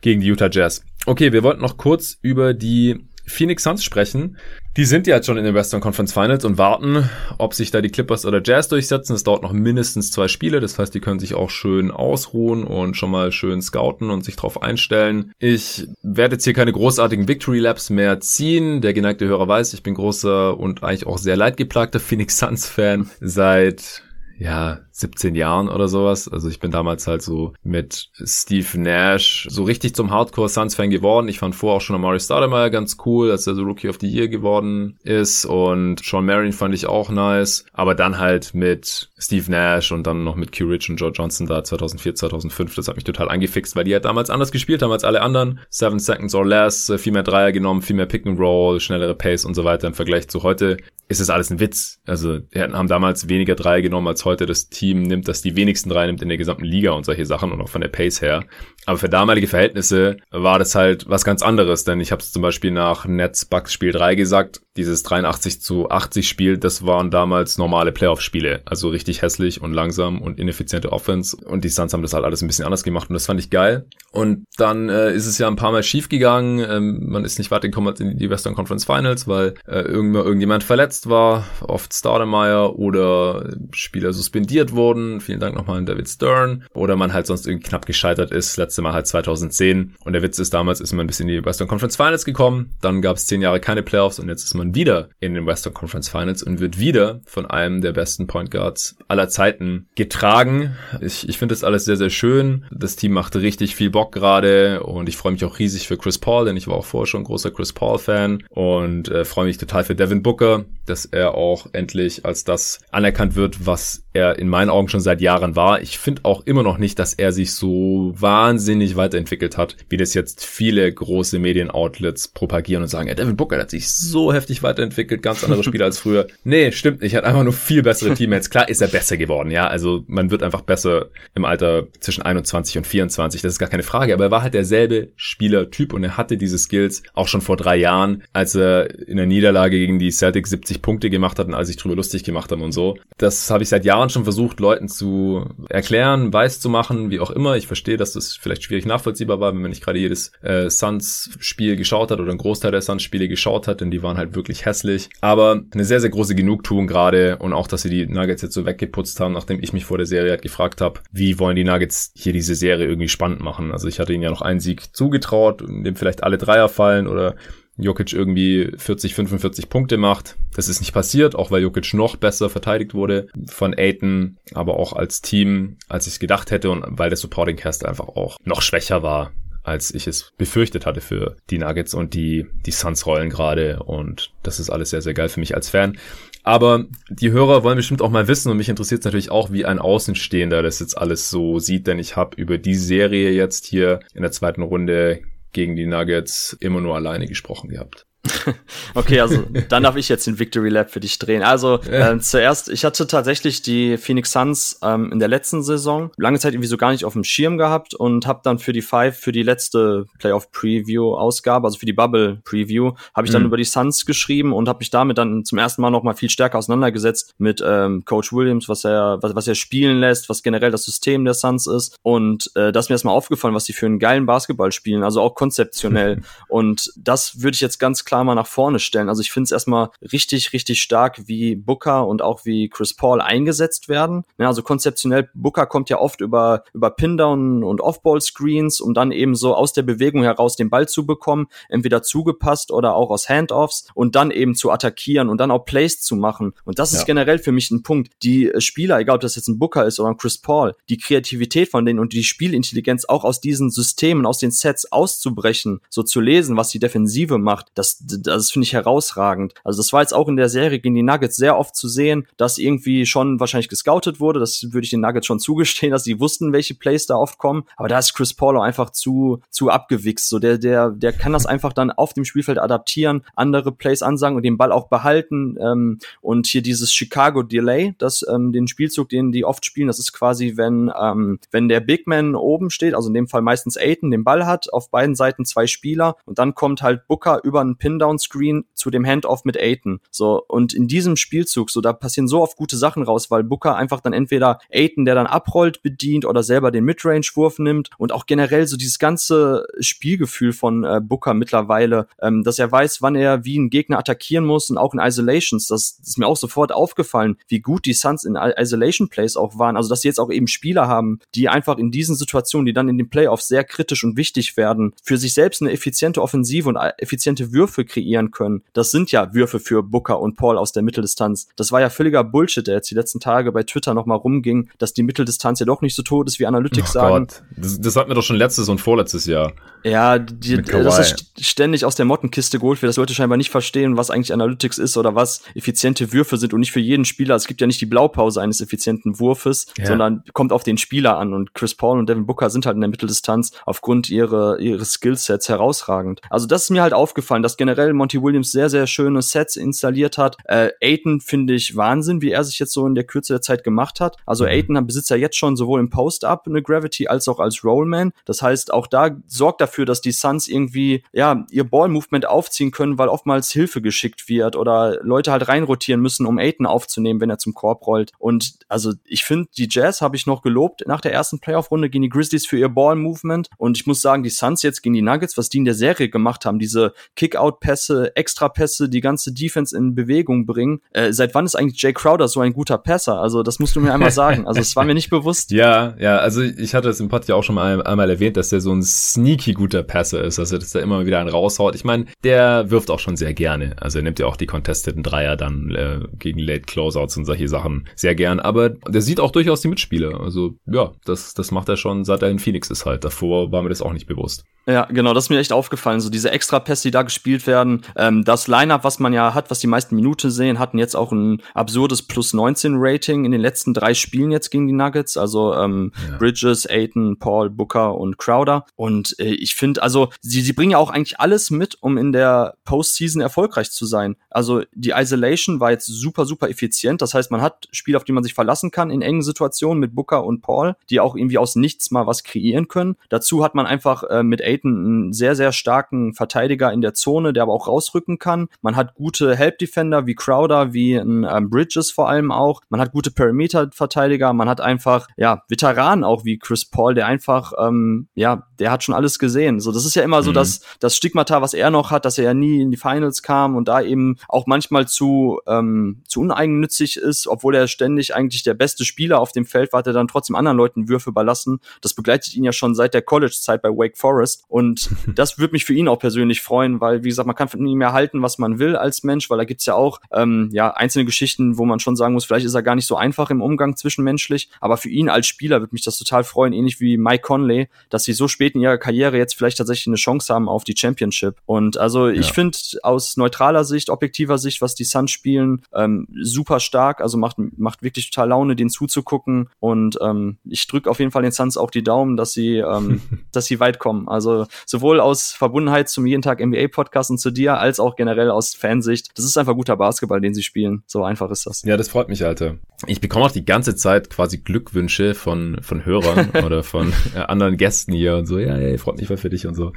[0.00, 0.84] gegen die Utah Jazz.
[1.06, 4.36] Okay, wir wollten noch kurz über die Phoenix Suns sprechen.
[4.76, 7.08] Die sind ja jetzt schon in den Western Conference Finals und warten,
[7.38, 9.14] ob sich da die Clippers oder Jazz durchsetzen.
[9.14, 12.96] Es dauert noch mindestens zwei Spiele, das heißt, die können sich auch schön ausruhen und
[12.96, 15.32] schon mal schön scouten und sich drauf einstellen.
[15.38, 18.80] Ich werde jetzt hier keine großartigen Victory Laps mehr ziehen.
[18.80, 23.08] Der geneigte Hörer weiß, ich bin großer und eigentlich auch sehr leidgeplagter Phoenix Suns Fan
[23.20, 24.02] seit
[24.36, 26.28] ja, 17 Jahren oder sowas.
[26.28, 30.90] Also ich bin damals halt so mit Steve Nash so richtig zum Hardcore Suns Fan
[30.90, 31.26] geworden.
[31.26, 34.06] Ich fand vorher auch schon Amari Stoudemire ganz cool, als er so Rookie of the
[34.06, 37.64] Year geworden ist und Sean Marion fand ich auch nice.
[37.72, 41.48] Aber dann halt mit Steve Nash und dann noch mit Q Rich und Joe Johnson
[41.48, 44.92] da 2004, 2005, das hat mich total angefixt, weil die halt damals anders gespielt haben
[44.92, 45.58] als alle anderen.
[45.70, 49.44] Seven Seconds or Less, viel mehr Dreier genommen, viel mehr Pick and Roll, schnellere Pace
[49.44, 50.76] und so weiter im Vergleich zu heute
[51.08, 52.00] ist es alles ein Witz.
[52.06, 55.88] Also, wir haben damals weniger Dreier genommen als heute das Team nimmt, das die wenigsten
[55.88, 58.44] Dreier nimmt in der gesamten Liga und solche Sachen und auch von der Pace her.
[58.86, 62.42] Aber für damalige Verhältnisse war das halt was ganz anderes, denn ich habe es zum
[62.42, 67.58] Beispiel nach Nets Bucks Spiel 3 gesagt, dieses 83 zu 80 Spiel, das waren damals
[67.58, 72.12] normale Playoff-Spiele, also richtig hässlich und langsam und ineffiziente Offense und die Suns haben das
[72.12, 73.86] halt alles ein bisschen anders gemacht und das fand ich geil.
[74.10, 77.50] Und dann äh, ist es ja ein paar Mal schief gegangen, ähm, man ist nicht
[77.50, 84.12] weitergekommen in die Western Conference Finals, weil äh, irgendjemand verletzt war, oft Stardemeyer oder Spieler
[84.12, 88.30] suspendiert wurden, vielen Dank nochmal an David Stern, oder man halt sonst irgendwie knapp gescheitert
[88.30, 91.44] ist, letzte Mal halt 2010 und der Witz ist, damals ist man bis in die
[91.44, 94.74] Western Conference Finals gekommen, dann gab es zehn Jahre keine Playoffs und jetzt ist man
[94.74, 98.96] wieder in den Western Conference Finals und wird wieder von einem der besten Point Guards
[99.08, 100.76] aller Zeiten getragen.
[101.00, 102.64] Ich, ich finde das alles sehr, sehr schön.
[102.70, 106.18] Das Team macht richtig viel Bock gerade und ich freue mich auch riesig für Chris
[106.18, 109.84] Paul, denn ich war auch vorher schon großer Chris Paul-Fan und äh, freue mich total
[109.84, 114.70] für Devin Booker, dass er auch endlich als das anerkannt wird, was er in meinen
[114.70, 115.82] Augen schon seit Jahren war.
[115.82, 120.14] Ich finde auch immer noch nicht, dass er sich so wahnsinnig weiterentwickelt hat, wie das
[120.14, 125.22] jetzt viele große Medienoutlets propagieren und sagen, ja, Devin Booker hat sich so heftig weiterentwickelt,
[125.22, 126.28] ganz andere Spieler als früher.
[126.44, 127.14] Nee, stimmt nicht.
[127.14, 128.50] Er hat einfach nur viel bessere Teammates.
[128.50, 129.66] Klar ist er besser geworden, ja.
[129.66, 133.42] Also man wird einfach besser im Alter zwischen 21 und 24.
[133.42, 134.14] Das ist gar keine Frage.
[134.14, 137.76] Aber er war halt derselbe Spielertyp und er hatte diese Skills auch schon vor drei
[137.76, 141.68] Jahren, als er in der Niederlage gegen die Celtics 70 Punkte gemacht hat und als
[141.68, 142.96] ich drüber lustig gemacht haben und so.
[143.18, 147.30] Das habe ich seit Jahren schon versucht, Leuten zu erklären, weiß zu machen, wie auch
[147.30, 147.56] immer.
[147.56, 151.76] Ich verstehe, dass das vielleicht schwierig nachvollziehbar war, wenn man nicht gerade jedes äh, Suns-Spiel
[151.76, 155.08] geschaut hat oder einen Großteil der Suns-Spiele geschaut hat, denn die waren halt wirklich hässlich.
[155.20, 158.66] Aber eine sehr, sehr große Genugtuung gerade und auch, dass sie die Nuggets jetzt so
[158.66, 162.12] weggeputzt haben, nachdem ich mich vor der Serie halt gefragt habe, wie wollen die Nuggets
[162.14, 163.72] hier diese Serie irgendwie spannend machen.
[163.72, 167.06] Also ich hatte ihnen ja noch einen Sieg zugetraut, in dem vielleicht alle Dreier fallen
[167.06, 167.36] oder
[167.76, 170.36] Jokic irgendwie 40, 45 Punkte macht.
[170.54, 174.92] Das ist nicht passiert, auch weil Jokic noch besser verteidigt wurde von Aiton, aber auch
[174.92, 178.62] als Team, als ich es gedacht hätte und weil der Supporting Cast einfach auch noch
[178.62, 179.32] schwächer war
[179.64, 184.30] als ich es befürchtet hatte für die Nuggets und die, die Suns rollen gerade und
[184.42, 185.98] das ist alles sehr, sehr geil für mich als Fan.
[186.42, 189.64] Aber die Hörer wollen bestimmt auch mal wissen und mich interessiert es natürlich auch, wie
[189.64, 194.00] ein Außenstehender das jetzt alles so sieht, denn ich habe über die Serie jetzt hier
[194.12, 195.22] in der zweiten Runde
[195.54, 198.06] gegen die Nuggets immer nur alleine gesprochen gehabt.
[198.94, 201.42] okay, also dann darf ich jetzt den Victory Lab für dich drehen.
[201.42, 202.10] Also ja.
[202.10, 206.54] ähm, zuerst, ich hatte tatsächlich die Phoenix Suns ähm, in der letzten Saison lange Zeit
[206.54, 209.32] irgendwie so gar nicht auf dem Schirm gehabt und habe dann für die Five, für
[209.32, 213.48] die letzte Playoff Preview Ausgabe, also für die Bubble Preview, habe ich dann mhm.
[213.48, 216.30] über die Suns geschrieben und habe mich damit dann zum ersten Mal noch mal viel
[216.30, 220.70] stärker auseinandergesetzt mit ähm, Coach Williams, was er was, was er spielen lässt, was generell
[220.70, 223.86] das System der Suns ist und äh, das ist mir erstmal aufgefallen, was sie für
[223.86, 228.36] einen geilen Basketball spielen, also auch konzeptionell und das würde ich jetzt ganz klar mal
[228.36, 229.08] nach vorne stellen.
[229.08, 233.20] Also ich finde es erstmal richtig, richtig stark, wie Booker und auch wie Chris Paul
[233.20, 234.24] eingesetzt werden.
[234.38, 239.34] Ja, also konzeptionell, Booker kommt ja oft über, über Pin-Down und Off-Ball-Screens, um dann eben
[239.34, 243.88] so aus der Bewegung heraus den Ball zu bekommen, entweder zugepasst oder auch aus Handoffs
[243.94, 246.52] und dann eben zu attackieren und dann auch Plays zu machen.
[246.64, 247.04] Und das ist ja.
[247.06, 248.12] generell für mich ein Punkt.
[248.22, 251.70] Die Spieler, egal ob das jetzt ein Booker ist oder ein Chris Paul, die Kreativität
[251.70, 256.20] von denen und die Spielintelligenz auch aus diesen Systemen, aus den Sets auszubrechen, so zu
[256.20, 259.54] lesen, was die Defensive macht, das, das finde ich herausragend.
[259.64, 262.26] Also das war jetzt auch in der Serie gegen die Nuggets sehr oft zu sehen,
[262.36, 264.40] dass irgendwie schon wahrscheinlich gescoutet wurde.
[264.40, 267.64] Das würde ich den Nuggets schon zugestehen, dass sie wussten, welche Plays da oft kommen.
[267.76, 270.28] Aber da ist Chris Paul einfach zu, zu abgewichst.
[270.28, 274.36] So der, der, der kann das einfach dann auf dem Spielfeld adaptieren, andere Plays ansagen
[274.36, 275.56] und den Ball auch behalten.
[275.60, 279.98] Ähm, und hier dieses Chicago Delay, das ähm, den Spielzug, den die oft spielen, das
[279.98, 283.76] ist quasi, wenn, ähm, wenn der Big Man oben steht, also in dem Fall meistens
[283.76, 287.60] Aiton, den Ball hat, auf beiden Seiten zwei Spieler und dann kommt halt Booker über
[287.60, 290.00] einen Pin-Down-Screen zu dem Handoff mit Aiton.
[290.10, 293.76] So, und in diesem Spielzug, so, da passieren so oft gute Sachen raus, weil Booker
[293.76, 298.26] einfach dann entweder Aiton, der dann abrollt, bedient oder selber den Midrange-Wurf nimmt und auch
[298.26, 303.44] generell so dieses ganze Spielgefühl von äh, Booker mittlerweile, ähm, dass er weiß, wann er
[303.44, 305.68] wie einen Gegner attackieren muss und auch in Isolations.
[305.68, 309.58] Das, das ist mir auch sofort aufgefallen, wie gut die Suns in Isolation Plays auch
[309.58, 309.76] waren.
[309.76, 312.88] Also, dass sie jetzt auch eben Spieler haben, die einfach in diesen Situationen, die dann
[312.88, 316.76] in den Playoffs sehr kritisch und wichtig werden, für sich selbst eine effiziente Offensive und
[316.98, 318.62] effiziente Würfe kreieren können.
[318.72, 321.48] Das sind ja Würfe für Booker und Paul aus der Mitteldistanz.
[321.56, 324.92] Das war ja völliger Bullshit, der jetzt die letzten Tage bei Twitter nochmal rumging, dass
[324.92, 327.26] die Mitteldistanz ja doch nicht so tot ist, wie Analytics oh sagen.
[327.26, 327.42] Gott.
[327.56, 329.52] Das, das hatten wir doch schon letztes und vorletztes Jahr.
[329.84, 333.96] Ja, die, das ist ständig aus der Mottenkiste geholt wird, dass Leute scheinbar nicht verstehen,
[333.96, 337.34] was eigentlich Analytics ist oder was effiziente Würfe sind und nicht für jeden Spieler.
[337.34, 339.86] Es gibt ja nicht die Blaupause eines effizienten Wurfes, ja.
[339.86, 342.80] sondern kommt auf den Spieler an und Chris Paul und Devin Booker sind halt in
[342.80, 346.22] der Mitteldistanz aufgrund ihrer, ihres Skillsets herausragend.
[346.30, 350.16] Also das ist mir halt aufgefallen, dass generell Monty Williams sehr, sehr schöne Sets installiert
[350.16, 350.38] hat.
[350.44, 353.64] Äh, Aiton finde ich Wahnsinn, wie er sich jetzt so in der Kürze der Zeit
[353.64, 354.16] gemacht hat.
[354.24, 354.50] Also mhm.
[354.50, 358.12] Aiton besitzt ja jetzt schon sowohl im Post-Up eine Gravity als auch als Rollman.
[358.24, 362.70] Das heißt, auch da sorgt dafür, dafür, dass die Suns irgendwie, ja, ihr Ball-Movement aufziehen
[362.70, 367.30] können, weil oftmals Hilfe geschickt wird oder Leute halt reinrotieren müssen, um Aiton aufzunehmen, wenn
[367.30, 368.12] er zum Korb rollt.
[368.18, 372.02] Und also ich finde, die Jazz habe ich noch gelobt nach der ersten Playoff-Runde gegen
[372.02, 373.48] die Grizzlies für ihr Ball-Movement.
[373.58, 376.08] Und ich muss sagen, die Suns jetzt gegen die Nuggets, was die in der Serie
[376.08, 380.80] gemacht haben, diese Kick-Out-Pässe, Extra-Pässe, die ganze Defense in Bewegung bringen.
[380.92, 383.20] Äh, seit wann ist eigentlich Jay Crowder so ein guter Passer?
[383.20, 384.46] Also das musst du mir einmal sagen.
[384.46, 385.34] Also es war mir nicht bewusst.
[385.54, 388.48] Ja, ja, also ich hatte es im Pod ja auch schon mal einmal erwähnt, dass
[388.48, 391.74] der so ein sneaky guter Passer ist, also dass er immer wieder einen raushaut.
[391.74, 393.74] Ich meine, der wirft auch schon sehr gerne.
[393.80, 397.48] Also er nimmt ja auch die contesteten Dreier dann äh, gegen Late Closeouts und solche
[397.48, 398.40] Sachen sehr gern.
[398.40, 400.20] Aber der sieht auch durchaus die Mitspieler.
[400.20, 403.04] Also ja, das, das macht er schon, seit er in Phoenix ist halt.
[403.04, 404.44] Davor war mir das auch nicht bewusst.
[404.66, 406.00] Ja, genau, das ist mir echt aufgefallen.
[406.00, 407.82] So diese Extra-Pässe, die da gespielt werden.
[407.96, 411.12] Ähm, das Line-Up, was man ja hat, was die meisten Minuten sehen, hatten jetzt auch
[411.12, 415.16] ein absurdes Plus 19 Rating in den letzten drei Spielen jetzt gegen die Nuggets.
[415.16, 416.16] Also ähm, ja.
[416.16, 418.64] Bridges, Aiton, Paul, Booker und Crowder.
[418.74, 422.12] Und äh, ich finde, also sie, sie bringen ja auch eigentlich alles mit, um in
[422.12, 424.16] der Postseason erfolgreich zu sein.
[424.30, 427.02] Also die Isolation war jetzt super, super effizient.
[427.02, 429.94] Das heißt, man hat Spiele, auf die man sich verlassen kann in engen Situationen mit
[429.94, 432.96] Booker und Paul, die auch irgendwie aus nichts mal was kreieren können.
[433.08, 437.32] Dazu hat man einfach äh, mit Aiton einen sehr, sehr starken Verteidiger in der Zone,
[437.32, 438.48] der aber auch rausrücken kann.
[438.62, 442.60] Man hat gute Help-Defender wie Crowder, wie ein ähm, Bridges vor allem auch.
[442.68, 444.32] Man hat gute Perimeter-Verteidiger.
[444.32, 448.82] Man hat einfach, ja, Veteranen auch wie Chris Paul, der einfach, ähm, ja, der hat
[448.82, 449.43] schon alles gesehen.
[449.60, 450.34] So, das ist ja immer so mhm.
[450.34, 453.56] das, das Stigmata, was er noch hat, dass er ja nie in die Finals kam
[453.56, 458.54] und da eben auch manchmal zu, ähm, zu uneigennützig ist, obwohl er ständig eigentlich der
[458.54, 461.60] beste Spieler auf dem Feld war, hat er dann trotzdem anderen Leuten Würfe überlassen.
[461.80, 464.44] Das begleitet ihn ja schon seit der College-Zeit bei Wake Forest.
[464.48, 467.64] Und das würde mich für ihn auch persönlich freuen, weil, wie gesagt, man kann von
[467.66, 471.04] ihm erhalten, was man will als Mensch, weil da gibt's ja auch ähm, ja, einzelne
[471.04, 473.76] Geschichten, wo man schon sagen muss, vielleicht ist er gar nicht so einfach im Umgang
[473.76, 474.48] zwischenmenschlich.
[474.60, 478.04] Aber für ihn als Spieler würde mich das total freuen, ähnlich wie Mike Conley, dass
[478.04, 481.36] sie so spät in ihrer Karriere jetzt vielleicht tatsächlich eine Chance haben auf die Championship.
[481.46, 482.34] Und also ich ja.
[482.34, 487.00] finde aus neutraler Sicht, objektiver Sicht, was die Suns spielen, ähm, super stark.
[487.00, 489.48] Also macht, macht wirklich total Laune, den zuzugucken.
[489.60, 493.00] Und ähm, ich drücke auf jeden Fall den Suns auch die Daumen, dass sie, ähm,
[493.32, 494.08] dass sie weit kommen.
[494.08, 498.30] Also sowohl aus Verbundenheit zum jeden Tag NBA Podcast und zu dir, als auch generell
[498.30, 499.08] aus Fansicht.
[499.16, 500.82] Das ist einfach guter Basketball, den sie spielen.
[500.86, 501.62] So einfach ist das.
[501.62, 502.56] Ja, das freut mich, Alter.
[502.86, 507.56] Ich bekomme auch die ganze Zeit quasi Glückwünsche von, von Hörern oder von äh, anderen
[507.56, 508.38] Gästen hier und so.
[508.38, 509.72] Ja, ey, freut mich voll für dich und so.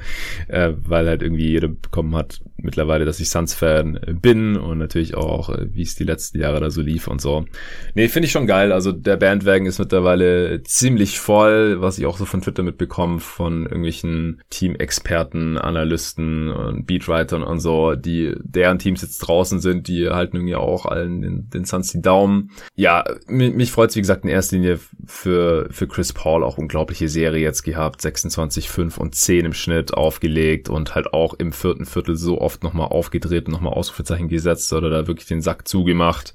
[0.48, 5.50] Äh, weil halt irgendwie jeder bekommen hat mittlerweile, dass ich Suns-Fan bin und natürlich auch,
[5.50, 7.44] äh, wie es die letzten Jahre da so lief und so.
[7.94, 8.72] Nee, finde ich schon geil.
[8.72, 13.64] Also der Bandwagen ist mittlerweile ziemlich voll, was ich auch so von Twitter mitbekomme, von
[13.64, 20.36] irgendwelchen Team-Experten, Analysten und Beatwritern und so, die deren Teams jetzt draußen sind, die halten
[20.36, 22.50] irgendwie auch allen den, den Suns die Daumen.
[22.74, 27.08] Ja, mich, mich freut wie gesagt, in erster Linie für, für Chris Paul auch unglaubliche
[27.08, 28.02] Serie jetzt gehabt.
[28.02, 32.62] 26, 5 und 10 im Schnitt aufgelegt und halt auch im vierten Viertel so oft
[32.62, 36.34] nochmal aufgedreht und nochmal Ausrufezeichen gesetzt oder da wirklich den Sack zugemacht.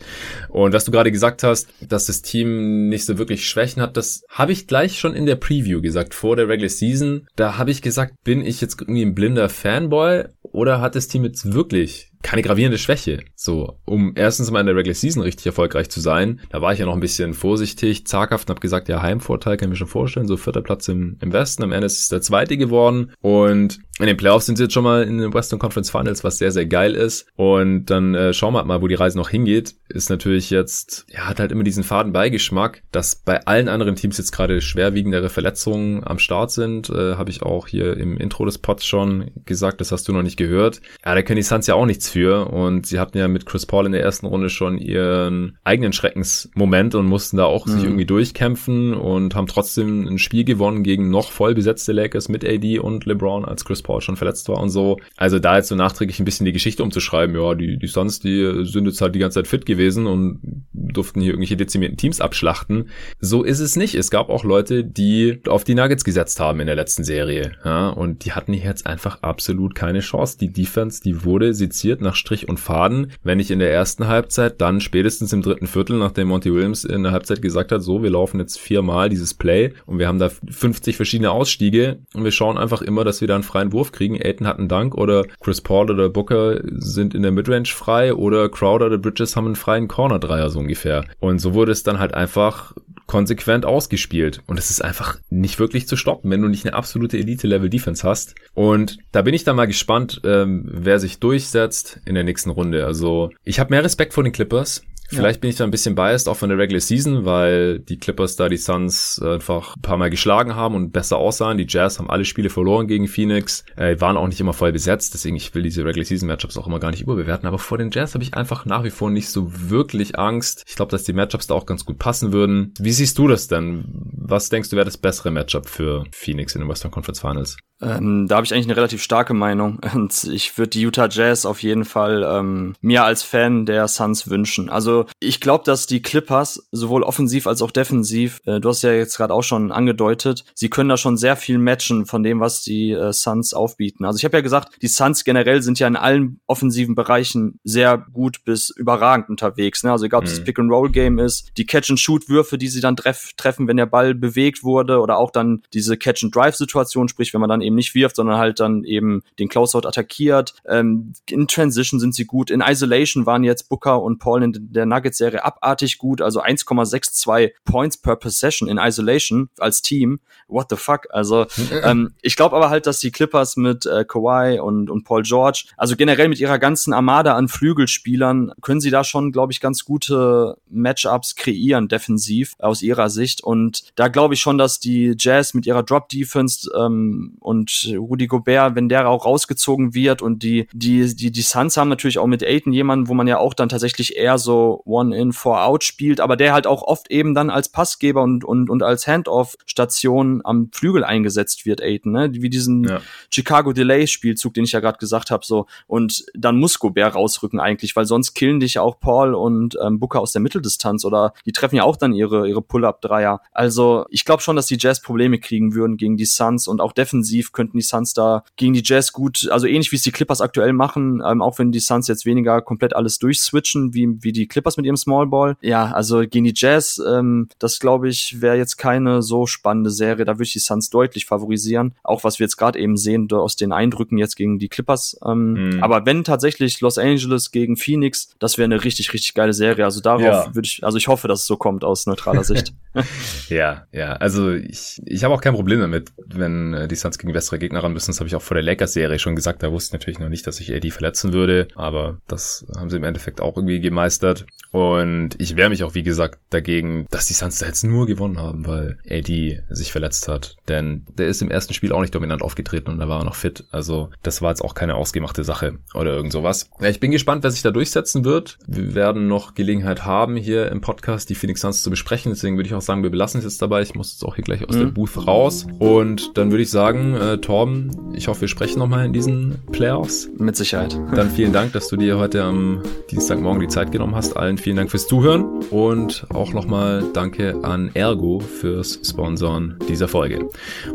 [0.50, 4.24] Und was du gerade gesagt hast, dass das Team nicht so wirklich Schwächen hat, das
[4.30, 7.28] habe ich gleich schon in der Preview gesagt, vor der Regular Season.
[7.36, 11.24] Da habe ich gesagt, bin ich jetzt irgendwie ein blinder Fanboy oder hat das Team
[11.24, 13.24] jetzt wirklich keine gravierende Schwäche.
[13.36, 16.42] So, um erstens mal in der Regular Season richtig erfolgreich zu sein.
[16.50, 19.68] Da war ich ja noch ein bisschen vorsichtig, zaghaft und habe gesagt, ja, Heimvorteil kann
[19.68, 20.28] ich mir schon vorstellen.
[20.28, 21.64] So vierter Platz im, im Westen.
[21.64, 23.12] Am Ende ist es der zweite geworden.
[23.22, 26.40] Und in den Playoffs sind sie jetzt schon mal in den Western Conference Finals, was
[26.40, 27.28] sehr, sehr geil ist.
[27.36, 29.76] Und dann äh, schauen wir halt mal, wo die Reise noch hingeht.
[29.88, 34.18] Ist natürlich jetzt, ja, hat halt immer diesen faden Beigeschmack, dass bei allen anderen Teams
[34.18, 36.90] jetzt gerade schwerwiegendere Verletzungen am Start sind.
[36.90, 40.24] Äh, Habe ich auch hier im Intro des Pods schon gesagt, das hast du noch
[40.24, 40.82] nicht gehört.
[41.06, 42.48] Ja, da können die Suns ja auch nichts für.
[42.48, 46.96] Und sie hatten ja mit Chris Paul in der ersten Runde schon ihren eigenen Schreckensmoment
[46.96, 47.72] und mussten da auch mhm.
[47.72, 52.46] sich irgendwie durchkämpfen und haben trotzdem ein Spiel gewonnen gegen noch voll besetzte Lakers mit
[52.46, 55.00] AD und LeBron, als Chris Paul schon verletzt war und so.
[55.18, 58.64] Also da jetzt so nachträglich ein bisschen die Geschichte umzuschreiben, ja, die, die Suns, die
[58.66, 60.40] sind jetzt halt die ganze Zeit fit gewesen und
[60.72, 62.90] durften hier irgendwelche dezimierten Teams abschlachten.
[63.20, 63.96] So ist es nicht.
[63.96, 67.54] Es gab auch Leute, die auf die Nuggets gesetzt haben in der letzten Serie.
[67.66, 70.38] Ja, und die hatten hier jetzt einfach absolut keine Chance.
[70.38, 73.12] Die Defense, die wurde seziert nach Strich und Faden.
[73.24, 77.04] Wenn nicht in der ersten Halbzeit, dann spätestens im dritten Viertel, nachdem Monty Williams in
[77.04, 80.30] der Halbzeit gesagt hat, so, wir laufen jetzt viermal dieses Play und wir haben da
[80.30, 84.20] 50 verschiedene Ausstiege und wir schauen einfach immer, dass wir da einen freien Wurf kriegen.
[84.22, 88.50] Aiton hat einen Dank oder Chris Paul oder Booker sind in der Midrange frei oder
[88.50, 91.06] Crowder oder Bridges haben einen freien Corner-Dreier so ungefähr.
[91.20, 92.74] Und so wurde es dann halt einfach
[93.14, 94.42] konsequent ausgespielt.
[94.48, 98.34] Und es ist einfach nicht wirklich zu stoppen, wenn du nicht eine absolute Elite-Level-Defense hast.
[98.56, 102.88] Und da bin ich dann mal gespannt, ähm, wer sich durchsetzt in der nächsten Runde.
[102.88, 104.82] Also ich habe mehr Respekt vor den Clippers.
[105.14, 105.42] Vielleicht ja.
[105.42, 108.50] bin ich da ein bisschen biased, auch von der Regular Season, weil die Clippers da
[108.50, 111.58] die Suns einfach ein paar Mal geschlagen haben und besser aussahen.
[111.58, 115.14] Die Jazz haben alle Spiele verloren gegen Phoenix, äh, waren auch nicht immer voll besetzt,
[115.14, 117.48] deswegen ich will diese Regular Season Matchups auch immer gar nicht überbewerten.
[117.48, 120.64] Aber vor den Jazz habe ich einfach nach wie vor nicht so wirklich Angst.
[120.68, 122.74] Ich glaube, dass die Matchups da auch ganz gut passen würden.
[122.80, 123.86] Wie siehst du das denn?
[124.12, 127.58] Was denkst du wäre das bessere Matchup für Phoenix in den Western Conference Finals?
[127.82, 131.46] Ähm, da habe ich eigentlich eine relativ starke Meinung und ich würde die Utah Jazz
[131.46, 134.70] auf jeden Fall ähm, mir als Fan der Suns wünschen.
[134.70, 138.92] Also ich glaube, dass die Clippers sowohl offensiv als auch defensiv, äh, du hast ja
[138.92, 142.64] jetzt gerade auch schon angedeutet, sie können da schon sehr viel matchen von dem, was
[142.64, 144.06] die äh, Suns aufbieten.
[144.06, 147.98] Also ich habe ja gesagt, die Suns generell sind ja in allen offensiven Bereichen sehr
[147.98, 149.84] gut bis überragend unterwegs.
[149.84, 149.92] Ne?
[149.92, 150.30] Also egal, ob mhm.
[150.30, 155.00] das Pick-and-Roll-Game ist, die Catch-and-Shoot-Würfe, die sie dann treff treffen, wenn der Ball bewegt wurde
[155.00, 158.84] oder auch dann diese Catch-and-Drive-Situation, sprich, wenn man dann eben nicht wirft, sondern halt dann
[158.84, 160.56] eben den Closeout attackiert.
[160.68, 162.52] Ähm, in Transition sind sie gut.
[162.52, 166.22] In Isolation waren jetzt Booker und Paul in der Nuggets-Serie abartig gut.
[166.22, 170.20] Also 1,62 Points per Possession in Isolation als Team.
[170.48, 171.08] What the fuck?
[171.10, 171.46] Also
[171.84, 175.66] ähm, ich glaube aber halt, dass die Clippers mit äh, Kawhi und, und Paul George,
[175.78, 179.86] also generell mit ihrer ganzen Armada an Flügelspielern, können sie da schon, glaube ich, ganz
[179.86, 183.44] gute Matchups kreieren, defensiv aus ihrer Sicht.
[183.44, 188.76] Und da glaube ich schon, dass die Jazz mit ihrer Drop-Defense ähm, und Rudy Gobert,
[188.76, 192.44] wenn der auch rausgezogen wird und die, die, die, die Suns haben natürlich auch mit
[192.44, 196.54] Aiton jemanden, wo man ja auch dann tatsächlich eher so One-In, Four-Out spielt, aber der
[196.54, 201.66] halt auch oft eben dann als Passgeber und, und, und als Handoff-Station am Flügel eingesetzt
[201.66, 202.30] wird, Aiton, ne?
[202.34, 203.02] Wie diesen ja.
[203.30, 205.68] Chicago Delay-Spielzug, den ich ja gerade gesagt habe, so.
[205.88, 210.00] Und dann muss Gobert rausrücken eigentlich, weil sonst killen dich ja auch Paul und ähm,
[210.00, 213.42] Booker aus der Mitteldistanz oder die treffen ja auch dann ihre, ihre Pull-Up-Dreier.
[213.52, 216.94] Also ich glaube schon, dass die Jazz Probleme kriegen würden gegen die Suns und auch
[216.94, 220.42] defensiv könnten die Suns da gegen die Jazz gut, also ähnlich wie es die Clippers
[220.42, 224.48] aktuell machen, ähm, auch wenn die Suns jetzt weniger komplett alles durchswitchen, wie, wie die
[224.48, 225.56] Clippers mit ihrem Small Ball.
[225.62, 230.26] Ja, also gegen die Jazz, ähm, das glaube ich, wäre jetzt keine so spannende Serie.
[230.26, 231.96] Da würde ich die Suns deutlich favorisieren.
[232.04, 235.18] Auch was wir jetzt gerade eben sehen aus den Eindrücken jetzt gegen die Clippers.
[235.26, 235.84] Ähm, mhm.
[235.84, 239.86] Aber wenn tatsächlich Los Angeles gegen Phoenix, das wäre eine richtig, richtig geile Serie.
[239.86, 240.56] Also darauf ja.
[240.56, 242.74] würde ich, also ich hoffe, dass es so kommt aus neutraler Sicht.
[243.50, 244.14] ja, ja.
[244.14, 247.84] Also ich, ich habe auch kein Problem damit, wenn äh, die Suns gegen bessere Gegner
[247.84, 248.12] ran müssen.
[248.12, 249.64] Das habe ich auch vor der Lakers-Serie schon gesagt.
[249.64, 251.68] Da wusste ich natürlich noch nicht, dass ich AD verletzen würde.
[251.76, 254.46] Aber das haben sie im Endeffekt auch irgendwie gemeistert.
[254.72, 258.40] Und ich wehre mich auch, wie gesagt, dagegen, dass die Suns da jetzt nur gewonnen
[258.40, 260.56] haben, weil AD sich verletzt hat.
[260.68, 263.36] Denn der ist im ersten Spiel auch nicht dominant aufgetreten und da war er noch
[263.36, 263.66] fit.
[263.70, 266.72] Also das war jetzt auch keine ausgemachte Sache oder irgend sowas.
[266.82, 268.58] Ja, ich bin gespannt, wer sich da durchsetzen wird.
[268.66, 272.32] Wir werden noch Gelegenheit haben, hier im Podcast die Phoenix Suns zu besprechen.
[272.32, 273.84] Deswegen würde ich auch sagen, wir belassen es jetzt dabei.
[273.84, 274.80] Ich muss jetzt auch hier gleich aus mhm.
[274.80, 275.68] der Booth raus.
[275.78, 280.30] Und dann würde ich sagen, Äh, Torben, ich hoffe, wir sprechen nochmal in diesen Playoffs.
[280.38, 280.98] Mit Sicherheit.
[281.16, 282.82] Dann vielen Dank, dass du dir heute am
[283.12, 284.36] Dienstagmorgen die Zeit genommen hast.
[284.44, 290.50] Allen vielen Dank fürs Zuhören und auch nochmal danke an Ergo fürs Sponsoren dieser Folge.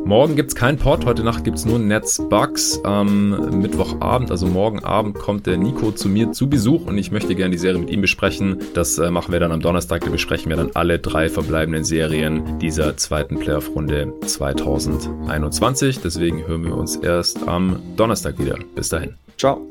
[0.05, 2.79] Morgen gibt's keinen Pod, heute Nacht gibt's nur Nets Bugs.
[2.85, 7.35] Am Mittwochabend, also morgen Abend, kommt der Nico zu mir zu Besuch und ich möchte
[7.35, 8.59] gerne die Serie mit ihm besprechen.
[8.75, 10.05] Das äh, machen wir dann am Donnerstag.
[10.05, 16.01] Da besprechen wir dann alle drei verbleibenden Serien dieser zweiten Playoff-Runde 2021.
[16.01, 18.59] Deswegen hören wir uns erst am Donnerstag wieder.
[18.75, 19.15] Bis dahin.
[19.39, 19.66] Ciao.